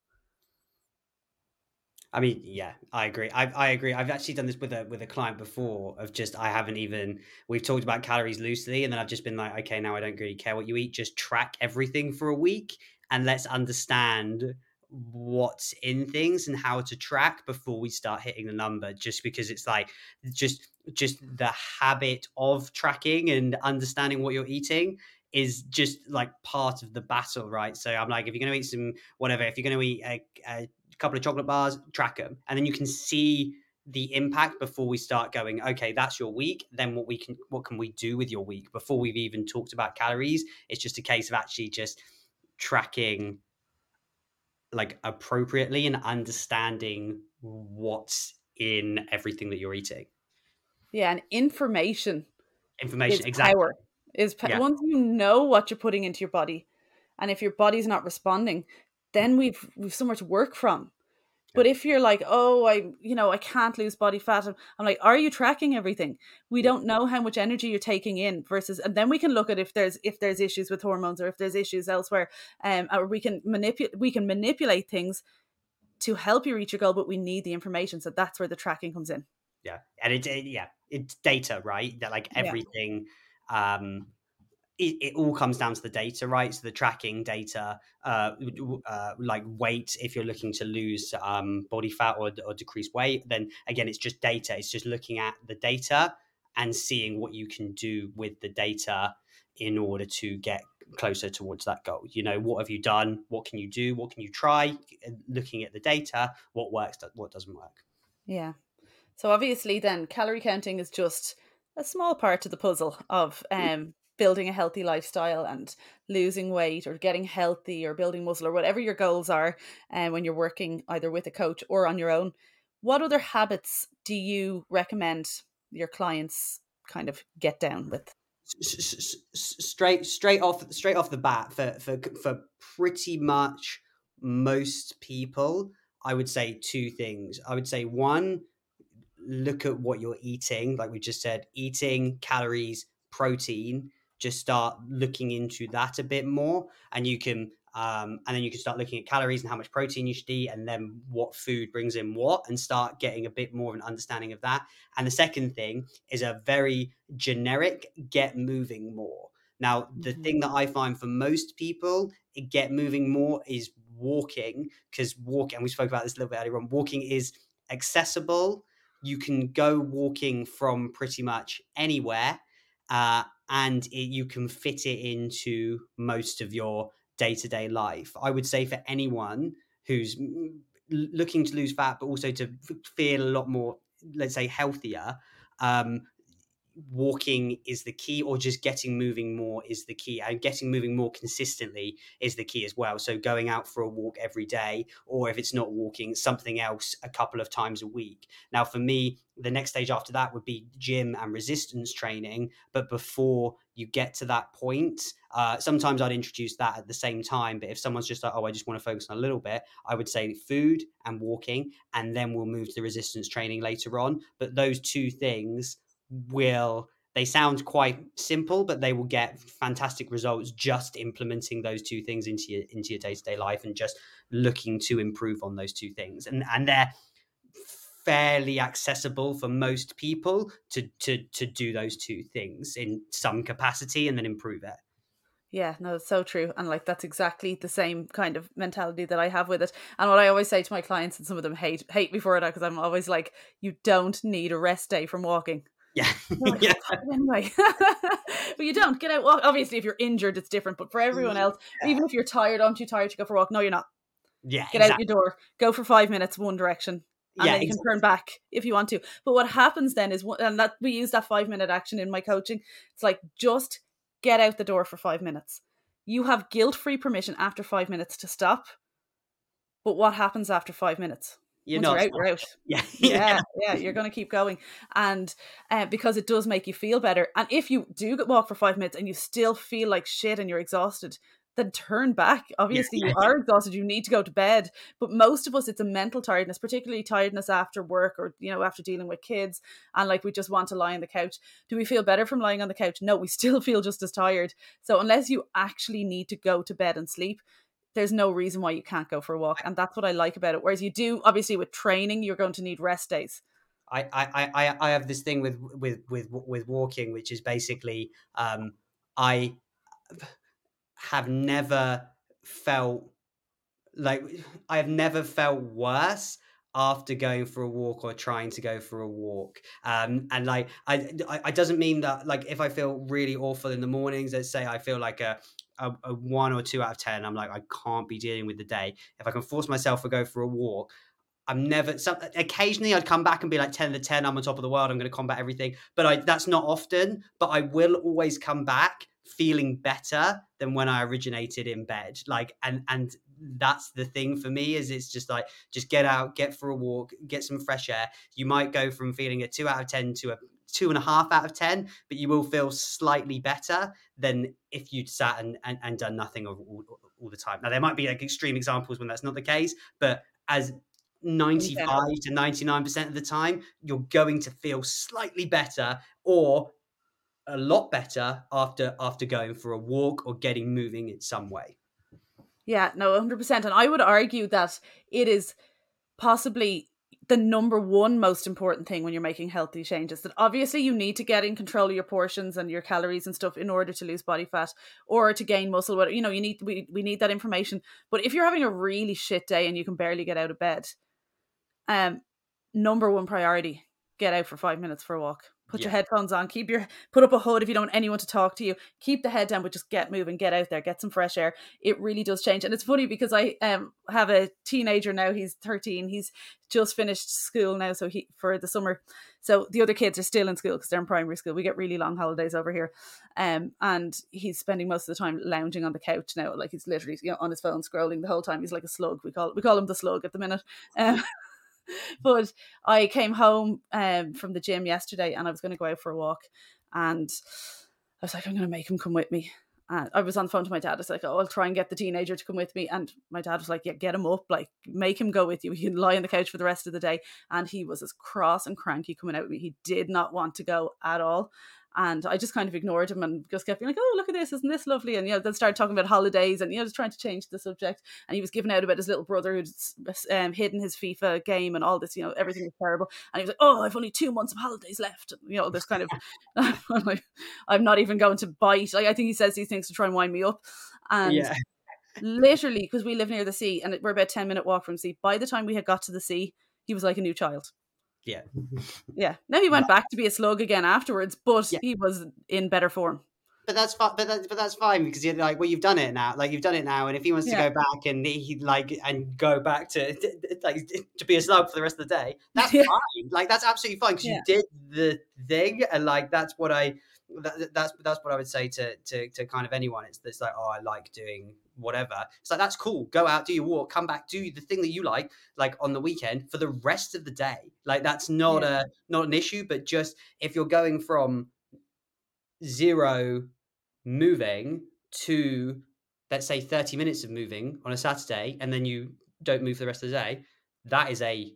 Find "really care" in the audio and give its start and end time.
10.20-10.54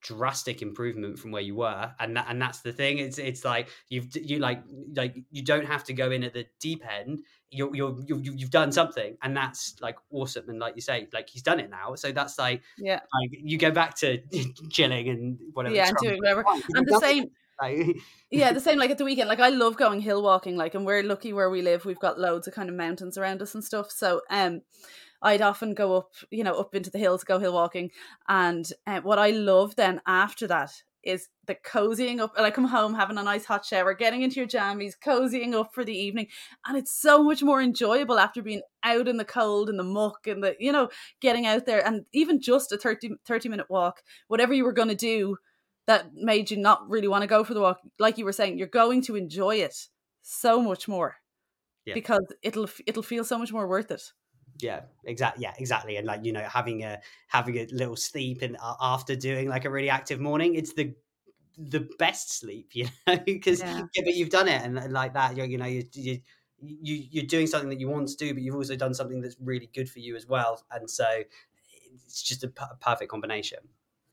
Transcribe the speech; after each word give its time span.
drastic 0.00 0.62
improvement 0.62 1.18
from 1.18 1.32
where 1.32 1.42
you 1.42 1.56
were 1.56 1.92
and 1.98 2.16
that 2.16 2.26
and 2.28 2.40
that's 2.40 2.60
the 2.60 2.72
thing 2.72 2.98
it's 2.98 3.18
it's 3.18 3.44
like 3.44 3.68
you've 3.88 4.08
you 4.14 4.38
like 4.38 4.62
like 4.94 5.16
you 5.30 5.42
don't 5.42 5.66
have 5.66 5.82
to 5.82 5.92
go 5.92 6.10
in 6.10 6.22
at 6.22 6.32
the 6.32 6.46
deep 6.60 6.84
end 6.88 7.20
you're 7.50 7.74
you're 7.74 7.96
you've, 8.06 8.24
you've 8.24 8.50
done 8.50 8.70
something 8.70 9.16
and 9.22 9.36
that's 9.36 9.76
like 9.80 9.96
awesome 10.10 10.48
and 10.48 10.58
like 10.58 10.74
you 10.76 10.82
say 10.82 11.08
like 11.12 11.28
he's 11.28 11.42
done 11.42 11.58
it 11.58 11.68
now 11.70 11.94
so 11.94 12.12
that's 12.12 12.38
like 12.38 12.62
yeah. 12.78 13.00
like 13.20 13.30
you 13.32 13.58
go 13.58 13.70
back 13.70 13.96
to 13.96 14.18
chilling 14.70 15.08
and 15.08 15.38
whatever 15.52 15.74
yeah 15.74 15.88
and 15.88 15.96
doing 16.00 16.18
whatever. 16.18 16.44
And 16.74 16.86
the 16.86 17.00
same 17.00 17.30
like, 17.60 17.96
yeah 18.30 18.52
the 18.52 18.60
same 18.60 18.78
like 18.78 18.90
at 18.90 18.98
the 18.98 19.04
weekend 19.04 19.28
like 19.28 19.40
i 19.40 19.48
love 19.48 19.76
going 19.76 20.00
hill 20.00 20.22
walking 20.22 20.56
like 20.56 20.74
and 20.74 20.86
we're 20.86 21.02
lucky 21.02 21.32
where 21.32 21.50
we 21.50 21.62
live 21.62 21.84
we've 21.84 21.98
got 21.98 22.20
loads 22.20 22.46
of 22.46 22.54
kind 22.54 22.68
of 22.68 22.74
mountains 22.76 23.18
around 23.18 23.42
us 23.42 23.54
and 23.54 23.64
stuff 23.64 23.90
so 23.90 24.20
um 24.30 24.60
I'd 25.22 25.42
often 25.42 25.74
go 25.74 25.96
up, 25.96 26.12
you 26.30 26.44
know, 26.44 26.54
up 26.54 26.74
into 26.74 26.90
the 26.90 26.98
hills, 26.98 27.24
go 27.24 27.38
hill 27.38 27.54
walking. 27.54 27.90
And 28.28 28.70
uh, 28.86 29.00
what 29.00 29.18
I 29.18 29.30
love 29.30 29.76
then 29.76 30.00
after 30.06 30.46
that 30.46 30.82
is 31.02 31.28
the 31.46 31.54
cozying 31.54 32.20
up. 32.20 32.34
Like 32.36 32.52
I 32.52 32.54
come 32.54 32.66
home, 32.66 32.94
having 32.94 33.18
a 33.18 33.22
nice 33.22 33.44
hot 33.44 33.64
shower, 33.64 33.94
getting 33.94 34.22
into 34.22 34.36
your 34.36 34.48
jammies, 34.48 34.94
cozying 35.02 35.54
up 35.54 35.72
for 35.72 35.84
the 35.84 35.96
evening. 35.96 36.28
And 36.66 36.76
it's 36.76 36.92
so 36.92 37.22
much 37.22 37.42
more 37.42 37.62
enjoyable 37.62 38.18
after 38.18 38.42
being 38.42 38.62
out 38.82 39.08
in 39.08 39.16
the 39.16 39.24
cold 39.24 39.68
and 39.68 39.78
the 39.78 39.84
muck 39.84 40.26
and 40.26 40.42
the, 40.42 40.54
you 40.58 40.72
know, 40.72 40.88
getting 41.20 41.46
out 41.46 41.66
there. 41.66 41.84
And 41.86 42.04
even 42.12 42.40
just 42.40 42.72
a 42.72 42.76
30, 42.76 43.12
30 43.26 43.48
minute 43.48 43.70
walk, 43.70 44.02
whatever 44.28 44.52
you 44.52 44.64
were 44.64 44.72
going 44.72 44.88
to 44.88 44.94
do 44.94 45.38
that 45.86 46.14
made 46.14 46.50
you 46.50 46.58
not 46.58 46.88
really 46.88 47.08
want 47.08 47.22
to 47.22 47.28
go 47.28 47.42
for 47.42 47.54
the 47.54 47.60
walk, 47.60 47.78
like 47.98 48.18
you 48.18 48.24
were 48.24 48.32
saying, 48.32 48.58
you're 48.58 48.66
going 48.66 49.02
to 49.02 49.16
enjoy 49.16 49.56
it 49.56 49.88
so 50.22 50.60
much 50.60 50.86
more. 50.86 51.16
Yeah. 51.86 51.94
Because 51.94 52.26
it'll 52.42 52.68
it'll 52.86 53.02
feel 53.02 53.24
so 53.24 53.38
much 53.38 53.50
more 53.50 53.66
worth 53.66 53.90
it 53.90 54.12
yeah 54.60 54.80
exactly 55.04 55.42
yeah 55.42 55.52
exactly 55.58 55.96
and 55.96 56.06
like 56.06 56.24
you 56.24 56.32
know 56.32 56.42
having 56.42 56.82
a 56.84 56.98
having 57.28 57.56
a 57.56 57.66
little 57.72 57.96
sleep 57.96 58.42
and 58.42 58.56
uh, 58.62 58.74
after 58.80 59.14
doing 59.14 59.48
like 59.48 59.64
a 59.64 59.70
really 59.70 59.90
active 59.90 60.20
morning 60.20 60.54
it's 60.54 60.72
the 60.74 60.94
the 61.56 61.88
best 61.98 62.38
sleep 62.38 62.70
you 62.72 62.86
know 63.06 63.16
because 63.24 63.60
yeah. 63.60 63.82
yeah. 63.94 64.02
but 64.04 64.14
you've 64.14 64.30
done 64.30 64.48
it 64.48 64.62
and, 64.62 64.78
and 64.78 64.92
like 64.92 65.14
that 65.14 65.36
you're, 65.36 65.46
you 65.46 65.58
know 65.58 65.66
you, 65.66 65.84
you 65.92 66.20
you 66.60 67.04
you're 67.10 67.26
doing 67.26 67.46
something 67.46 67.68
that 67.68 67.80
you 67.80 67.88
want 67.88 68.08
to 68.08 68.16
do 68.16 68.34
but 68.34 68.42
you've 68.42 68.54
also 68.54 68.76
done 68.76 68.94
something 68.94 69.20
that's 69.20 69.36
really 69.40 69.70
good 69.74 69.88
for 69.88 70.00
you 70.00 70.16
as 70.16 70.26
well 70.26 70.64
and 70.72 70.90
so 70.90 71.06
it's 72.04 72.22
just 72.22 72.42
a, 72.44 72.48
p- 72.48 72.64
a 72.70 72.76
perfect 72.76 73.10
combination 73.10 73.58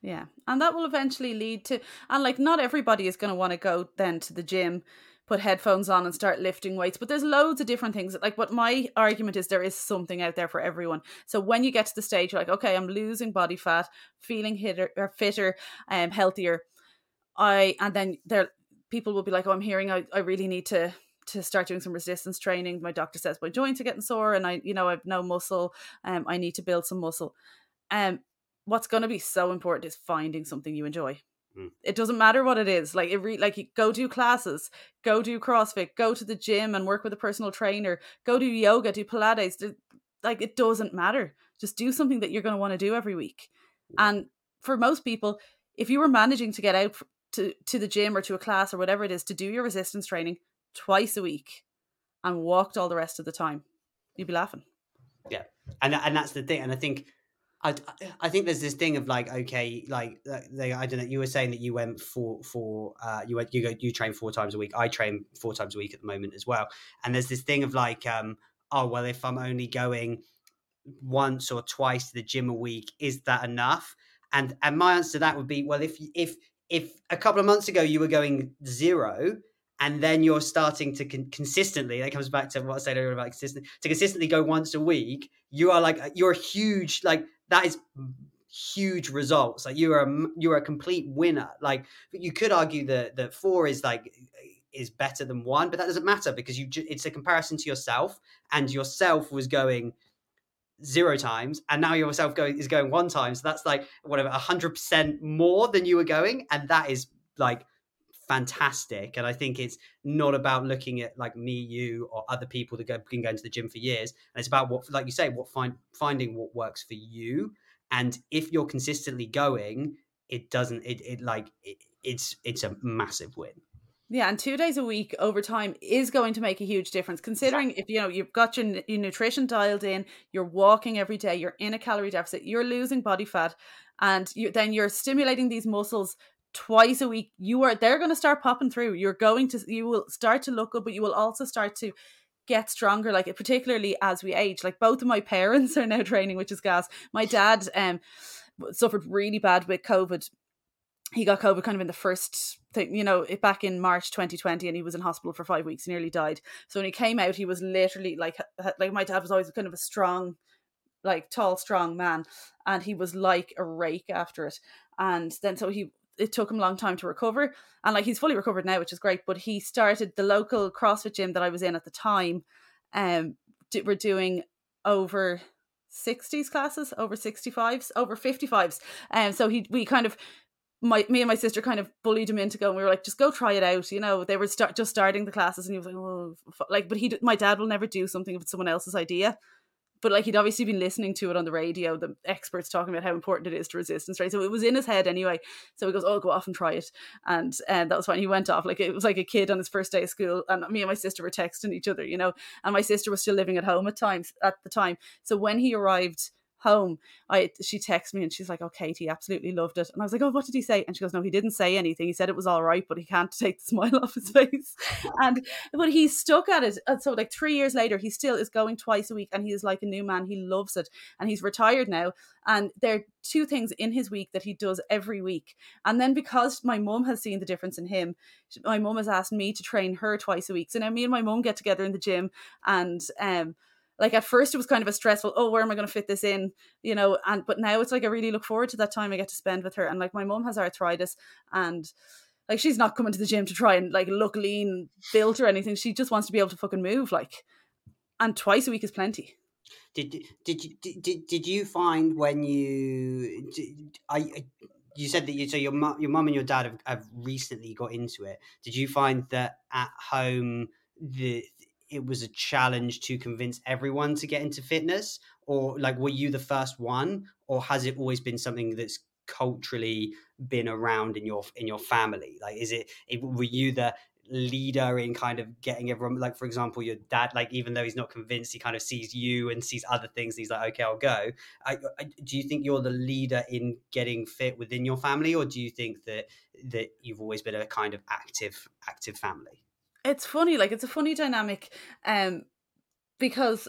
yeah 0.02 0.26
and 0.48 0.62
that 0.62 0.76
will 0.76 0.86
eventually 0.86 1.34
lead 1.34 1.66
to 1.66 1.80
and 2.10 2.24
like 2.24 2.38
not 2.38 2.60
everybody 2.60 3.08
is 3.08 3.18
going 3.18 3.30
to 3.30 3.36
want 3.36 3.52
to 3.52 3.58
go 3.58 3.90
then 3.98 4.20
to 4.20 4.34
the 4.34 4.44
gym 4.44 4.84
put 5.28 5.40
headphones 5.40 5.90
on 5.90 6.06
and 6.06 6.14
start 6.14 6.40
lifting 6.40 6.76
weights. 6.76 6.98
But 6.98 7.10
there's 7.10 7.24
loads 7.24 7.60
of 7.60 7.68
different 7.68 7.96
things. 7.96 8.16
Like 8.22 8.38
what 8.38 8.54
my 8.54 8.90
argument 8.96 9.38
is 9.38 9.48
there 9.48 9.64
is 9.64 9.76
something 9.76 10.22
out 10.22 10.36
there 10.36 10.48
for 10.48 10.62
everyone. 10.62 11.02
So 11.26 11.40
when 11.40 11.64
you 11.64 11.72
get 11.72 11.88
to 11.88 11.96
the 11.96 12.02
stage 12.02 12.32
you're 12.32 12.42
like, 12.42 12.50
okay, 12.50 12.76
I'm 12.76 12.88
losing 12.88 13.32
body 13.32 13.56
fat, 13.56 13.90
feeling 14.20 14.56
hitter 14.56 14.92
or 14.96 15.10
fitter, 15.10 15.56
um, 15.88 16.12
healthier. 16.12 16.62
I 17.38 17.76
and 17.80 17.94
then 17.94 18.18
there 18.26 18.50
people 18.90 19.14
will 19.14 19.24
be 19.24 19.32
like, 19.32 19.48
Oh, 19.48 19.52
I'm 19.52 19.62
hearing 19.62 19.92
I, 19.92 20.06
I 20.14 20.20
really 20.20 20.48
need 20.48 20.68
to 20.68 20.94
to 21.28 21.42
start 21.42 21.68
doing 21.68 21.82
some 21.82 21.94
resistance 21.94 22.38
training. 22.38 22.82
My 22.82 22.92
doctor 22.92 23.18
says 23.18 23.40
my 23.42 23.50
joints 23.50 23.82
are 23.82 23.84
getting 23.84 24.02
sore 24.02 24.36
and 24.36 24.46
I, 24.46 24.62
you 24.64 24.74
know, 24.74 24.88
I've 24.88 25.06
no 25.06 25.24
muscle. 25.24 25.74
Um, 26.04 26.26
I 26.28 26.38
need 26.38 26.54
to 26.56 26.62
build 26.62 26.86
some 26.86 27.00
muscle. 27.00 27.34
Um, 27.90 28.20
what's 28.66 28.88
going 28.88 29.02
to 29.02 29.08
be 29.08 29.20
so 29.20 29.52
important 29.52 29.86
is 29.86 29.96
finding 29.96 30.46
something 30.46 30.76
you 30.76 30.86
enjoy. 30.86 31.20
Mm. 31.58 31.72
It 31.84 31.96
doesn't 31.96 32.18
matter 32.18 32.44
what 32.44 32.58
it 32.58 32.68
is. 32.68 32.96
Like 32.96 33.10
it 33.10 33.18
re- 33.18 33.38
like 33.38 33.70
go 33.76 33.92
do 33.92 34.08
classes, 34.08 34.70
go 35.04 35.22
do 35.22 35.40
CrossFit, 35.40 35.96
go 35.96 36.14
to 36.14 36.26
the 36.26 36.36
gym 36.36 36.76
and 36.76 36.86
work 36.86 37.04
with 37.04 37.14
a 37.14 37.18
personal 37.18 37.52
trainer, 37.52 38.00
go 38.26 38.38
do 38.40 38.46
yoga, 38.46 38.92
do 38.92 39.06
Pilates. 39.06 39.58
Do, 39.58 39.76
like 40.24 40.42
it 40.42 40.56
doesn't 40.56 40.94
matter. 40.94 41.36
Just 41.60 41.78
do 41.78 41.92
something 41.92 42.20
that 42.20 42.32
you're 42.32 42.42
going 42.42 42.54
to 42.54 42.60
want 42.60 42.74
to 42.74 42.78
do 42.78 42.96
every 42.96 43.16
week. 43.16 43.50
And 43.98 44.26
for 44.62 44.76
most 44.76 45.06
people, 45.06 45.40
if 45.76 45.90
you 45.90 46.00
were 46.00 46.08
managing 46.08 46.52
to 46.54 46.62
get 46.62 46.76
out 46.76 46.96
to 47.34 47.54
to 47.68 47.80
the 47.80 47.88
gym 47.88 48.16
or 48.16 48.22
to 48.22 48.34
a 48.34 48.40
class 48.40 48.74
or 48.74 48.78
whatever 48.78 49.04
it 49.04 49.12
is 49.12 49.24
to 49.26 49.34
do 49.34 49.46
your 49.46 49.64
resistance 49.64 50.08
training 50.08 50.38
twice 50.74 51.16
a 51.18 51.22
week 51.22 51.64
and 52.24 52.42
walked 52.42 52.78
all 52.78 52.90
the 52.90 52.96
rest 52.96 53.20
of 53.20 53.26
the 53.26 53.32
time, 53.32 53.64
you'd 54.16 54.28
be 54.28 54.34
laughing. 54.34 54.64
Yeah, 55.30 55.44
and 55.82 55.94
and 55.94 56.16
that's 56.16 56.32
the 56.32 56.44
thing. 56.44 56.62
And 56.62 56.72
I 56.72 56.76
think 56.76 57.08
I, 57.66 57.74
I 58.22 58.30
think 58.30 58.46
there's 58.46 58.62
this 58.62 58.76
thing 58.76 58.96
of 58.96 59.08
like 59.08 59.34
okay 59.34 59.84
like 59.88 60.20
they, 60.52 60.72
I 60.72 60.86
don't 60.86 61.00
know 61.00 61.06
you 61.06 61.18
were 61.18 61.26
saying 61.26 61.50
that 61.50 61.60
you 61.60 61.74
went 61.74 62.00
for 62.00 62.44
for 62.44 62.94
uh, 63.04 63.22
you 63.28 63.36
went 63.38 63.54
you 63.56 63.64
go 63.64 63.74
you 63.80 63.92
train 63.92 64.14
four 64.14 64.32
times 64.32 64.54
a 64.54 64.60
week. 64.60 64.72
I 64.78 64.88
train 64.88 65.26
four 65.40 65.54
times 65.56 65.76
a 65.76 65.80
week 65.80 65.94
at 65.96 66.02
the 66.02 66.06
moment 66.06 66.36
as 66.36 66.46
well. 66.46 66.68
And 67.04 67.16
there's 67.16 67.28
this 67.28 67.42
thing 67.42 67.64
of 67.64 67.74
like 67.74 68.06
um 68.06 68.38
oh 68.72 68.86
well 68.86 69.04
if 69.04 69.26
I'm 69.26 69.40
only 69.40 69.66
going 69.66 70.22
once 71.02 71.50
or 71.50 71.64
twice 71.64 72.10
to 72.10 72.14
the 72.14 72.24
gym 72.24 72.50
a 72.50 72.54
week 72.54 72.92
is 73.00 73.22
that 73.22 73.44
enough? 73.44 73.96
And 74.32 74.56
and 74.62 74.78
my 74.78 74.94
answer 74.94 75.14
to 75.14 75.20
that 75.20 75.36
would 75.36 75.48
be 75.48 75.64
well 75.64 75.82
if 75.82 75.98
if 76.14 76.36
if 76.70 76.92
a 77.10 77.18
couple 77.18 77.40
of 77.40 77.48
months 77.48 77.68
ago 77.68 77.82
you 77.82 78.00
were 78.00 78.08
going 78.08 78.52
zero 78.66 79.38
and 79.80 80.02
then 80.02 80.24
you're 80.24 80.42
starting 80.42 80.96
to 80.96 81.06
con- 81.06 81.30
consistently 81.32 82.00
that 82.00 82.12
comes 82.12 82.30
back 82.30 82.50
to 82.50 82.62
what 82.62 82.76
i 82.76 82.78
said 82.78 82.96
earlier 82.98 83.12
about 83.12 83.26
consistent 83.26 83.68
to 83.82 83.90
consistently 83.90 84.26
go 84.26 84.42
once 84.42 84.74
a 84.74 84.80
week 84.80 85.30
you 85.52 85.70
are 85.70 85.82
like 85.82 86.00
you're 86.16 86.32
a 86.32 86.38
huge 86.38 87.02
like 87.04 87.26
that 87.50 87.66
is 87.66 87.78
huge 88.50 89.10
results. 89.10 89.66
Like 89.66 89.78
you 89.78 89.94
are 89.94 90.04
a, 90.04 90.28
you're 90.38 90.58
a 90.58 90.62
complete 90.62 91.08
winner. 91.08 91.50
Like 91.62 91.86
you 92.12 92.32
could 92.32 92.52
argue 92.52 92.86
that 92.88 93.16
that 93.18 93.34
four 93.34 93.68
is 93.68 93.84
like 93.84 94.14
is 94.74 94.90
better 94.90 95.24
than 95.24 95.44
one 95.44 95.70
but 95.70 95.80
that 95.80 95.86
doesn't 95.86 96.04
matter 96.04 96.34
because 96.34 96.60
you 96.60 96.68
it's 96.76 97.06
a 97.06 97.12
comparison 97.12 97.56
to 97.56 97.70
yourself 97.70 98.20
and 98.52 98.70
yourself 98.70 99.32
was 99.32 99.48
going 99.48 99.94
zero 100.84 101.16
times 101.16 101.62
and 101.70 101.82
now 101.82 101.94
yourself 101.94 102.36
going 102.36 102.58
is 102.58 102.68
going 102.68 102.92
one 102.92 103.08
time. 103.08 103.36
So 103.36 103.42
that's 103.44 103.66
like 103.66 103.88
whatever 104.04 104.30
100% 104.30 105.22
more 105.22 105.68
than 105.70 105.86
you 105.86 105.96
were 105.98 106.04
going 106.04 106.48
and 106.52 106.68
that 106.70 106.90
is 106.90 107.08
like 107.38 107.66
fantastic. 108.28 109.18
And 109.18 109.26
I 109.26 109.34
think 109.34 109.60
it's 109.60 109.78
not 110.04 110.36
about 110.36 110.66
looking 110.66 111.02
at 111.02 111.18
like 111.18 111.36
me, 111.36 111.54
you, 111.54 112.10
or 112.12 112.24
other 112.30 112.46
people 112.46 112.78
that 112.78 112.88
go, 112.88 112.98
been 113.10 113.22
going 113.22 113.38
to 113.38 113.44
the 113.44 113.50
gym 113.50 113.70
for 113.70 113.78
years. 113.78 114.12
And 114.34 114.40
it's 114.40 114.48
about 114.48 114.70
what, 114.70 114.92
like 114.92 115.06
you 115.06 115.12
say, 115.12 115.30
what 115.30 115.50
find 115.50 115.74
finding 115.94 116.36
what 116.36 116.56
works 116.56 116.84
for 116.84 116.96
you. 116.96 117.54
And 117.92 118.18
if 118.32 118.52
you're 118.52 118.66
consistently 118.66 119.26
going, 119.26 119.98
it 120.30 120.50
doesn't. 120.50 120.84
It 120.84 121.02
it 121.02 121.22
like 121.22 121.52
it, 121.64 121.78
it's 122.04 122.36
it's 122.44 122.64
a 122.64 122.76
massive 122.82 123.38
win. 123.38 123.52
Yeah, 124.10 124.30
and 124.30 124.38
two 124.38 124.56
days 124.56 124.78
a 124.78 124.84
week 124.84 125.16
over 125.18 125.42
time 125.42 125.74
is 125.82 126.12
going 126.12 126.34
to 126.36 126.42
make 126.42 126.62
a 126.62 126.66
huge 126.66 126.92
difference. 126.92 127.22
Considering 127.22 127.72
if 127.72 127.90
you 127.90 128.00
know 128.00 128.08
you've 128.08 128.34
got 128.34 128.56
your, 128.56 128.82
your 128.88 129.00
nutrition 129.00 129.48
dialed 129.48 129.84
in, 129.84 130.06
you're 130.32 130.44
walking 130.44 131.00
every 131.00 131.18
day, 131.18 131.36
you're 131.36 131.56
in 131.60 131.74
a 131.74 131.80
calorie 131.80 132.12
deficit, 132.12 132.44
you're 132.44 132.64
losing 132.64 133.02
body 133.02 133.26
fat, 133.26 133.56
and 134.02 134.32
you 134.36 134.52
then 134.52 134.74
you're 134.74 134.90
stimulating 134.90 135.50
these 135.50 135.66
muscles 135.66 136.18
twice 136.56 137.02
a 137.02 137.08
week 137.08 137.32
you 137.38 137.62
are 137.64 137.76
they're 137.76 137.98
going 137.98 138.10
to 138.10 138.16
start 138.16 138.42
popping 138.42 138.72
through. 138.72 138.94
You're 138.94 139.14
going 139.14 139.50
to 139.50 139.60
you 139.68 139.86
will 139.86 140.06
start 140.08 140.42
to 140.44 140.52
look 140.52 140.72
good 140.72 140.84
but 140.84 140.94
you 140.94 141.02
will 141.02 141.14
also 141.14 141.46
start 141.46 141.76
to 141.78 141.92
get 142.48 142.70
stronger 142.70 143.12
like 143.12 143.34
particularly 143.36 143.96
as 144.02 144.24
we 144.24 144.34
age. 144.34 144.64
Like 144.64 144.80
both 144.80 145.02
of 145.02 145.08
my 145.08 145.20
parents 145.36 145.78
are 145.78 145.86
now 145.86 146.02
training 146.02 146.38
which 146.38 146.52
is 146.52 146.62
gas. 146.62 146.88
My 147.14 147.26
dad 147.26 147.68
um 147.76 148.00
suffered 148.72 149.04
really 149.06 149.40
bad 149.40 149.68
with 149.68 149.84
covid. 149.84 150.30
He 151.14 151.26
got 151.26 151.42
covid 151.42 151.64
kind 151.64 151.76
of 151.76 151.82
in 151.82 151.88
the 151.88 151.94
first 151.94 152.58
thing 152.74 152.96
you 152.96 153.04
know 153.04 153.26
back 153.42 153.64
in 153.64 153.80
march 153.80 154.12
2020 154.12 154.68
and 154.68 154.76
he 154.76 154.84
was 154.84 154.96
in 154.96 155.02
hospital 155.02 155.32
for 155.34 155.46
five 155.46 155.66
weeks 155.66 155.88
nearly 155.88 156.10
died. 156.10 156.40
So 156.70 156.80
when 156.80 156.86
he 156.86 156.92
came 156.92 157.20
out 157.20 157.36
he 157.36 157.46
was 157.46 157.62
literally 157.62 158.16
like 158.16 158.38
like 158.80 158.94
my 158.94 159.04
dad 159.04 159.22
was 159.22 159.32
always 159.32 159.52
kind 159.52 159.68
of 159.68 159.74
a 159.74 159.78
strong 159.78 160.36
like 161.04 161.30
tall 161.30 161.58
strong 161.58 161.98
man 161.98 162.24
and 162.66 162.82
he 162.82 162.96
was 162.96 163.14
like 163.14 163.54
a 163.58 163.64
rake 163.64 164.06
after 164.10 164.48
it. 164.48 164.60
And 164.98 165.34
then 165.42 165.58
so 165.58 165.70
he 165.70 165.92
it 166.18 166.32
took 166.32 166.50
him 166.50 166.58
a 166.58 166.62
long 166.62 166.78
time 166.78 166.98
to 166.98 167.08
recover 167.08 167.54
and 167.84 167.94
like 167.94 168.06
he's 168.06 168.20
fully 168.20 168.36
recovered 168.36 168.66
now 168.66 168.80
which 168.80 168.94
is 168.94 169.00
great 169.00 169.22
but 169.26 169.38
he 169.38 169.60
started 169.60 170.14
the 170.16 170.24
local 170.24 170.72
crossfit 170.72 171.14
gym 171.14 171.34
that 171.34 171.44
i 171.44 171.50
was 171.50 171.62
in 171.62 171.76
at 171.76 171.84
the 171.84 171.92
time 171.92 172.44
um 172.94 173.36
we're 173.84 173.96
doing 173.96 174.44
over 174.86 175.42
60s 175.92 176.50
classes 176.50 176.94
over 176.98 177.16
65s 177.16 177.92
over 177.96 178.16
55s 178.16 178.80
and 179.12 179.28
um, 179.28 179.34
so 179.34 179.50
he 179.50 179.66
we 179.70 179.86
kind 179.86 180.06
of 180.06 180.18
my 180.82 181.06
me 181.10 181.22
and 181.22 181.28
my 181.28 181.36
sister 181.36 181.62
kind 181.62 181.80
of 181.80 181.90
bullied 182.04 182.30
him 182.30 182.38
into 182.38 182.58
going. 182.58 182.76
We 182.76 182.84
were 182.84 182.90
like, 182.90 183.04
just 183.04 183.18
go 183.18 183.32
try 183.32 183.54
it 183.54 183.64
out. 183.64 183.92
You 183.92 184.00
know, 184.00 184.24
they 184.24 184.38
were 184.38 184.48
start 184.48 184.76
just 184.76 184.92
starting 184.92 185.26
the 185.26 185.32
classes, 185.32 185.66
and 185.66 185.74
he 185.74 185.78
was 185.78 185.86
like, 185.86 185.96
oh, 185.96 186.36
like, 186.70 186.88
but 186.88 186.98
he, 186.98 187.18
my 187.22 187.36
dad 187.36 187.60
will 187.60 187.68
never 187.68 187.88
do 187.88 188.08
something 188.08 188.36
if 188.36 188.44
it's 188.44 188.52
someone 188.52 188.68
else's 188.68 188.96
idea 188.96 189.38
but 190.06 190.12
like 190.12 190.26
he'd 190.26 190.36
obviously 190.36 190.66
been 190.66 190.78
listening 190.78 191.16
to 191.16 191.32
it 191.32 191.36
on 191.36 191.46
the 191.46 191.52
radio, 191.52 191.98
the 191.98 192.16
experts 192.26 192.70
talking 192.70 192.94
about 192.94 193.04
how 193.04 193.12
important 193.12 193.48
it 193.48 193.58
is 193.58 193.68
to 193.70 193.78
resistance, 193.78 194.20
right? 194.20 194.32
So 194.32 194.40
it 194.44 194.52
was 194.52 194.62
in 194.62 194.76
his 194.76 194.86
head 194.86 195.08
anyway. 195.08 195.40
So 195.78 195.88
he 195.88 195.94
goes, 195.94 196.04
"Oh, 196.06 196.20
go 196.20 196.30
off 196.30 196.46
and 196.46 196.56
try 196.56 196.74
it," 196.74 196.92
and 197.26 197.52
and 197.68 197.90
that 197.90 197.98
was 197.98 198.08
when 198.08 198.20
he 198.20 198.28
went 198.28 198.48
off. 198.48 198.66
Like 198.66 198.80
it 198.80 198.94
was 198.94 199.04
like 199.04 199.18
a 199.18 199.24
kid 199.24 199.50
on 199.50 199.58
his 199.58 199.68
first 199.68 199.92
day 199.92 200.04
of 200.04 200.10
school, 200.12 200.44
and 200.48 200.64
me 200.70 200.84
and 200.84 200.88
my 200.88 200.94
sister 200.94 201.24
were 201.24 201.32
texting 201.32 201.74
each 201.74 201.88
other, 201.88 202.06
you 202.06 202.20
know, 202.20 202.34
and 202.64 202.72
my 202.72 202.82
sister 202.82 203.10
was 203.10 203.24
still 203.24 203.34
living 203.34 203.58
at 203.58 203.64
home 203.64 203.88
at 203.88 203.98
times 203.98 204.32
at 204.44 204.54
the 204.64 204.70
time. 204.70 204.98
So 205.24 205.38
when 205.38 205.58
he 205.58 205.74
arrived 205.74 206.30
home, 206.66 206.98
I 207.30 207.52
she 207.62 207.78
texted 207.80 208.16
me 208.16 208.24
and 208.24 208.34
she's 208.34 208.50
like, 208.50 208.62
"Oh, 208.62 208.70
Katie, 208.70 209.08
absolutely 209.08 209.52
loved 209.52 209.78
it." 209.78 209.90
And 209.94 210.02
I 210.02 210.06
was 210.06 210.12
like, 210.12 210.22
"Oh, 210.22 210.32
what 210.32 210.46
did 210.46 210.56
he 210.56 210.62
say?" 210.62 210.84
And 210.86 210.98
she 210.98 211.04
goes, 211.04 211.14
"No, 211.14 211.22
he 211.22 211.30
didn't 211.30 211.52
say 211.52 211.78
anything. 211.78 212.08
He 212.08 212.14
said 212.14 212.28
it 212.28 212.36
was 212.36 212.48
all 212.48 212.64
right, 212.64 212.86
but 212.88 212.98
he 212.98 213.06
can't 213.06 213.32
take 213.40 213.60
the 213.60 213.66
smile 213.66 213.98
off 214.02 214.16
his 214.16 214.30
face." 214.30 214.76
and 215.22 215.46
but 215.74 215.92
he's 215.92 216.20
stuck 216.20 216.50
at 216.50 216.64
it. 216.64 216.80
And 216.88 217.02
so, 217.02 217.12
like 217.12 217.32
three 217.32 217.56
years 217.56 217.76
later, 217.76 217.98
he 217.98 218.10
still 218.10 218.36
is 218.36 218.50
going 218.50 218.78
twice 218.78 219.12
a 219.12 219.16
week, 219.16 219.30
and 219.32 219.46
he 219.46 219.54
is 219.54 219.64
like 219.64 219.84
a 219.84 219.86
new 219.86 220.04
man. 220.04 220.26
He 220.26 220.38
loves 220.38 220.76
it, 220.76 220.90
and 221.20 221.30
he's 221.30 221.44
retired 221.44 221.88
now. 221.88 222.14
And 222.48 222.72
there 222.82 222.96
are 222.96 223.06
two 223.24 223.46
things 223.46 223.72
in 223.74 223.92
his 223.92 224.12
week 224.12 224.30
that 224.34 224.44
he 224.44 224.54
does 224.54 224.82
every 224.90 225.22
week. 225.22 225.56
And 225.84 226.00
then 226.00 226.14
because 226.14 226.64
my 226.64 226.78
mum 226.78 227.06
has 227.06 227.22
seen 227.22 227.40
the 227.40 227.46
difference 227.46 227.78
in 227.78 227.88
him, 227.88 228.16
my 228.64 228.78
mum 228.78 228.98
has 228.98 229.08
asked 229.08 229.32
me 229.32 229.52
to 229.54 229.64
train 229.64 229.96
her 229.96 230.18
twice 230.18 230.50
a 230.50 230.54
week. 230.54 230.72
So 230.72 230.80
now 230.80 230.90
me 230.90 231.04
and 231.04 231.12
my 231.12 231.22
mum 231.22 231.42
get 231.42 231.56
together 231.56 231.84
in 231.84 231.92
the 231.92 231.98
gym 231.98 232.30
and 232.66 233.02
um 233.20 233.56
like 234.00 234.14
at 234.14 234.24
first 234.24 234.54
it 234.54 234.58
was 234.58 234.66
kind 234.66 234.82
of 234.82 234.88
a 234.88 234.94
stressful 234.94 235.34
oh 235.36 235.50
where 235.50 235.62
am 235.62 235.72
i 235.72 235.76
going 235.76 235.88
to 235.88 235.92
fit 235.92 236.08
this 236.08 236.24
in? 236.24 236.52
You 236.84 236.96
know 236.96 237.18
and 237.26 237.46
but 237.46 237.60
now 237.60 237.82
it's 237.82 237.92
like 237.92 238.04
i 238.04 238.08
really 238.08 238.32
look 238.32 238.46
forward 238.46 238.70
to 238.70 238.78
that 238.78 238.94
time 238.94 239.12
i 239.12 239.18
get 239.18 239.30
to 239.30 239.36
spend 239.36 239.64
with 239.64 239.76
her 239.76 239.86
and 239.86 240.00
like 240.00 240.14
my 240.14 240.24
mom 240.24 240.44
has 240.44 240.58
arthritis 240.58 241.16
and 241.52 241.92
like 242.50 242.60
she's 242.60 242.78
not 242.78 242.96
coming 242.96 243.12
to 243.12 243.20
the 243.20 243.26
gym 243.26 243.46
to 243.46 243.54
try 243.54 243.76
and 243.76 243.92
like 243.92 244.08
look 244.08 244.36
lean 244.36 244.90
built 245.14 245.40
or 245.40 245.48
anything 245.48 245.76
she 245.76 245.94
just 245.94 246.12
wants 246.12 246.28
to 246.28 246.34
be 246.34 246.40
able 246.40 246.50
to 246.50 246.58
fucking 246.58 246.82
move 246.82 247.12
like 247.12 247.44
and 248.20 248.36
twice 248.36 248.68
a 248.68 248.72
week 248.72 248.84
is 248.84 248.92
plenty. 248.92 249.36
Did 249.94 250.24
did 250.44 250.64
you 250.64 250.76
did, 250.82 251.28
did 251.28 251.48
you 251.48 251.66
find 251.66 252.16
when 252.16 252.44
you 252.44 253.52
did, 253.52 253.98
I 254.10 254.46
you 254.96 255.08
said 255.08 255.26
that 255.26 255.34
you 255.34 255.48
so 255.48 255.58
your 255.58 255.72
mom 255.72 256.00
your 256.00 256.10
mom 256.10 256.28
and 256.28 256.36
your 256.36 256.44
dad 256.44 256.66
have, 256.66 256.80
have 256.86 257.06
recently 257.14 257.74
got 257.74 257.92
into 257.92 258.24
it. 258.24 258.40
Did 258.64 258.76
you 258.76 258.88
find 258.88 259.26
that 259.30 259.60
at 259.72 259.92
home 260.12 260.70
the 261.00 261.46
it 261.90 262.06
was 262.06 262.24
a 262.24 262.28
challenge 262.28 263.02
to 263.02 263.18
convince 263.18 263.62
everyone 263.66 264.16
to 264.16 264.28
get 264.28 264.42
into 264.42 264.62
fitness? 264.62 265.20
Or 265.48 265.80
like 265.80 265.98
were 265.98 266.10
you 266.10 266.30
the 266.30 266.40
first 266.40 266.80
one? 266.80 267.26
Or 267.48 267.62
has 267.62 267.86
it 267.86 267.98
always 267.98 268.20
been 268.20 268.38
something 268.38 268.76
that's 268.76 269.00
culturally 269.28 270.14
been 270.48 270.68
around 270.68 271.18
in 271.18 271.26
your 271.26 271.44
in 271.56 271.68
your 271.68 271.80
family? 271.80 272.38
Like 272.42 272.58
is 272.58 272.72
it, 272.72 272.90
it 273.08 273.22
were 273.22 273.44
you 273.44 273.72
the 273.72 273.94
leader 274.30 274.98
in 274.98 275.14
kind 275.14 275.40
of 275.40 275.62
getting 275.62 275.92
everyone 275.92 276.18
like 276.18 276.36
for 276.36 276.46
example 276.46 276.82
your 276.82 276.96
dad 277.10 277.32
like 277.36 277.54
even 277.54 277.74
though 277.74 277.84
he's 277.84 277.96
not 277.96 278.10
convinced 278.10 278.52
he 278.52 278.58
kind 278.58 278.76
of 278.76 278.82
sees 278.82 279.14
you 279.14 279.52
and 279.52 279.64
sees 279.64 279.86
other 279.90 280.08
things 280.16 280.36
he's 280.36 280.50
like 280.50 280.70
okay 280.70 280.84
i'll 280.84 280.98
go. 280.98 281.32
I, 281.66 281.78
I, 282.00 282.04
do 282.24 282.38
you 282.38 282.44
think 282.44 282.66
you're 282.66 282.82
the 282.82 282.90
leader 282.90 283.44
in 283.50 283.78
getting 283.92 284.26
fit 284.26 284.58
within 284.58 284.86
your 284.86 284.98
family? 284.98 285.36
Or 285.36 285.46
do 285.46 285.62
you 285.62 285.70
think 285.70 286.06
that 286.06 286.26
that 286.66 286.90
you've 287.02 287.22
always 287.22 287.42
been 287.42 287.56
a 287.56 287.66
kind 287.66 287.94
of 287.94 288.02
active 288.10 288.68
active 288.88 289.18
family 289.18 289.65
it's 290.06 290.26
funny 290.26 290.58
like 290.58 290.72
it's 290.72 290.84
a 290.84 290.88
funny 290.88 291.16
dynamic 291.16 291.74
um 292.06 292.44
because 293.20 293.68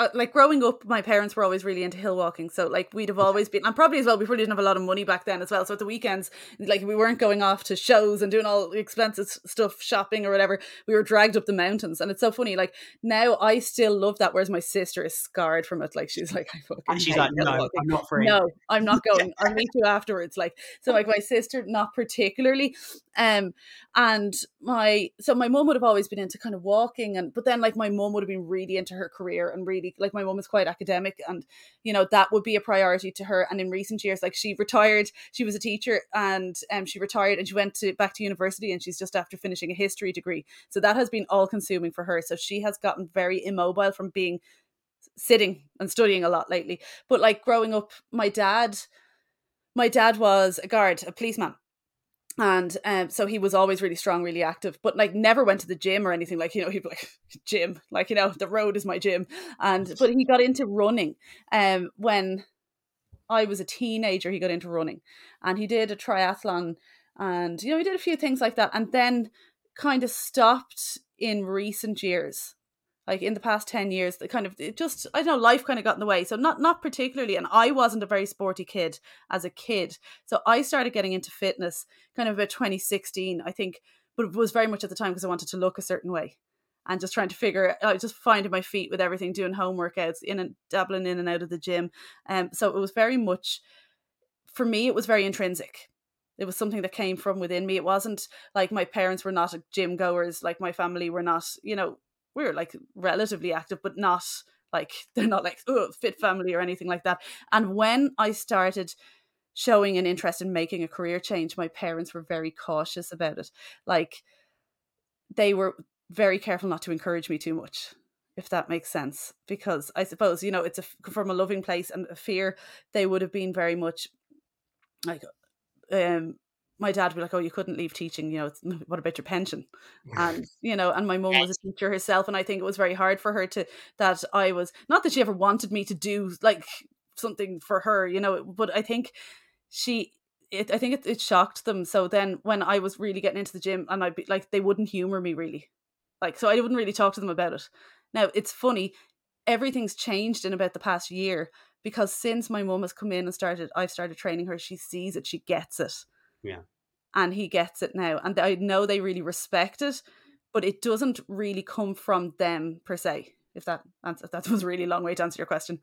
uh, 0.00 0.08
like 0.14 0.32
growing 0.32 0.64
up, 0.64 0.82
my 0.86 1.02
parents 1.02 1.36
were 1.36 1.44
always 1.44 1.62
really 1.62 1.82
into 1.82 1.98
hill 1.98 2.16
walking. 2.16 2.48
So 2.48 2.66
like 2.66 2.88
we'd 2.94 3.10
have 3.10 3.18
always 3.18 3.50
been, 3.50 3.66
and 3.66 3.76
probably 3.76 3.98
as 3.98 4.06
well, 4.06 4.16
we 4.16 4.24
probably 4.24 4.42
didn't 4.42 4.52
have 4.52 4.58
a 4.58 4.62
lot 4.62 4.78
of 4.78 4.82
money 4.82 5.04
back 5.04 5.26
then 5.26 5.42
as 5.42 5.50
well. 5.50 5.66
So 5.66 5.74
at 5.74 5.78
the 5.78 5.84
weekends, 5.84 6.30
like 6.58 6.80
we 6.80 6.96
weren't 6.96 7.18
going 7.18 7.42
off 7.42 7.64
to 7.64 7.76
shows 7.76 8.22
and 8.22 8.32
doing 8.32 8.46
all 8.46 8.70
the 8.70 8.78
expensive 8.78 9.28
stuff, 9.28 9.82
shopping 9.82 10.24
or 10.24 10.30
whatever. 10.30 10.58
We 10.88 10.94
were 10.94 11.02
dragged 11.02 11.36
up 11.36 11.44
the 11.44 11.52
mountains, 11.52 12.00
and 12.00 12.10
it's 12.10 12.20
so 12.20 12.32
funny. 12.32 12.56
Like 12.56 12.74
now, 13.02 13.36
I 13.42 13.58
still 13.58 13.94
love 13.94 14.16
that, 14.20 14.32
whereas 14.32 14.48
my 14.48 14.58
sister 14.58 15.04
is 15.04 15.14
scarred 15.14 15.66
from 15.66 15.82
it. 15.82 15.94
Like 15.94 16.08
she's 16.08 16.32
like, 16.34 16.48
I 16.54 16.60
fucking. 16.66 16.84
And 16.88 17.02
she's 17.02 17.18
like, 17.18 17.32
no, 17.34 17.44
walking. 17.44 17.68
I'm 17.78 17.86
not 17.86 18.08
free. 18.08 18.24
No, 18.24 18.48
I'm 18.70 18.86
not 18.86 19.02
going. 19.10 19.34
I'll 19.38 19.52
meet 19.52 19.68
you 19.74 19.84
afterwards. 19.84 20.38
Like 20.38 20.56
so, 20.80 20.92
like 20.92 21.08
my 21.08 21.18
sister, 21.18 21.62
not 21.66 21.94
particularly. 21.94 22.74
Um, 23.16 23.52
and 23.96 24.32
my 24.62 25.10
so 25.20 25.34
my 25.34 25.48
mom 25.48 25.66
would 25.66 25.76
have 25.76 25.82
always 25.82 26.08
been 26.08 26.18
into 26.18 26.38
kind 26.38 26.54
of 26.54 26.62
walking, 26.62 27.18
and 27.18 27.34
but 27.34 27.44
then 27.44 27.60
like 27.60 27.76
my 27.76 27.90
mom 27.90 28.14
would 28.14 28.22
have 28.22 28.28
been 28.28 28.46
really 28.46 28.78
into 28.78 28.94
her 28.94 29.10
career 29.14 29.50
and 29.50 29.66
really 29.66 29.89
like 29.98 30.14
my 30.14 30.24
mom 30.24 30.38
is 30.38 30.46
quite 30.46 30.66
academic, 30.66 31.20
and 31.28 31.44
you 31.82 31.92
know 31.92 32.06
that 32.10 32.32
would 32.32 32.42
be 32.42 32.56
a 32.56 32.60
priority 32.60 33.10
to 33.12 33.24
her. 33.24 33.46
And 33.50 33.60
in 33.60 33.70
recent 33.70 34.04
years, 34.04 34.22
like 34.22 34.34
she 34.34 34.54
retired, 34.58 35.10
she 35.32 35.44
was 35.44 35.54
a 35.54 35.60
teacher, 35.60 36.02
and 36.14 36.56
um, 36.72 36.86
she 36.86 36.98
retired 36.98 37.38
and 37.38 37.48
she 37.48 37.54
went 37.54 37.74
to 37.76 37.92
back 37.94 38.14
to 38.14 38.22
university, 38.22 38.72
and 38.72 38.82
she's 38.82 38.98
just 38.98 39.16
after 39.16 39.36
finishing 39.36 39.70
a 39.70 39.74
history 39.74 40.12
degree. 40.12 40.44
So 40.68 40.80
that 40.80 40.96
has 40.96 41.10
been 41.10 41.26
all 41.28 41.46
consuming 41.46 41.92
for 41.92 42.04
her. 42.04 42.22
So 42.22 42.36
she 42.36 42.60
has 42.62 42.78
gotten 42.78 43.08
very 43.12 43.44
immobile 43.44 43.92
from 43.92 44.10
being 44.10 44.40
sitting 45.16 45.62
and 45.78 45.90
studying 45.90 46.24
a 46.24 46.28
lot 46.28 46.50
lately. 46.50 46.80
But 47.08 47.20
like 47.20 47.44
growing 47.44 47.74
up, 47.74 47.90
my 48.10 48.28
dad, 48.28 48.78
my 49.74 49.88
dad 49.88 50.18
was 50.18 50.58
a 50.62 50.66
guard, 50.66 51.04
a 51.06 51.12
policeman 51.12 51.54
and 52.38 52.76
um, 52.84 53.10
so 53.10 53.26
he 53.26 53.38
was 53.38 53.54
always 53.54 53.82
really 53.82 53.96
strong, 53.96 54.22
really 54.22 54.42
active, 54.42 54.78
but 54.82 54.96
like 54.96 55.14
never 55.14 55.44
went 55.44 55.60
to 55.60 55.66
the 55.66 55.74
gym 55.74 56.06
or 56.06 56.12
anything. 56.12 56.38
Like 56.38 56.54
you 56.54 56.62
know, 56.62 56.70
he'd 56.70 56.82
be 56.82 56.88
like 56.88 57.10
gym, 57.44 57.80
like 57.90 58.10
you 58.10 58.16
know, 58.16 58.30
the 58.30 58.48
road 58.48 58.76
is 58.76 58.86
my 58.86 58.98
gym. 58.98 59.26
And 59.58 59.92
but 59.98 60.10
he 60.10 60.24
got 60.24 60.40
into 60.40 60.66
running. 60.66 61.16
Um, 61.52 61.90
when 61.96 62.44
I 63.28 63.44
was 63.44 63.60
a 63.60 63.64
teenager, 63.64 64.30
he 64.30 64.38
got 64.38 64.50
into 64.50 64.68
running, 64.68 65.00
and 65.42 65.58
he 65.58 65.66
did 65.66 65.90
a 65.90 65.96
triathlon, 65.96 66.76
and 67.18 67.62
you 67.62 67.70
know, 67.70 67.78
he 67.78 67.84
did 67.84 67.94
a 67.94 67.98
few 67.98 68.16
things 68.16 68.40
like 68.40 68.56
that, 68.56 68.70
and 68.72 68.92
then 68.92 69.30
kind 69.76 70.02
of 70.04 70.10
stopped 70.10 70.98
in 71.18 71.44
recent 71.44 72.02
years 72.02 72.54
like 73.06 73.22
in 73.22 73.34
the 73.34 73.40
past 73.40 73.66
10 73.68 73.90
years 73.90 74.16
the 74.16 74.28
kind 74.28 74.46
of 74.46 74.54
it 74.58 74.76
just 74.76 75.06
i 75.14 75.18
don't 75.18 75.26
know 75.26 75.36
life 75.36 75.64
kind 75.64 75.78
of 75.78 75.84
got 75.84 75.96
in 75.96 76.00
the 76.00 76.06
way. 76.06 76.24
So 76.24 76.36
not 76.36 76.60
not 76.60 76.82
particularly 76.82 77.36
and 77.36 77.46
i 77.50 77.70
wasn't 77.70 78.02
a 78.02 78.06
very 78.06 78.26
sporty 78.26 78.64
kid 78.64 78.98
as 79.30 79.44
a 79.44 79.50
kid. 79.50 79.98
So 80.26 80.40
i 80.46 80.62
started 80.62 80.92
getting 80.92 81.12
into 81.12 81.30
fitness 81.30 81.86
kind 82.16 82.28
of 82.28 82.34
about 82.36 82.50
2016 82.50 83.42
i 83.44 83.52
think 83.52 83.80
but 84.16 84.26
it 84.26 84.36
was 84.36 84.52
very 84.52 84.66
much 84.66 84.84
at 84.84 84.90
the 84.90 84.96
time 84.96 85.12
because 85.12 85.24
i 85.24 85.28
wanted 85.28 85.48
to 85.48 85.56
look 85.56 85.78
a 85.78 85.82
certain 85.82 86.12
way 86.12 86.36
and 86.88 87.00
just 87.00 87.12
trying 87.12 87.28
to 87.28 87.36
figure 87.36 87.76
out 87.82 88.00
just 88.00 88.14
finding 88.14 88.50
my 88.50 88.60
feet 88.60 88.90
with 88.90 89.00
everything 89.00 89.32
doing 89.32 89.52
home 89.52 89.76
workouts 89.76 90.22
in 90.22 90.40
and 90.40 90.54
dabbling 90.70 91.06
in 91.06 91.18
and 91.18 91.28
out 91.28 91.42
of 91.42 91.50
the 91.50 91.58
gym. 91.58 91.90
Um 92.28 92.50
so 92.52 92.68
it 92.68 92.80
was 92.80 92.90
very 92.92 93.16
much 93.16 93.60
for 94.52 94.64
me 94.64 94.86
it 94.86 94.94
was 94.94 95.06
very 95.06 95.24
intrinsic. 95.24 95.88
It 96.38 96.46
was 96.46 96.56
something 96.56 96.80
that 96.82 96.92
came 96.92 97.18
from 97.18 97.38
within 97.38 97.66
me. 97.66 97.76
It 97.76 97.84
wasn't 97.84 98.26
like 98.54 98.72
my 98.72 98.86
parents 98.86 99.24
were 99.24 99.32
not 99.32 99.54
gym 99.70 99.96
goers 99.96 100.42
like 100.42 100.60
my 100.60 100.72
family 100.72 101.10
were 101.10 101.22
not 101.22 101.44
you 101.62 101.76
know 101.76 101.98
we're 102.40 102.52
like 102.52 102.74
relatively 102.94 103.52
active, 103.52 103.80
but 103.82 103.96
not 103.96 104.24
like 104.72 104.92
they're 105.14 105.26
not 105.26 105.44
like 105.44 105.58
oh, 105.68 105.90
fit 106.00 106.20
family 106.20 106.54
or 106.54 106.60
anything 106.60 106.88
like 106.88 107.04
that. 107.04 107.20
And 107.52 107.74
when 107.74 108.12
I 108.18 108.32
started 108.32 108.94
showing 109.54 109.98
an 109.98 110.06
interest 110.06 110.40
in 110.40 110.52
making 110.52 110.82
a 110.82 110.88
career 110.88 111.20
change, 111.20 111.56
my 111.56 111.68
parents 111.68 112.14
were 112.14 112.22
very 112.22 112.50
cautious 112.50 113.12
about 113.12 113.38
it. 113.38 113.50
Like 113.86 114.22
they 115.34 115.54
were 115.54 115.76
very 116.10 116.38
careful 116.38 116.68
not 116.68 116.82
to 116.82 116.92
encourage 116.92 117.30
me 117.30 117.38
too 117.38 117.54
much 117.54 117.94
if 118.36 118.48
that 118.48 118.68
makes 118.68 118.88
sense 118.88 119.32
because 119.46 119.90
i 119.94 120.02
suppose 120.02 120.42
you 120.42 120.50
know 120.50 120.62
it's 120.62 120.78
a 120.78 121.10
from 121.10 121.30
a 121.30 121.34
loving 121.34 121.62
place 121.62 121.90
and 121.90 122.06
a 122.10 122.16
fear 122.16 122.56
they 122.92 123.06
would 123.06 123.22
have 123.22 123.32
been 123.32 123.52
very 123.52 123.76
much 123.76 124.08
like 125.06 125.22
um 125.92 126.34
my 126.80 126.92
dad 126.92 127.08
would 127.08 127.16
be 127.16 127.22
like, 127.22 127.34
"Oh, 127.34 127.38
you 127.38 127.50
couldn't 127.50 127.76
leave 127.76 127.92
teaching. 127.92 128.30
You 128.30 128.38
know, 128.38 128.50
what 128.86 128.98
about 128.98 129.18
your 129.18 129.24
pension?" 129.24 129.66
And 130.16 130.46
you 130.62 130.76
know, 130.76 130.90
and 130.90 131.06
my 131.06 131.18
mum 131.18 131.38
was 131.38 131.50
a 131.50 131.66
teacher 131.68 131.90
herself, 131.90 132.26
and 132.26 132.36
I 132.36 132.42
think 132.42 132.60
it 132.60 132.64
was 132.64 132.76
very 132.76 132.94
hard 132.94 133.20
for 133.20 133.32
her 133.32 133.46
to 133.48 133.66
that 133.98 134.24
I 134.32 134.52
was 134.52 134.72
not 134.88 135.02
that 135.02 135.12
she 135.12 135.20
ever 135.20 135.32
wanted 135.32 135.70
me 135.70 135.84
to 135.84 135.94
do 135.94 136.32
like 136.42 136.64
something 137.16 137.60
for 137.60 137.80
her, 137.80 138.06
you 138.06 138.20
know, 138.20 138.42
but 138.42 138.74
I 138.74 138.82
think 138.82 139.12
she. 139.68 140.12
It, 140.50 140.72
I 140.72 140.78
think 140.78 140.94
it, 140.94 141.06
it 141.06 141.20
shocked 141.20 141.64
them. 141.64 141.84
So 141.84 142.08
then, 142.08 142.40
when 142.42 142.60
I 142.60 142.80
was 142.80 142.98
really 142.98 143.20
getting 143.20 143.38
into 143.38 143.52
the 143.52 143.60
gym, 143.60 143.86
and 143.88 144.02
I'd 144.02 144.16
be 144.16 144.26
like, 144.28 144.50
they 144.50 144.58
wouldn't 144.58 144.88
humor 144.88 145.20
me 145.20 145.34
really, 145.34 145.70
like, 146.20 146.36
so 146.36 146.48
I 146.48 146.56
wouldn't 146.56 146.76
really 146.76 146.92
talk 146.92 147.14
to 147.14 147.20
them 147.20 147.30
about 147.30 147.52
it. 147.52 147.68
Now 148.12 148.30
it's 148.34 148.50
funny, 148.50 148.92
everything's 149.46 149.94
changed 149.94 150.44
in 150.44 150.52
about 150.52 150.72
the 150.72 150.80
past 150.80 151.08
year 151.12 151.50
because 151.84 152.12
since 152.12 152.50
my 152.50 152.64
mum 152.64 152.82
has 152.82 152.92
come 152.92 153.12
in 153.12 153.26
and 153.26 153.34
started, 153.34 153.70
I've 153.76 153.92
started 153.92 154.16
training 154.16 154.48
her. 154.48 154.58
She 154.58 154.76
sees 154.76 155.14
it, 155.14 155.24
she 155.24 155.38
gets 155.38 155.78
it 155.78 155.94
yeah. 156.42 156.60
And 157.14 157.34
he 157.34 157.48
gets 157.48 157.82
it 157.82 157.92
now. 157.94 158.20
And 158.22 158.38
I 158.38 158.54
know 158.54 158.86
they 158.86 159.00
really 159.00 159.22
respect 159.22 159.82
it, 159.82 160.02
but 160.52 160.64
it 160.64 160.80
doesn't 160.80 161.20
really 161.28 161.62
come 161.62 161.94
from 161.94 162.34
them 162.38 162.80
per 162.84 162.96
se. 162.96 163.34
If 163.54 163.64
that 163.64 163.82
that 164.04 164.48
was 164.50 164.62
a 164.62 164.66
really 164.66 164.86
long 164.86 165.02
way 165.02 165.14
to 165.14 165.22
answer 165.22 165.38
your 165.38 165.46
question. 165.46 165.80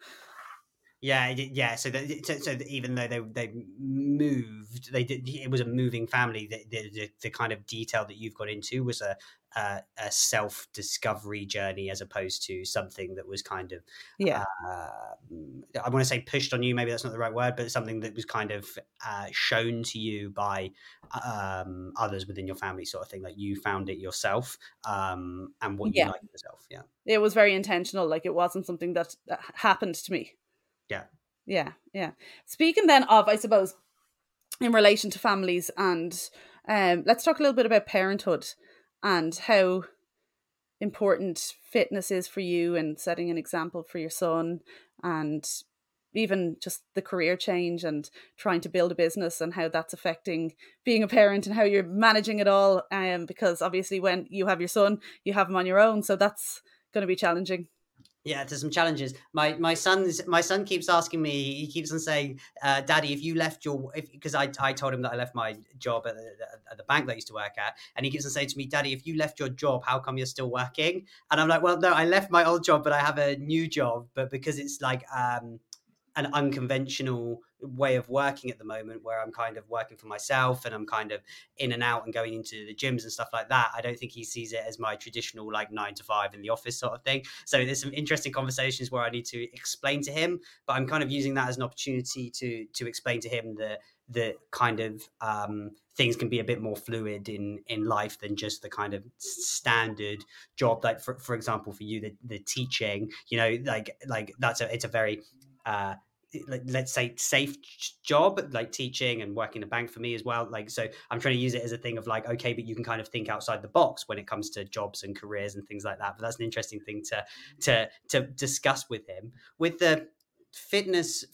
Yeah, 1.00 1.30
yeah. 1.30 1.76
So, 1.76 1.92
that, 1.92 2.26
so, 2.26 2.38
so 2.38 2.58
even 2.66 2.96
though 2.96 3.08
they 3.08 3.20
they 3.20 3.54
moved, 3.80 4.92
they 4.92 5.04
did. 5.04 5.30
It 5.30 5.52
was 5.52 5.62
a 5.62 5.66
moving 5.66 6.08
family. 6.08 6.48
The, 6.50 6.66
the, 6.72 7.12
the 7.22 7.30
kind 7.30 7.54
of 7.54 7.68
detail 7.68 8.04
that 8.06 8.18
you've 8.18 8.34
got 8.34 8.50
into 8.50 8.84
was 8.84 9.02
a 9.02 9.16
a, 9.56 9.82
a 9.98 10.12
self 10.12 10.68
discovery 10.74 11.46
journey 11.46 11.90
as 11.90 12.02
opposed 12.02 12.44
to 12.48 12.66
something 12.66 13.16
that 13.16 13.28
was 13.28 13.42
kind 13.42 13.72
of 13.72 13.82
yeah. 14.20 14.44
Uh, 14.68 14.88
I 15.84 15.90
want 15.90 16.02
to 16.02 16.06
say 16.06 16.20
pushed 16.20 16.54
on 16.54 16.64
you. 16.64 16.76
Maybe 16.76 16.92
that's 16.92 17.04
not 17.04 17.14
the 17.14 17.20
right 17.20 17.34
word, 17.34 17.56
but 17.56 17.72
something 17.72 18.00
that 18.02 18.16
was 18.16 18.26
kind 18.26 18.52
of 18.52 18.68
uh, 19.06 19.28
shown 19.32 19.84
to 19.84 20.00
you 20.00 20.30
by 20.30 20.72
um, 21.26 21.94
others 21.98 22.28
within 22.28 22.48
your 22.48 22.56
family, 22.56 22.86
sort 22.86 23.04
of 23.04 23.10
thing. 23.10 23.22
Like 23.22 23.38
you 23.38 23.56
found 23.56 23.90
it 23.90 23.98
yourself, 23.98 24.58
um, 24.88 25.54
and 25.62 25.78
what 25.78 25.96
yeah. 25.96 26.06
you 26.06 26.12
like 26.12 26.22
yourself. 26.32 26.66
Yeah, 26.70 26.82
it 27.06 27.20
was 27.20 27.34
very 27.34 27.56
intentional. 27.56 28.08
Like 28.08 28.26
it 28.26 28.34
wasn't 28.34 28.66
something 28.66 28.94
that, 28.94 29.16
that 29.28 29.40
happened 29.54 29.96
to 29.96 30.12
me. 30.12 30.34
Yeah. 30.90 31.04
Yeah. 31.46 31.72
Yeah. 31.94 32.12
Speaking 32.46 32.88
then 32.88 33.04
of, 33.04 33.28
I 33.28 33.38
suppose, 33.38 33.74
in 34.60 34.72
relation 34.72 35.10
to 35.12 35.20
families 35.20 35.72
and 35.78 36.30
um, 36.68 37.04
let's 37.06 37.24
talk 37.24 37.40
a 37.40 37.44
little 37.44 37.56
bit 37.56 37.66
about 37.66 37.86
parenthood 37.86 38.46
and 39.08 39.36
how 39.36 39.86
important 40.82 41.54
fitness 41.72 42.12
is 42.12 42.28
for 42.28 42.42
you 42.42 42.76
and 42.76 43.00
setting 43.00 43.30
an 43.30 43.38
example 43.38 43.82
for 43.82 44.00
your 44.00 44.10
son 44.10 44.60
and 45.02 45.48
even 46.14 46.58
just 46.62 46.82
the 46.94 47.02
career 47.02 47.38
change 47.38 47.86
and 47.86 48.10
trying 48.38 48.60
to 48.60 48.68
build 48.68 48.92
a 48.92 48.96
business 48.96 49.40
and 49.40 49.54
how 49.54 49.70
that's 49.70 49.94
affecting 49.94 50.52
being 50.84 51.04
a 51.04 51.08
parent 51.08 51.48
and 51.48 51.56
how 51.56 51.64
you're 51.64 51.84
managing 51.84 52.40
it 52.40 52.50
all 52.50 52.84
um 52.92 53.26
because 53.26 53.62
obviously 53.62 53.98
when 53.98 54.28
you 54.30 54.48
have 54.48 54.60
your 54.60 54.68
son 54.68 55.00
you 55.24 55.32
have 55.32 55.48
him 55.48 55.56
on 55.56 55.66
your 55.66 55.80
own 55.80 56.04
so 56.04 56.18
that's 56.18 56.62
going 56.94 57.02
to 57.02 57.08
be 57.08 57.16
challenging 57.16 57.68
yeah, 58.24 58.44
there's 58.44 58.60
some 58.60 58.70
challenges. 58.70 59.14
My 59.32 59.54
my 59.54 59.74
son's 59.74 60.26
my 60.28 60.42
son 60.42 60.66
keeps 60.66 60.90
asking 60.90 61.22
me. 61.22 61.32
He 61.54 61.68
keeps 61.68 61.92
on 61.94 62.00
saying, 62.00 62.40
uh, 62.62 62.82
"Daddy, 62.82 63.14
if 63.14 63.24
you 63.24 63.36
left 63.36 63.64
your 63.64 63.92
because 64.12 64.36
I 64.36 64.52
I 64.60 64.74
told 64.74 64.94
him 64.94 65.02
that 65.04 65.14
I 65.14 65.16
left 65.16 65.34
my 65.34 65.58
job 65.78 66.06
at 66.08 66.16
the, 66.16 66.36
at 66.70 66.78
the 66.78 66.84
bank 66.84 67.06
that 67.06 67.14
I 67.14 67.16
used 67.16 67.28
to 67.28 67.34
work 67.34 67.58
at, 67.58 67.78
and 67.96 68.06
he 68.06 68.12
keeps 68.12 68.26
on 68.26 68.32
saying 68.32 68.50
to 68.50 68.58
me, 68.58 68.66
"Daddy, 68.66 68.92
if 68.92 69.08
you 69.08 69.16
left 69.16 69.40
your 69.40 69.50
job, 69.50 69.84
how 69.86 70.00
come 70.00 70.18
you're 70.18 70.26
still 70.26 70.52
working?" 70.52 71.08
And 71.32 71.40
I'm 71.40 71.48
like, 71.48 71.62
"Well, 71.62 71.80
no, 71.80 71.94
I 71.94 72.04
left 72.06 72.30
my 72.30 72.44
old 72.44 72.66
job, 72.66 72.84
but 72.84 72.92
I 72.92 73.00
have 73.00 73.18
a 73.18 73.38
new 73.38 73.68
job, 73.68 74.10
but 74.14 74.30
because 74.30 74.60
it's 74.60 74.82
like 74.82 75.06
um 75.16 75.60
an 76.18 76.28
unconventional 76.34 77.42
way 77.62 77.96
of 77.96 78.10
working 78.10 78.52
at 78.52 78.58
the 78.58 78.66
moment 78.66 79.04
where 79.04 79.22
I'm 79.22 79.32
kind 79.32 79.58
of 79.58 79.70
working 79.70 79.98
for 79.98 80.08
myself 80.08 80.66
and 80.66 80.74
I'm 80.74 80.86
kind 80.86 81.12
of 81.12 81.22
in 81.58 81.72
and 81.72 81.84
out 81.84 82.06
and 82.06 82.14
going 82.14 82.34
into 82.34 82.66
the 82.66 82.76
gyms 82.76 83.04
and 83.04 83.12
stuff 83.12 83.30
like 83.34 83.50
that. 83.50 83.72
I 83.76 83.82
don't 83.82 83.98
think 83.98 84.12
he 84.12 84.24
sees 84.24 84.54
it 84.54 84.64
as 84.68 84.80
my 84.80 84.96
traditional 84.96 85.52
like 85.52 85.72
nine 85.72 85.94
to 85.96 86.04
five 86.04 86.34
in 86.34 86.42
the 86.42 86.50
office 86.50 86.80
sort 86.80 86.94
of 86.94 87.04
thing. 87.04 87.24
So 87.46 87.66
there's 87.66 87.82
some 87.82 87.94
interesting 87.94 88.32
conversations 88.32 88.92
where 88.92 89.04
I 89.04 89.10
need 89.10 89.26
to 89.26 89.44
explain 89.54 90.02
to 90.04 90.12
him, 90.12 90.40
but 90.66 90.74
I'm 90.74 90.88
kind 90.88 91.04
of 91.04 91.12
using 91.12 91.34
that 91.36 91.50
as 91.50 91.58
an 91.58 91.64
opportunity 91.64 92.30
to 92.32 92.66
to 92.74 92.88
explain 92.88 93.20
to 93.22 93.30
him 93.30 93.56
that 93.56 93.80
that 94.10 94.36
kind 94.52 94.80
of 94.80 95.04
um, 95.20 95.72
things 95.96 96.16
can 96.16 96.30
be 96.30 96.40
a 96.40 96.44
bit 96.44 96.62
more 96.62 96.76
fluid 96.76 97.28
in 97.28 97.60
in 97.68 97.86
life 97.86 98.20
than 98.20 98.36
just 98.36 98.62
the 98.62 98.70
kind 98.70 98.94
of 98.94 99.04
standard 99.18 100.24
job 100.56 100.84
like 100.84 101.00
for, 101.00 101.20
for 101.20 101.36
example 101.36 101.74
for 101.74 101.84
you 101.84 102.00
the, 102.00 102.16
the 102.24 102.40
teaching 102.40 103.10
you 103.28 103.38
know 103.38 103.58
like 103.66 103.90
like 104.08 104.34
that's 104.40 104.62
a 104.62 104.74
it's 104.74 104.86
a 104.86 104.88
very 104.88 105.22
uh, 105.66 105.96
let's 106.48 106.92
say 106.92 107.14
safe 107.16 107.56
job 108.04 108.40
like 108.52 108.72
teaching 108.72 109.22
and 109.22 109.36
working 109.36 109.64
a 109.64 109.66
bank 109.66 109.90
for 109.90 110.02
me 110.02 110.14
as 110.14 110.24
well 110.24 110.48
like 110.52 110.70
so 110.70 110.86
i'm 111.10 111.20
trying 111.20 111.36
to 111.36 111.40
use 111.40 111.54
it 111.54 111.64
as 111.64 111.72
a 111.72 111.78
thing 111.78 111.98
of 111.98 112.06
like 112.06 112.28
okay 112.28 112.54
but 112.54 112.66
you 112.66 112.76
can 112.76 112.84
kind 112.84 113.00
of 113.00 113.08
think 113.08 113.30
outside 113.30 113.62
the 113.62 113.68
box 113.68 114.08
when 114.08 114.18
it 114.18 114.28
comes 114.28 114.50
to 114.50 114.66
jobs 114.66 115.04
and 115.04 115.16
careers 115.16 115.56
and 115.56 115.66
things 115.68 115.86
like 115.86 115.98
that 116.00 116.18
but 116.18 116.24
that's 116.24 116.38
an 116.38 116.44
interesting 116.44 116.80
thing 116.82 117.02
to 117.02 117.24
to 117.60 117.90
to 118.10 118.22
discuss 118.22 118.90
with 118.90 119.08
him. 119.08 119.32
With 119.58 119.80
the 119.80 120.08
fitness 120.54 121.26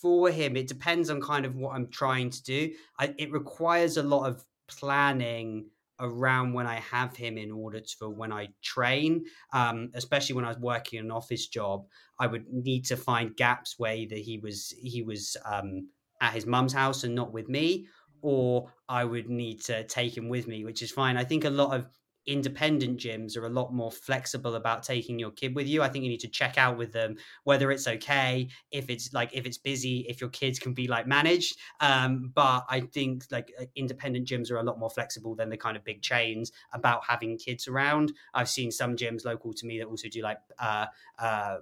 for 0.00 0.30
him 0.30 0.56
it 0.56 0.66
depends 0.66 1.10
on 1.10 1.20
kind 1.20 1.46
of 1.46 1.56
what 1.56 1.74
i'm 1.74 1.88
trying 1.88 2.28
to 2.30 2.42
do. 2.42 2.72
I, 2.98 3.14
it 3.18 3.32
requires 3.32 3.96
a 3.96 4.02
lot 4.02 4.28
of 4.28 4.44
planning 4.66 5.66
around 6.00 6.52
when 6.52 6.66
I 6.66 6.76
have 6.76 7.16
him 7.16 7.38
in 7.38 7.50
order 7.50 7.80
to, 7.80 7.96
for 7.98 8.08
when 8.10 8.32
I 8.32 8.48
train, 8.62 9.24
um, 9.52 9.90
especially 9.94 10.34
when 10.34 10.44
I 10.44 10.48
was 10.48 10.58
working 10.58 10.98
an 10.98 11.10
office 11.10 11.46
job, 11.46 11.86
I 12.18 12.26
would 12.26 12.46
need 12.48 12.84
to 12.86 12.96
find 12.96 13.36
gaps 13.36 13.78
where 13.78 13.94
either 13.94 14.16
he 14.16 14.38
was 14.38 14.74
he 14.80 15.02
was 15.02 15.36
um, 15.44 15.90
at 16.20 16.32
his 16.32 16.46
mum's 16.46 16.72
house 16.72 17.04
and 17.04 17.14
not 17.14 17.32
with 17.32 17.48
me, 17.48 17.86
or 18.22 18.72
I 18.88 19.04
would 19.04 19.28
need 19.28 19.62
to 19.64 19.84
take 19.84 20.16
him 20.16 20.28
with 20.28 20.46
me, 20.46 20.64
which 20.64 20.82
is 20.82 20.90
fine. 20.92 21.16
I 21.16 21.24
think 21.24 21.44
a 21.44 21.50
lot 21.50 21.74
of 21.74 21.86
independent 22.26 22.98
gyms 22.98 23.36
are 23.36 23.46
a 23.46 23.50
lot 23.50 23.72
more 23.72 23.90
flexible 23.90 24.54
about 24.54 24.82
taking 24.82 25.18
your 25.18 25.30
kid 25.30 25.54
with 25.54 25.66
you. 25.66 25.82
I 25.82 25.88
think 25.88 26.04
you 26.04 26.10
need 26.10 26.20
to 26.20 26.28
check 26.28 26.58
out 26.58 26.76
with 26.76 26.92
them 26.92 27.16
whether 27.44 27.70
it's 27.70 27.88
okay, 27.88 28.48
if 28.70 28.90
it's 28.90 29.12
like 29.12 29.30
if 29.32 29.46
it's 29.46 29.58
busy, 29.58 30.06
if 30.08 30.20
your 30.20 30.30
kids 30.30 30.58
can 30.58 30.72
be 30.72 30.86
like 30.86 31.06
managed. 31.06 31.58
Um, 31.80 32.30
but 32.34 32.64
I 32.68 32.80
think 32.80 33.24
like 33.30 33.52
uh, 33.60 33.64
independent 33.74 34.26
gyms 34.26 34.50
are 34.50 34.58
a 34.58 34.62
lot 34.62 34.78
more 34.78 34.90
flexible 34.90 35.34
than 35.34 35.48
the 35.48 35.56
kind 35.56 35.76
of 35.76 35.84
big 35.84 36.02
chains 36.02 36.52
about 36.72 37.04
having 37.06 37.38
kids 37.38 37.66
around. 37.68 38.12
I've 38.34 38.48
seen 38.48 38.70
some 38.70 38.96
gyms 38.96 39.24
local 39.24 39.52
to 39.54 39.66
me 39.66 39.78
that 39.78 39.86
also 39.86 40.08
do 40.08 40.22
like 40.22 40.38
uh, 40.58 40.86
uh, 41.18 41.58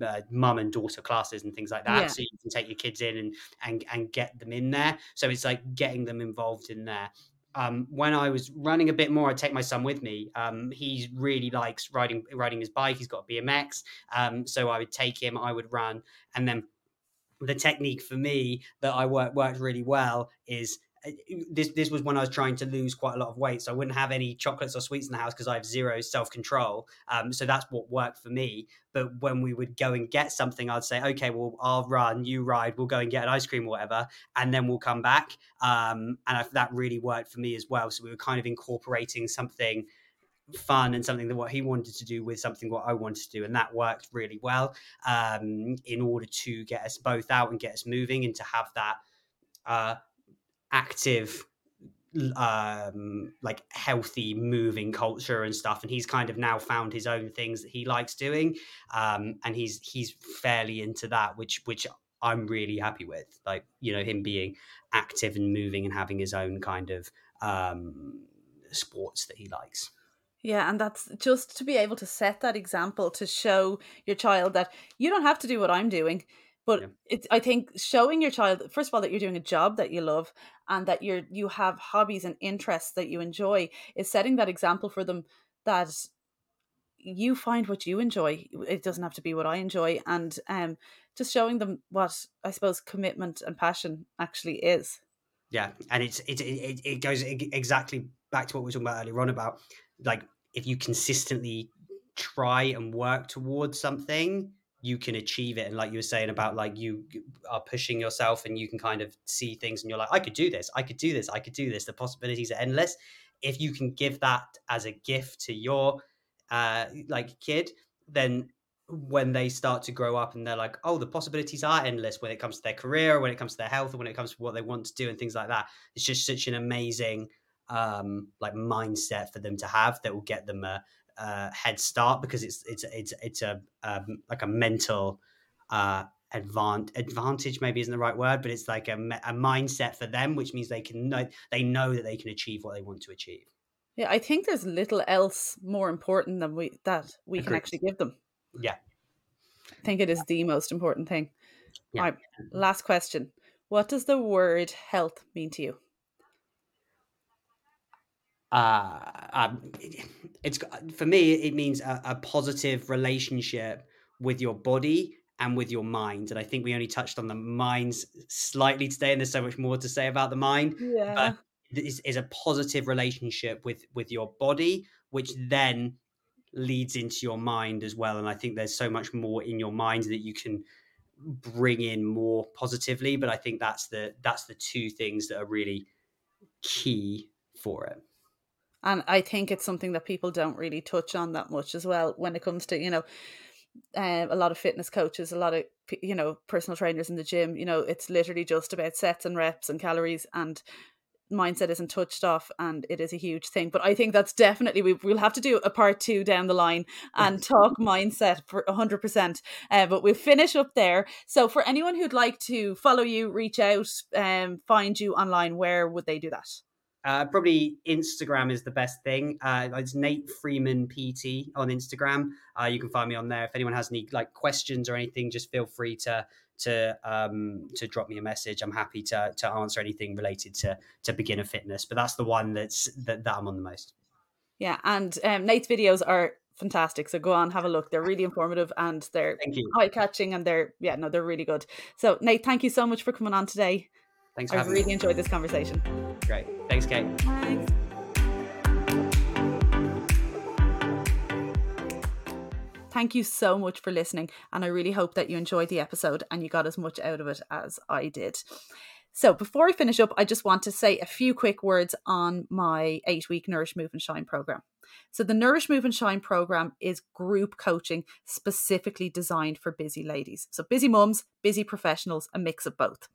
uh, 0.00 0.20
mum 0.30 0.58
and 0.58 0.72
daughter 0.72 1.02
classes 1.02 1.44
and 1.44 1.54
things 1.54 1.70
like 1.70 1.84
that. 1.84 2.02
Yeah. 2.02 2.06
So 2.06 2.22
you 2.22 2.38
can 2.40 2.50
take 2.50 2.68
your 2.68 2.76
kids 2.76 3.00
in 3.00 3.16
and 3.16 3.34
and 3.62 3.84
and 3.92 4.12
get 4.12 4.38
them 4.38 4.52
in 4.52 4.70
there. 4.70 4.98
So 5.14 5.28
it's 5.28 5.44
like 5.44 5.74
getting 5.74 6.04
them 6.04 6.20
involved 6.20 6.70
in 6.70 6.84
there 6.84 7.10
um, 7.54 7.86
when 7.90 8.14
I 8.14 8.30
was 8.30 8.50
running 8.56 8.88
a 8.88 8.92
bit 8.92 9.10
more, 9.10 9.30
I'd 9.30 9.36
take 9.36 9.52
my 9.52 9.60
son 9.60 9.82
with 9.82 10.02
me. 10.02 10.30
Um, 10.34 10.70
he 10.70 11.08
really 11.14 11.50
likes 11.50 11.92
riding 11.92 12.24
riding 12.32 12.60
his 12.60 12.68
bike. 12.68 12.96
He's 12.96 13.08
got 13.08 13.24
a 13.28 13.32
BMX, 13.32 13.82
um, 14.14 14.46
so 14.46 14.68
I 14.68 14.78
would 14.78 14.92
take 14.92 15.22
him. 15.22 15.38
I 15.38 15.52
would 15.52 15.70
run, 15.72 16.02
and 16.34 16.46
then 16.46 16.64
the 17.40 17.54
technique 17.54 18.02
for 18.02 18.14
me 18.14 18.62
that 18.80 18.94
I 18.94 19.06
worked 19.06 19.34
worked 19.34 19.60
really 19.60 19.82
well 19.82 20.30
is 20.46 20.78
this 21.50 21.68
this 21.70 21.90
was 21.90 22.02
when 22.02 22.16
I 22.16 22.20
was 22.20 22.30
trying 22.30 22.56
to 22.56 22.66
lose 22.66 22.94
quite 22.94 23.14
a 23.14 23.18
lot 23.18 23.28
of 23.28 23.36
weight, 23.36 23.62
so 23.62 23.72
I 23.72 23.74
wouldn't 23.74 23.96
have 23.96 24.10
any 24.10 24.34
chocolates 24.34 24.74
or 24.74 24.80
sweets 24.80 25.06
in 25.06 25.12
the 25.12 25.18
house 25.18 25.34
because 25.34 25.48
I 25.48 25.54
have 25.54 25.66
zero 25.66 26.00
self 26.00 26.30
control. 26.30 26.88
Um, 27.08 27.32
so 27.32 27.44
that's 27.44 27.66
what 27.70 27.90
worked 27.90 28.18
for 28.18 28.30
me. 28.30 28.68
But 28.92 29.20
when 29.20 29.42
we 29.42 29.52
would 29.52 29.76
go 29.76 29.92
and 29.92 30.10
get 30.10 30.32
something, 30.32 30.70
I'd 30.70 30.84
say, 30.84 31.02
okay, 31.02 31.30
well, 31.30 31.56
I'll 31.60 31.86
run, 31.88 32.24
you 32.24 32.42
ride, 32.42 32.74
we'll 32.78 32.86
go 32.86 33.00
and 33.00 33.10
get 33.10 33.24
an 33.24 33.28
ice 33.28 33.46
cream 33.46 33.64
or 33.64 33.70
whatever, 33.70 34.06
and 34.36 34.54
then 34.54 34.66
we'll 34.66 34.78
come 34.78 35.02
back. 35.02 35.36
Um, 35.60 36.18
and 36.26 36.38
I, 36.38 36.44
that 36.52 36.72
really 36.72 37.00
worked 37.00 37.30
for 37.30 37.40
me 37.40 37.54
as 37.54 37.66
well. 37.68 37.90
So 37.90 38.04
we 38.04 38.10
were 38.10 38.16
kind 38.16 38.40
of 38.40 38.46
incorporating 38.46 39.28
something 39.28 39.84
fun 40.56 40.94
and 40.94 41.04
something 41.04 41.26
that 41.28 41.36
what 41.36 41.50
he 41.50 41.62
wanted 41.62 41.94
to 41.94 42.04
do 42.04 42.22
with 42.22 42.38
something 42.38 42.70
what 42.70 42.84
I 42.86 42.92
wanted 42.94 43.24
to 43.24 43.30
do, 43.30 43.44
and 43.44 43.54
that 43.56 43.74
worked 43.74 44.08
really 44.12 44.38
well 44.42 44.74
um, 45.06 45.76
in 45.84 46.00
order 46.00 46.26
to 46.26 46.64
get 46.64 46.82
us 46.84 46.96
both 46.96 47.30
out 47.30 47.50
and 47.50 47.60
get 47.60 47.74
us 47.74 47.84
moving 47.86 48.24
and 48.24 48.34
to 48.36 48.42
have 48.44 48.70
that. 48.74 48.96
Uh, 49.66 49.94
active 50.74 51.46
um 52.36 53.32
like 53.42 53.62
healthy 53.70 54.34
moving 54.34 54.92
culture 54.92 55.42
and 55.42 55.54
stuff 55.54 55.82
and 55.82 55.90
he's 55.90 56.06
kind 56.06 56.30
of 56.30 56.36
now 56.36 56.58
found 56.58 56.92
his 56.92 57.06
own 57.06 57.28
things 57.30 57.62
that 57.62 57.70
he 57.70 57.84
likes 57.84 58.14
doing 58.14 58.54
um 58.94 59.34
and 59.44 59.56
he's 59.56 59.80
he's 59.80 60.14
fairly 60.42 60.80
into 60.80 61.08
that 61.08 61.36
which 61.36 61.62
which 61.64 61.86
I'm 62.22 62.46
really 62.46 62.78
happy 62.78 63.04
with 63.04 63.40
like 63.44 63.64
you 63.80 63.92
know 63.92 64.04
him 64.04 64.22
being 64.22 64.54
active 64.92 65.36
and 65.36 65.52
moving 65.52 65.84
and 65.84 65.94
having 65.94 66.18
his 66.18 66.34
own 66.34 66.60
kind 66.60 66.90
of 66.90 67.10
um 67.40 68.26
sports 68.70 69.26
that 69.26 69.36
he 69.36 69.48
likes 69.48 69.90
yeah, 70.44 70.68
and 70.68 70.78
that's 70.78 71.08
just 71.18 71.56
to 71.56 71.64
be 71.64 71.78
able 71.78 71.96
to 71.96 72.04
set 72.04 72.42
that 72.42 72.54
example 72.54 73.10
to 73.12 73.26
show 73.26 73.80
your 74.04 74.14
child 74.14 74.52
that 74.52 74.70
you 74.98 75.08
don't 75.08 75.22
have 75.22 75.38
to 75.38 75.46
do 75.46 75.58
what 75.58 75.70
I'm 75.70 75.88
doing. 75.88 76.22
But 76.66 76.80
yeah. 76.80 76.86
it's 77.06 77.26
I 77.30 77.40
think 77.40 77.72
showing 77.76 78.22
your 78.22 78.30
child 78.30 78.62
first 78.70 78.88
of 78.88 78.94
all 78.94 79.00
that 79.02 79.10
you're 79.10 79.20
doing 79.20 79.36
a 79.36 79.40
job 79.40 79.76
that 79.76 79.90
you 79.90 80.00
love 80.00 80.32
and 80.68 80.86
that 80.86 81.02
you're 81.02 81.22
you 81.30 81.48
have 81.48 81.78
hobbies 81.78 82.24
and 82.24 82.36
interests 82.40 82.92
that 82.92 83.08
you 83.08 83.20
enjoy 83.20 83.68
is 83.94 84.10
setting 84.10 84.36
that 84.36 84.48
example 84.48 84.88
for 84.88 85.04
them 85.04 85.24
that 85.66 85.94
you 87.04 87.34
find 87.34 87.68
what 87.68 87.86
you 87.86 88.00
enjoy. 88.00 88.46
It 88.66 88.82
doesn't 88.82 89.02
have 89.02 89.14
to 89.14 89.20
be 89.20 89.34
what 89.34 89.46
I 89.46 89.56
enjoy, 89.56 90.00
and 90.06 90.36
um, 90.48 90.78
just 91.16 91.32
showing 91.32 91.58
them 91.58 91.82
what 91.90 92.26
I 92.42 92.50
suppose 92.50 92.80
commitment 92.80 93.42
and 93.46 93.56
passion 93.56 94.06
actually 94.18 94.56
is. 94.56 95.00
Yeah, 95.50 95.72
and 95.90 96.02
it's 96.02 96.20
it 96.20 96.40
it, 96.40 96.80
it 96.84 97.00
goes 97.00 97.22
exactly 97.22 98.08
back 98.32 98.48
to 98.48 98.56
what 98.56 98.62
we 98.62 98.68
were 98.68 98.72
talking 98.72 98.86
about 98.86 99.02
earlier 99.02 99.20
on 99.20 99.28
about 99.28 99.60
like 100.04 100.22
if 100.54 100.66
you 100.66 100.76
consistently 100.76 101.68
try 102.16 102.62
and 102.62 102.94
work 102.94 103.28
towards 103.28 103.78
something 103.78 104.50
you 104.84 104.98
can 104.98 105.14
achieve 105.14 105.56
it. 105.56 105.66
And 105.66 105.76
like 105.76 105.92
you 105.92 105.98
were 105.98 106.02
saying 106.02 106.28
about 106.28 106.56
like 106.56 106.76
you 106.76 107.04
are 107.50 107.62
pushing 107.62 107.98
yourself 107.98 108.44
and 108.44 108.58
you 108.58 108.68
can 108.68 108.78
kind 108.78 109.00
of 109.00 109.16
see 109.24 109.54
things 109.54 109.82
and 109.82 109.88
you're 109.88 109.98
like 109.98 110.12
i 110.12 110.18
could 110.18 110.34
do 110.34 110.50
this. 110.50 110.70
I 110.76 110.82
could 110.82 110.98
do 110.98 111.14
this. 111.14 111.30
I 111.30 111.38
could 111.38 111.54
do 111.54 111.70
this. 111.70 111.86
The 111.86 111.94
possibilities 111.94 112.52
are 112.52 112.60
endless. 112.60 112.94
If 113.40 113.62
you 113.62 113.72
can 113.72 113.92
give 113.92 114.20
that 114.20 114.42
as 114.68 114.84
a 114.84 114.92
gift 114.92 115.40
to 115.46 115.54
your 115.54 116.02
uh 116.50 116.84
like 117.08 117.40
kid 117.40 117.70
then 118.06 118.50
when 118.90 119.32
they 119.32 119.48
start 119.48 119.82
to 119.84 119.92
grow 119.92 120.16
up 120.16 120.34
and 120.34 120.46
they're 120.46 120.54
like 120.54 120.76
oh 120.84 120.98
the 120.98 121.06
possibilities 121.06 121.64
are 121.64 121.82
endless 121.82 122.20
when 122.20 122.30
it 122.30 122.38
comes 122.38 122.56
to 122.56 122.62
their 122.62 122.74
career 122.74 123.20
when 123.20 123.30
it 123.30 123.38
comes 123.38 123.52
to 123.52 123.58
their 123.58 123.68
health 123.68 123.94
when 123.94 124.06
it 124.06 124.14
comes 124.14 124.32
to 124.32 124.42
what 124.42 124.52
they 124.52 124.60
want 124.60 124.84
to 124.84 124.94
do 124.94 125.08
and 125.08 125.18
things 125.18 125.34
like 125.34 125.48
that. 125.48 125.66
It's 125.96 126.04
just 126.04 126.26
such 126.26 126.46
an 126.46 126.54
amazing 126.54 127.28
um 127.70 128.28
like 128.38 128.52
mindset 128.52 129.32
for 129.32 129.38
them 129.38 129.56
to 129.56 129.66
have 129.66 129.98
that 130.02 130.12
will 130.12 130.20
get 130.34 130.44
them 130.44 130.62
a, 130.64 130.84
uh, 131.18 131.50
head 131.52 131.78
start 131.78 132.22
because 132.22 132.42
it's 132.42 132.64
it's 132.66 132.84
it's 132.84 133.12
it's 133.22 133.42
a 133.42 133.60
um, 133.82 134.22
like 134.28 134.42
a 134.42 134.46
mental 134.46 135.20
uh, 135.70 136.04
advantage 136.32 136.94
advantage 136.96 137.60
maybe 137.60 137.80
isn't 137.80 137.92
the 137.92 137.98
right 137.98 138.16
word 138.16 138.42
but 138.42 138.50
it's 138.50 138.68
like 138.68 138.88
a, 138.88 138.94
a 138.94 139.32
mindset 139.32 139.96
for 139.96 140.06
them 140.06 140.34
which 140.34 140.52
means 140.52 140.68
they 140.68 140.80
can 140.80 141.08
know 141.08 141.26
they 141.50 141.62
know 141.62 141.94
that 141.94 142.04
they 142.04 142.16
can 142.16 142.30
achieve 142.30 142.64
what 142.64 142.74
they 142.74 142.82
want 142.82 143.00
to 143.02 143.12
achieve. 143.12 143.46
Yeah 143.96 144.10
i 144.10 144.18
think 144.18 144.46
there's 144.46 144.66
little 144.66 145.02
else 145.06 145.56
more 145.62 145.88
important 145.88 146.40
than 146.40 146.54
we 146.54 146.78
that 146.84 147.12
we 147.26 147.38
Agreed. 147.38 147.46
can 147.46 147.56
actually 147.56 147.78
give 147.78 147.98
them. 147.98 148.16
Yeah. 148.60 148.74
I 149.70 149.84
think 149.84 150.00
it 150.00 150.10
is 150.10 150.22
the 150.26 150.44
most 150.44 150.72
important 150.72 151.08
thing. 151.08 151.30
Yeah. 151.92 152.02
All 152.02 152.10
right, 152.10 152.18
last 152.52 152.82
question. 152.82 153.30
What 153.68 153.88
does 153.88 154.04
the 154.04 154.18
word 154.18 154.70
health 154.70 155.24
mean 155.34 155.50
to 155.50 155.62
you 155.62 155.78
uh, 158.54 159.00
um, 159.32 159.72
it's 160.44 160.60
for 160.94 161.06
me 161.06 161.32
it 161.32 161.54
means 161.54 161.80
a, 161.80 162.00
a, 162.04 162.14
positive 162.14 162.88
relationship 162.88 163.88
with 164.20 164.40
your 164.40 164.54
body 164.54 165.16
and 165.40 165.56
with 165.56 165.72
your 165.72 165.82
mind 165.82 166.30
and 166.30 166.38
i 166.38 166.42
think 166.42 166.64
we 166.64 166.72
only 166.72 166.86
touched 166.86 167.18
on 167.18 167.26
the 167.26 167.34
minds 167.34 168.06
slightly 168.28 168.86
today 168.86 169.10
and 169.10 169.20
there's 169.20 169.32
so 169.32 169.42
much 169.42 169.58
more 169.58 169.76
to 169.76 169.88
say 169.88 170.06
about 170.06 170.30
the 170.30 170.36
mind 170.36 170.76
yeah. 170.78 171.32
but 171.72 171.82
is, 171.84 172.00
is 172.04 172.16
a 172.16 172.22
positive 172.44 172.86
relationship 172.86 173.60
with 173.64 173.84
with 173.92 174.12
your 174.12 174.32
body 174.38 174.86
which 175.10 175.32
then 175.48 175.92
leads 176.52 176.94
into 176.94 177.18
your 177.22 177.38
mind 177.38 177.82
as 177.82 177.96
well 177.96 178.18
and 178.18 178.28
i 178.28 178.34
think 178.34 178.54
there's 178.54 178.76
so 178.76 178.88
much 178.88 179.12
more 179.12 179.42
in 179.42 179.58
your 179.58 179.72
mind 179.72 180.04
that 180.04 180.22
you 180.22 180.32
can 180.32 180.62
bring 181.18 181.80
in 181.80 182.04
more 182.04 182.46
positively 182.54 183.16
but 183.16 183.28
i 183.28 183.36
think 183.36 183.58
that's 183.58 183.88
the 183.88 184.14
that's 184.22 184.44
the 184.44 184.54
two 184.54 184.88
things 184.88 185.26
that 185.26 185.38
are 185.38 185.46
really 185.46 185.84
key 186.62 187.28
for 187.56 187.84
it 187.86 188.00
and 188.84 189.02
I 189.08 189.20
think 189.20 189.50
it's 189.50 189.64
something 189.64 189.92
that 189.92 190.04
people 190.04 190.30
don't 190.30 190.56
really 190.56 190.80
touch 190.80 191.14
on 191.14 191.32
that 191.32 191.50
much 191.50 191.74
as 191.74 191.84
well 191.86 192.14
when 192.16 192.36
it 192.36 192.42
comes 192.42 192.66
to 192.66 192.78
you 192.78 192.90
know 192.90 193.02
um, 193.96 194.30
a 194.30 194.36
lot 194.36 194.52
of 194.52 194.58
fitness 194.58 194.90
coaches, 194.90 195.32
a 195.32 195.38
lot 195.38 195.54
of 195.54 195.64
you 196.02 196.14
know 196.14 196.38
personal 196.46 196.76
trainers 196.76 197.10
in 197.10 197.16
the 197.16 197.24
gym. 197.24 197.56
You 197.56 197.64
know, 197.64 197.80
it's 197.80 198.10
literally 198.10 198.44
just 198.44 198.72
about 198.72 198.96
sets 198.96 199.24
and 199.24 199.36
reps 199.36 199.68
and 199.68 199.80
calories, 199.80 200.26
and 200.34 200.62
mindset 201.32 201.70
isn't 201.70 201.90
touched 201.90 202.24
off, 202.24 202.50
and 202.58 202.86
it 202.88 203.00
is 203.00 203.12
a 203.12 203.18
huge 203.18 203.48
thing. 203.48 203.70
But 203.70 203.84
I 203.84 203.94
think 203.94 204.12
that's 204.12 204.32
definitely 204.32 204.82
we 204.82 204.92
will 204.94 205.18
have 205.18 205.32
to 205.34 205.40
do 205.40 205.58
a 205.58 205.70
part 205.70 206.00
two 206.00 206.24
down 206.24 206.46
the 206.46 206.54
line 206.54 206.84
and 207.14 207.42
talk 207.42 207.78
mindset 207.78 208.42
for 208.46 208.64
hundred 208.68 208.98
uh, 208.98 209.00
percent. 209.00 209.42
But 209.70 210.02
we'll 210.02 210.14
finish 210.14 210.54
up 210.56 210.74
there. 210.74 211.06
So 211.26 211.48
for 211.48 211.62
anyone 211.62 211.96
who'd 211.96 212.12
like 212.12 212.38
to 212.40 212.74
follow 212.76 213.02
you, 213.02 213.30
reach 213.30 213.58
out, 213.58 213.88
um, 214.14 214.60
find 214.66 214.98
you 214.98 215.14
online, 215.14 215.56
where 215.56 215.88
would 215.88 216.06
they 216.06 216.18
do 216.18 216.30
that? 216.30 216.48
Uh, 217.04 217.24
probably 217.26 217.76
Instagram 217.86 218.50
is 218.50 218.62
the 218.62 218.70
best 218.70 219.02
thing. 219.04 219.38
Uh, 219.42 219.68
it's 219.74 219.94
Nate 219.94 220.30
Freeman 220.40 220.88
PT 220.88 221.50
on 221.54 221.68
Instagram. 221.68 222.30
Uh, 222.60 222.64
you 222.64 222.80
can 222.80 222.88
find 222.88 223.08
me 223.08 223.14
on 223.14 223.28
there. 223.28 223.44
If 223.44 223.50
anyone 223.54 223.74
has 223.74 223.90
any 223.90 224.08
like 224.12 224.32
questions 224.32 224.88
or 224.88 224.94
anything, 224.94 225.30
just 225.30 225.50
feel 225.50 225.66
free 225.66 225.96
to 225.96 226.26
to 226.58 226.98
um, 227.04 227.68
to 227.74 227.86
drop 227.86 228.08
me 228.08 228.16
a 228.18 228.22
message. 228.22 228.62
I'm 228.62 228.72
happy 228.72 229.02
to 229.04 229.32
to 229.36 229.50
answer 229.50 229.80
anything 229.80 230.16
related 230.16 230.54
to 230.56 230.78
to 231.02 231.12
beginner 231.12 231.44
fitness. 231.44 231.84
But 231.84 231.96
that's 231.96 232.14
the 232.14 232.24
one 232.24 232.54
that's 232.54 232.92
that, 233.04 233.24
that 233.24 233.36
I'm 233.36 233.48
on 233.48 233.56
the 233.56 233.62
most. 233.62 233.92
Yeah, 234.58 234.78
and 234.84 235.18
um, 235.24 235.44
Nate's 235.44 235.68
videos 235.68 236.00
are 236.06 236.34
fantastic. 236.56 237.08
So 237.08 237.18
go 237.18 237.32
on, 237.32 237.50
have 237.50 237.64
a 237.64 237.68
look. 237.68 237.90
They're 237.90 238.02
really 238.02 238.24
informative 238.24 238.72
and 238.76 239.06
they're 239.12 239.36
eye 239.76 239.88
catching 239.88 240.32
and 240.32 240.46
they're 240.46 240.74
yeah, 240.80 240.96
no, 240.96 241.08
they're 241.08 241.24
really 241.24 241.44
good. 241.44 241.66
So 241.96 242.18
Nate, 242.20 242.44
thank 242.44 242.62
you 242.62 242.70
so 242.70 242.86
much 242.86 243.02
for 243.02 243.12
coming 243.12 243.34
on 243.34 243.46
today. 243.46 243.88
Thanks. 244.36 244.52
I 244.52 244.62
really 244.64 244.84
me. 244.84 244.94
enjoyed 244.94 245.16
this 245.16 245.28
conversation. 245.28 245.82
Great. 246.26 246.46
Thanks, 246.68 246.86
Kate. 246.86 247.06
Thanks. 247.20 247.72
Thank 252.90 253.16
you 253.16 253.24
so 253.24 253.58
much 253.58 253.80
for 253.80 253.90
listening, 253.90 254.30
and 254.52 254.64
I 254.64 254.68
really 254.68 254.92
hope 254.92 255.14
that 255.14 255.28
you 255.28 255.36
enjoyed 255.36 255.68
the 255.68 255.80
episode 255.80 256.22
and 256.30 256.44
you 256.44 256.48
got 256.48 256.64
as 256.64 256.78
much 256.78 257.00
out 257.00 257.20
of 257.20 257.26
it 257.26 257.40
as 257.50 257.80
I 257.88 258.08
did. 258.08 258.38
So, 259.12 259.32
before 259.32 259.68
I 259.68 259.72
finish 259.72 259.98
up, 259.98 260.12
I 260.16 260.24
just 260.24 260.44
want 260.44 260.62
to 260.62 260.72
say 260.72 260.98
a 260.98 261.06
few 261.06 261.34
quick 261.34 261.62
words 261.62 261.94
on 262.06 262.46
my 262.50 263.00
eight 263.06 263.28
week 263.28 263.48
Nourish, 263.48 263.74
Move, 263.76 263.90
and 263.92 264.00
Shine 264.00 264.24
program. 264.24 264.62
So, 265.10 265.24
the 265.24 265.34
Nourish, 265.34 265.68
Move, 265.68 265.84
and 265.84 265.94
Shine 265.94 266.20
program 266.20 266.72
is 266.80 267.02
group 267.14 267.56
coaching 267.56 268.04
specifically 268.24 269.08
designed 269.08 269.58
for 269.58 269.72
busy 269.72 270.04
ladies. 270.04 270.46
So, 270.52 270.62
busy 270.62 270.88
mums, 270.88 271.24
busy 271.42 271.64
professionals, 271.64 272.28
a 272.32 272.38
mix 272.38 272.64
of 272.64 272.76
both. 272.76 273.08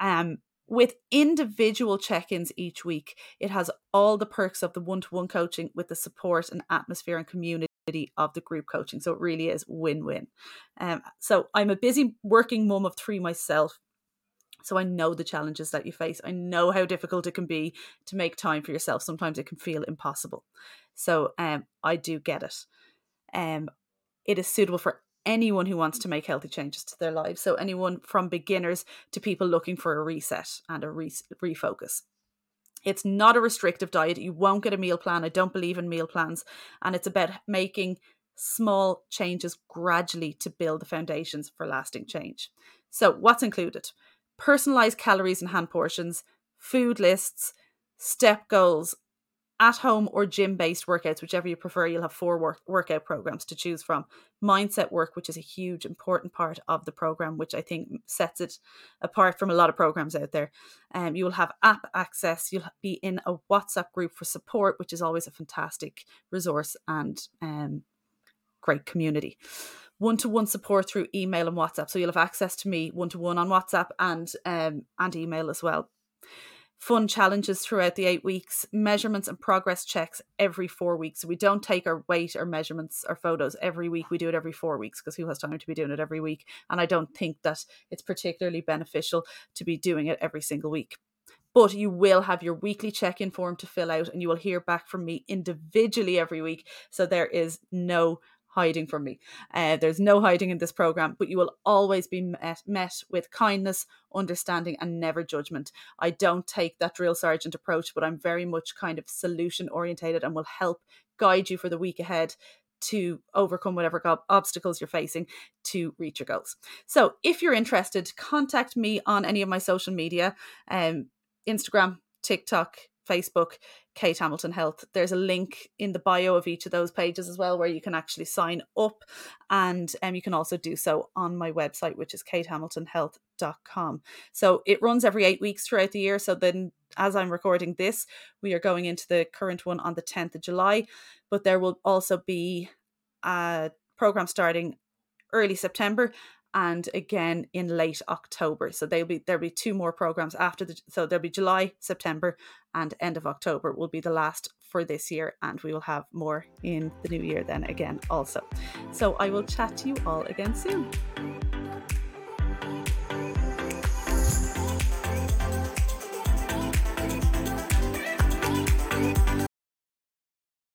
Um, 0.00 0.38
with 0.68 0.94
individual 1.10 1.98
check 1.98 2.30
ins 2.30 2.52
each 2.56 2.84
week, 2.84 3.16
it 3.40 3.50
has 3.50 3.70
all 3.92 4.18
the 4.18 4.26
perks 4.26 4.62
of 4.62 4.74
the 4.74 4.80
one 4.80 5.00
to 5.00 5.08
one 5.08 5.28
coaching 5.28 5.70
with 5.74 5.88
the 5.88 5.96
support 5.96 6.50
and 6.50 6.62
atmosphere 6.70 7.16
and 7.16 7.26
community 7.26 7.68
of 8.16 8.34
the 8.34 8.40
group 8.40 8.66
coaching. 8.70 9.00
So 9.00 9.12
it 9.12 9.20
really 9.20 9.48
is 9.48 9.64
win 9.66 10.04
win. 10.04 10.26
Um, 10.78 11.02
so 11.18 11.48
I'm 11.54 11.70
a 11.70 11.76
busy 11.76 12.14
working 12.22 12.68
mum 12.68 12.84
of 12.84 12.96
three 12.96 13.18
myself. 13.18 13.78
So 14.62 14.76
I 14.76 14.82
know 14.82 15.14
the 15.14 15.24
challenges 15.24 15.70
that 15.70 15.86
you 15.86 15.92
face. 15.92 16.20
I 16.22 16.32
know 16.32 16.70
how 16.70 16.84
difficult 16.84 17.26
it 17.26 17.34
can 17.34 17.46
be 17.46 17.74
to 18.06 18.16
make 18.16 18.36
time 18.36 18.62
for 18.62 18.72
yourself. 18.72 19.02
Sometimes 19.02 19.38
it 19.38 19.46
can 19.46 19.56
feel 19.56 19.82
impossible. 19.84 20.44
So 20.94 21.32
um, 21.38 21.64
I 21.82 21.96
do 21.96 22.18
get 22.18 22.42
it. 22.42 22.66
Um, 23.32 23.70
it 24.26 24.38
is 24.38 24.46
suitable 24.46 24.78
for 24.78 25.00
anyone 25.28 25.66
who 25.66 25.76
wants 25.76 25.98
to 26.00 26.08
make 26.08 26.26
healthy 26.26 26.48
changes 26.48 26.82
to 26.84 26.98
their 26.98 27.12
lives. 27.12 27.40
So 27.40 27.54
anyone 27.54 28.00
from 28.00 28.28
beginners 28.28 28.84
to 29.12 29.20
people 29.20 29.46
looking 29.46 29.76
for 29.76 29.96
a 29.96 30.02
reset 30.02 30.62
and 30.68 30.82
a 30.82 30.90
re- 30.90 31.10
refocus. 31.10 32.02
It's 32.82 33.04
not 33.04 33.36
a 33.36 33.40
restrictive 33.40 33.90
diet. 33.90 34.16
You 34.18 34.32
won't 34.32 34.64
get 34.64 34.72
a 34.72 34.78
meal 34.78 34.96
plan. 34.96 35.24
I 35.24 35.28
don't 35.28 35.52
believe 35.52 35.78
in 35.78 35.88
meal 35.88 36.06
plans. 36.06 36.44
And 36.82 36.96
it's 36.96 37.06
about 37.06 37.30
making 37.46 37.98
small 38.34 39.04
changes 39.10 39.58
gradually 39.68 40.32
to 40.32 40.48
build 40.48 40.80
the 40.80 40.86
foundations 40.86 41.52
for 41.54 41.66
lasting 41.66 42.06
change. 42.06 42.50
So, 42.90 43.10
what's 43.12 43.42
included? 43.42 43.90
Personalized 44.38 44.96
calories 44.96 45.42
and 45.42 45.50
hand 45.50 45.68
portions, 45.68 46.24
food 46.56 46.98
lists, 46.98 47.52
step 47.98 48.48
goals, 48.48 48.94
at 49.60 49.78
home 49.78 50.08
or 50.12 50.24
gym 50.24 50.56
based 50.56 50.86
workouts, 50.86 51.20
whichever 51.20 51.48
you 51.48 51.56
prefer, 51.56 51.86
you'll 51.86 52.02
have 52.02 52.12
four 52.12 52.38
work, 52.38 52.60
workout 52.66 53.04
programs 53.04 53.44
to 53.46 53.56
choose 53.56 53.82
from. 53.82 54.04
Mindset 54.42 54.92
work, 54.92 55.16
which 55.16 55.28
is 55.28 55.36
a 55.36 55.40
huge, 55.40 55.84
important 55.84 56.32
part 56.32 56.60
of 56.68 56.84
the 56.84 56.92
program, 56.92 57.38
which 57.38 57.54
I 57.54 57.60
think 57.60 58.02
sets 58.06 58.40
it 58.40 58.58
apart 59.00 59.38
from 59.38 59.50
a 59.50 59.54
lot 59.54 59.68
of 59.68 59.76
programs 59.76 60.14
out 60.14 60.30
there. 60.30 60.52
Um, 60.94 61.16
you 61.16 61.24
will 61.24 61.32
have 61.32 61.52
app 61.62 61.90
access, 61.94 62.52
you'll 62.52 62.64
be 62.82 62.94
in 62.94 63.20
a 63.26 63.34
WhatsApp 63.50 63.92
group 63.92 64.14
for 64.14 64.24
support, 64.24 64.78
which 64.78 64.92
is 64.92 65.02
always 65.02 65.26
a 65.26 65.32
fantastic 65.32 66.04
resource 66.30 66.76
and 66.86 67.20
um, 67.42 67.82
great 68.60 68.86
community. 68.86 69.38
One 69.98 70.16
to 70.18 70.28
one 70.28 70.46
support 70.46 70.88
through 70.88 71.08
email 71.12 71.48
and 71.48 71.56
WhatsApp. 71.56 71.90
So 71.90 71.98
you'll 71.98 72.08
have 72.08 72.16
access 72.16 72.54
to 72.56 72.68
me 72.68 72.90
one 72.90 73.08
to 73.08 73.18
one 73.18 73.38
on 73.38 73.48
WhatsApp 73.48 73.88
and 73.98 74.32
um, 74.46 74.84
and 75.00 75.16
email 75.16 75.50
as 75.50 75.64
well 75.64 75.88
fun 76.78 77.08
challenges 77.08 77.60
throughout 77.60 77.96
the 77.96 78.06
eight 78.06 78.24
weeks, 78.24 78.64
measurements 78.72 79.28
and 79.28 79.38
progress 79.38 79.84
checks 79.84 80.22
every 80.38 80.68
four 80.68 80.96
weeks. 80.96 81.24
We 81.24 81.36
don't 81.36 81.62
take 81.62 81.86
our 81.86 82.04
weight 82.08 82.36
or 82.36 82.46
measurements 82.46 83.04
or 83.08 83.16
photos 83.16 83.56
every 83.60 83.88
week. 83.88 84.10
We 84.10 84.18
do 84.18 84.28
it 84.28 84.34
every 84.34 84.52
four 84.52 84.78
weeks 84.78 85.00
because 85.00 85.16
who 85.16 85.26
has 85.28 85.38
time 85.38 85.58
to 85.58 85.66
be 85.66 85.74
doing 85.74 85.90
it 85.90 86.00
every 86.00 86.20
week? 86.20 86.46
And 86.70 86.80
I 86.80 86.86
don't 86.86 87.12
think 87.14 87.38
that 87.42 87.64
it's 87.90 88.02
particularly 88.02 88.60
beneficial 88.60 89.24
to 89.56 89.64
be 89.64 89.76
doing 89.76 90.06
it 90.06 90.18
every 90.20 90.40
single 90.40 90.70
week. 90.70 90.96
But 91.54 91.74
you 91.74 91.90
will 91.90 92.22
have 92.22 92.42
your 92.42 92.54
weekly 92.54 92.92
check 92.92 93.20
in 93.20 93.32
form 93.32 93.56
to 93.56 93.66
fill 93.66 93.90
out 93.90 94.08
and 94.08 94.22
you 94.22 94.28
will 94.28 94.36
hear 94.36 94.60
back 94.60 94.86
from 94.86 95.04
me 95.04 95.24
individually 95.26 96.18
every 96.18 96.40
week. 96.40 96.68
So 96.90 97.06
there 97.06 97.26
is 97.26 97.58
no 97.72 98.20
hiding 98.58 98.88
from 98.88 99.04
me. 99.04 99.20
Uh, 99.54 99.76
there's 99.76 100.00
no 100.00 100.20
hiding 100.20 100.50
in 100.50 100.58
this 100.58 100.72
program, 100.72 101.14
but 101.16 101.28
you 101.28 101.38
will 101.38 101.54
always 101.64 102.08
be 102.08 102.20
met, 102.20 102.60
met 102.66 103.04
with 103.08 103.30
kindness, 103.30 103.86
understanding, 104.12 104.76
and 104.80 104.98
never 104.98 105.22
judgment. 105.22 105.70
I 106.00 106.10
don't 106.10 106.44
take 106.44 106.76
that 106.78 106.96
drill 106.96 107.14
sergeant 107.14 107.54
approach, 107.54 107.94
but 107.94 108.02
I'm 108.02 108.18
very 108.18 108.44
much 108.44 108.74
kind 108.74 108.98
of 108.98 109.08
solution 109.08 109.68
orientated 109.68 110.24
and 110.24 110.34
will 110.34 110.42
help 110.58 110.82
guide 111.18 111.50
you 111.50 111.56
for 111.56 111.68
the 111.68 111.78
week 111.78 112.00
ahead 112.00 112.34
to 112.80 113.20
overcome 113.32 113.76
whatever 113.76 114.02
obstacles 114.28 114.80
you're 114.80 114.88
facing 114.88 115.28
to 115.62 115.94
reach 115.98 116.18
your 116.18 116.26
goals. 116.26 116.56
So, 116.86 117.14
if 117.22 117.42
you're 117.42 117.54
interested, 117.54 118.12
contact 118.16 118.76
me 118.76 119.00
on 119.06 119.24
any 119.24 119.40
of 119.42 119.48
my 119.48 119.58
social 119.58 119.94
media 119.94 120.34
um, 120.68 121.06
Instagram, 121.48 121.98
TikTok, 122.22 122.76
Facebook, 123.08 123.52
Kate 123.94 124.18
Hamilton 124.18 124.52
Health. 124.52 124.84
There's 124.92 125.12
a 125.12 125.16
link 125.16 125.70
in 125.78 125.92
the 125.92 125.98
bio 125.98 126.34
of 126.34 126.46
each 126.46 126.66
of 126.66 126.72
those 126.72 126.90
pages 126.90 127.28
as 127.28 127.38
well 127.38 127.58
where 127.58 127.68
you 127.68 127.80
can 127.80 127.94
actually 127.94 128.26
sign 128.26 128.62
up. 128.76 129.04
And 129.50 129.92
um, 130.02 130.14
you 130.14 130.22
can 130.22 130.34
also 130.34 130.56
do 130.56 130.76
so 130.76 131.10
on 131.16 131.36
my 131.36 131.50
website, 131.52 131.96
which 131.96 132.14
is 132.14 132.22
katehamiltonhealth.com. 132.22 134.02
So 134.32 134.62
it 134.66 134.82
runs 134.82 135.04
every 135.04 135.24
eight 135.24 135.40
weeks 135.40 135.66
throughout 135.66 135.92
the 135.92 136.00
year. 136.00 136.18
So 136.18 136.34
then, 136.34 136.72
as 136.96 137.16
I'm 137.16 137.30
recording 137.30 137.74
this, 137.78 138.06
we 138.42 138.54
are 138.54 138.60
going 138.60 138.84
into 138.84 139.06
the 139.08 139.26
current 139.32 139.64
one 139.66 139.80
on 139.80 139.94
the 139.94 140.02
10th 140.02 140.34
of 140.34 140.42
July. 140.42 140.86
But 141.30 141.44
there 141.44 141.58
will 141.58 141.78
also 141.84 142.22
be 142.26 142.70
a 143.24 143.70
program 143.96 144.26
starting 144.26 144.76
early 145.32 145.54
September 145.54 146.12
and 146.54 146.88
again 146.94 147.46
in 147.52 147.68
late 147.68 148.00
October. 148.08 148.72
So 148.72 148.86
there'll 148.86 149.06
be 149.06 149.22
there'll 149.26 149.40
be 149.40 149.50
two 149.50 149.74
more 149.74 149.92
programs 149.92 150.34
after 150.34 150.64
the 150.64 150.80
so 150.88 151.06
there'll 151.06 151.22
be 151.22 151.30
July, 151.30 151.72
September, 151.78 152.36
and 152.74 152.94
end 153.00 153.16
of 153.16 153.26
October 153.26 153.72
will 153.72 153.88
be 153.88 154.00
the 154.00 154.10
last 154.10 154.52
for 154.60 154.84
this 154.84 155.10
year, 155.10 155.34
and 155.42 155.60
we 155.62 155.72
will 155.72 155.80
have 155.80 156.04
more 156.12 156.46
in 156.62 156.92
the 157.02 157.08
new 157.08 157.22
year 157.22 157.42
then 157.42 157.64
again 157.64 158.00
also. 158.10 158.40
So 158.92 159.14
I 159.14 159.30
will 159.30 159.44
chat 159.44 159.76
to 159.78 159.88
you 159.88 159.96
all 160.06 160.22
again 160.22 160.54
soon. 160.54 160.90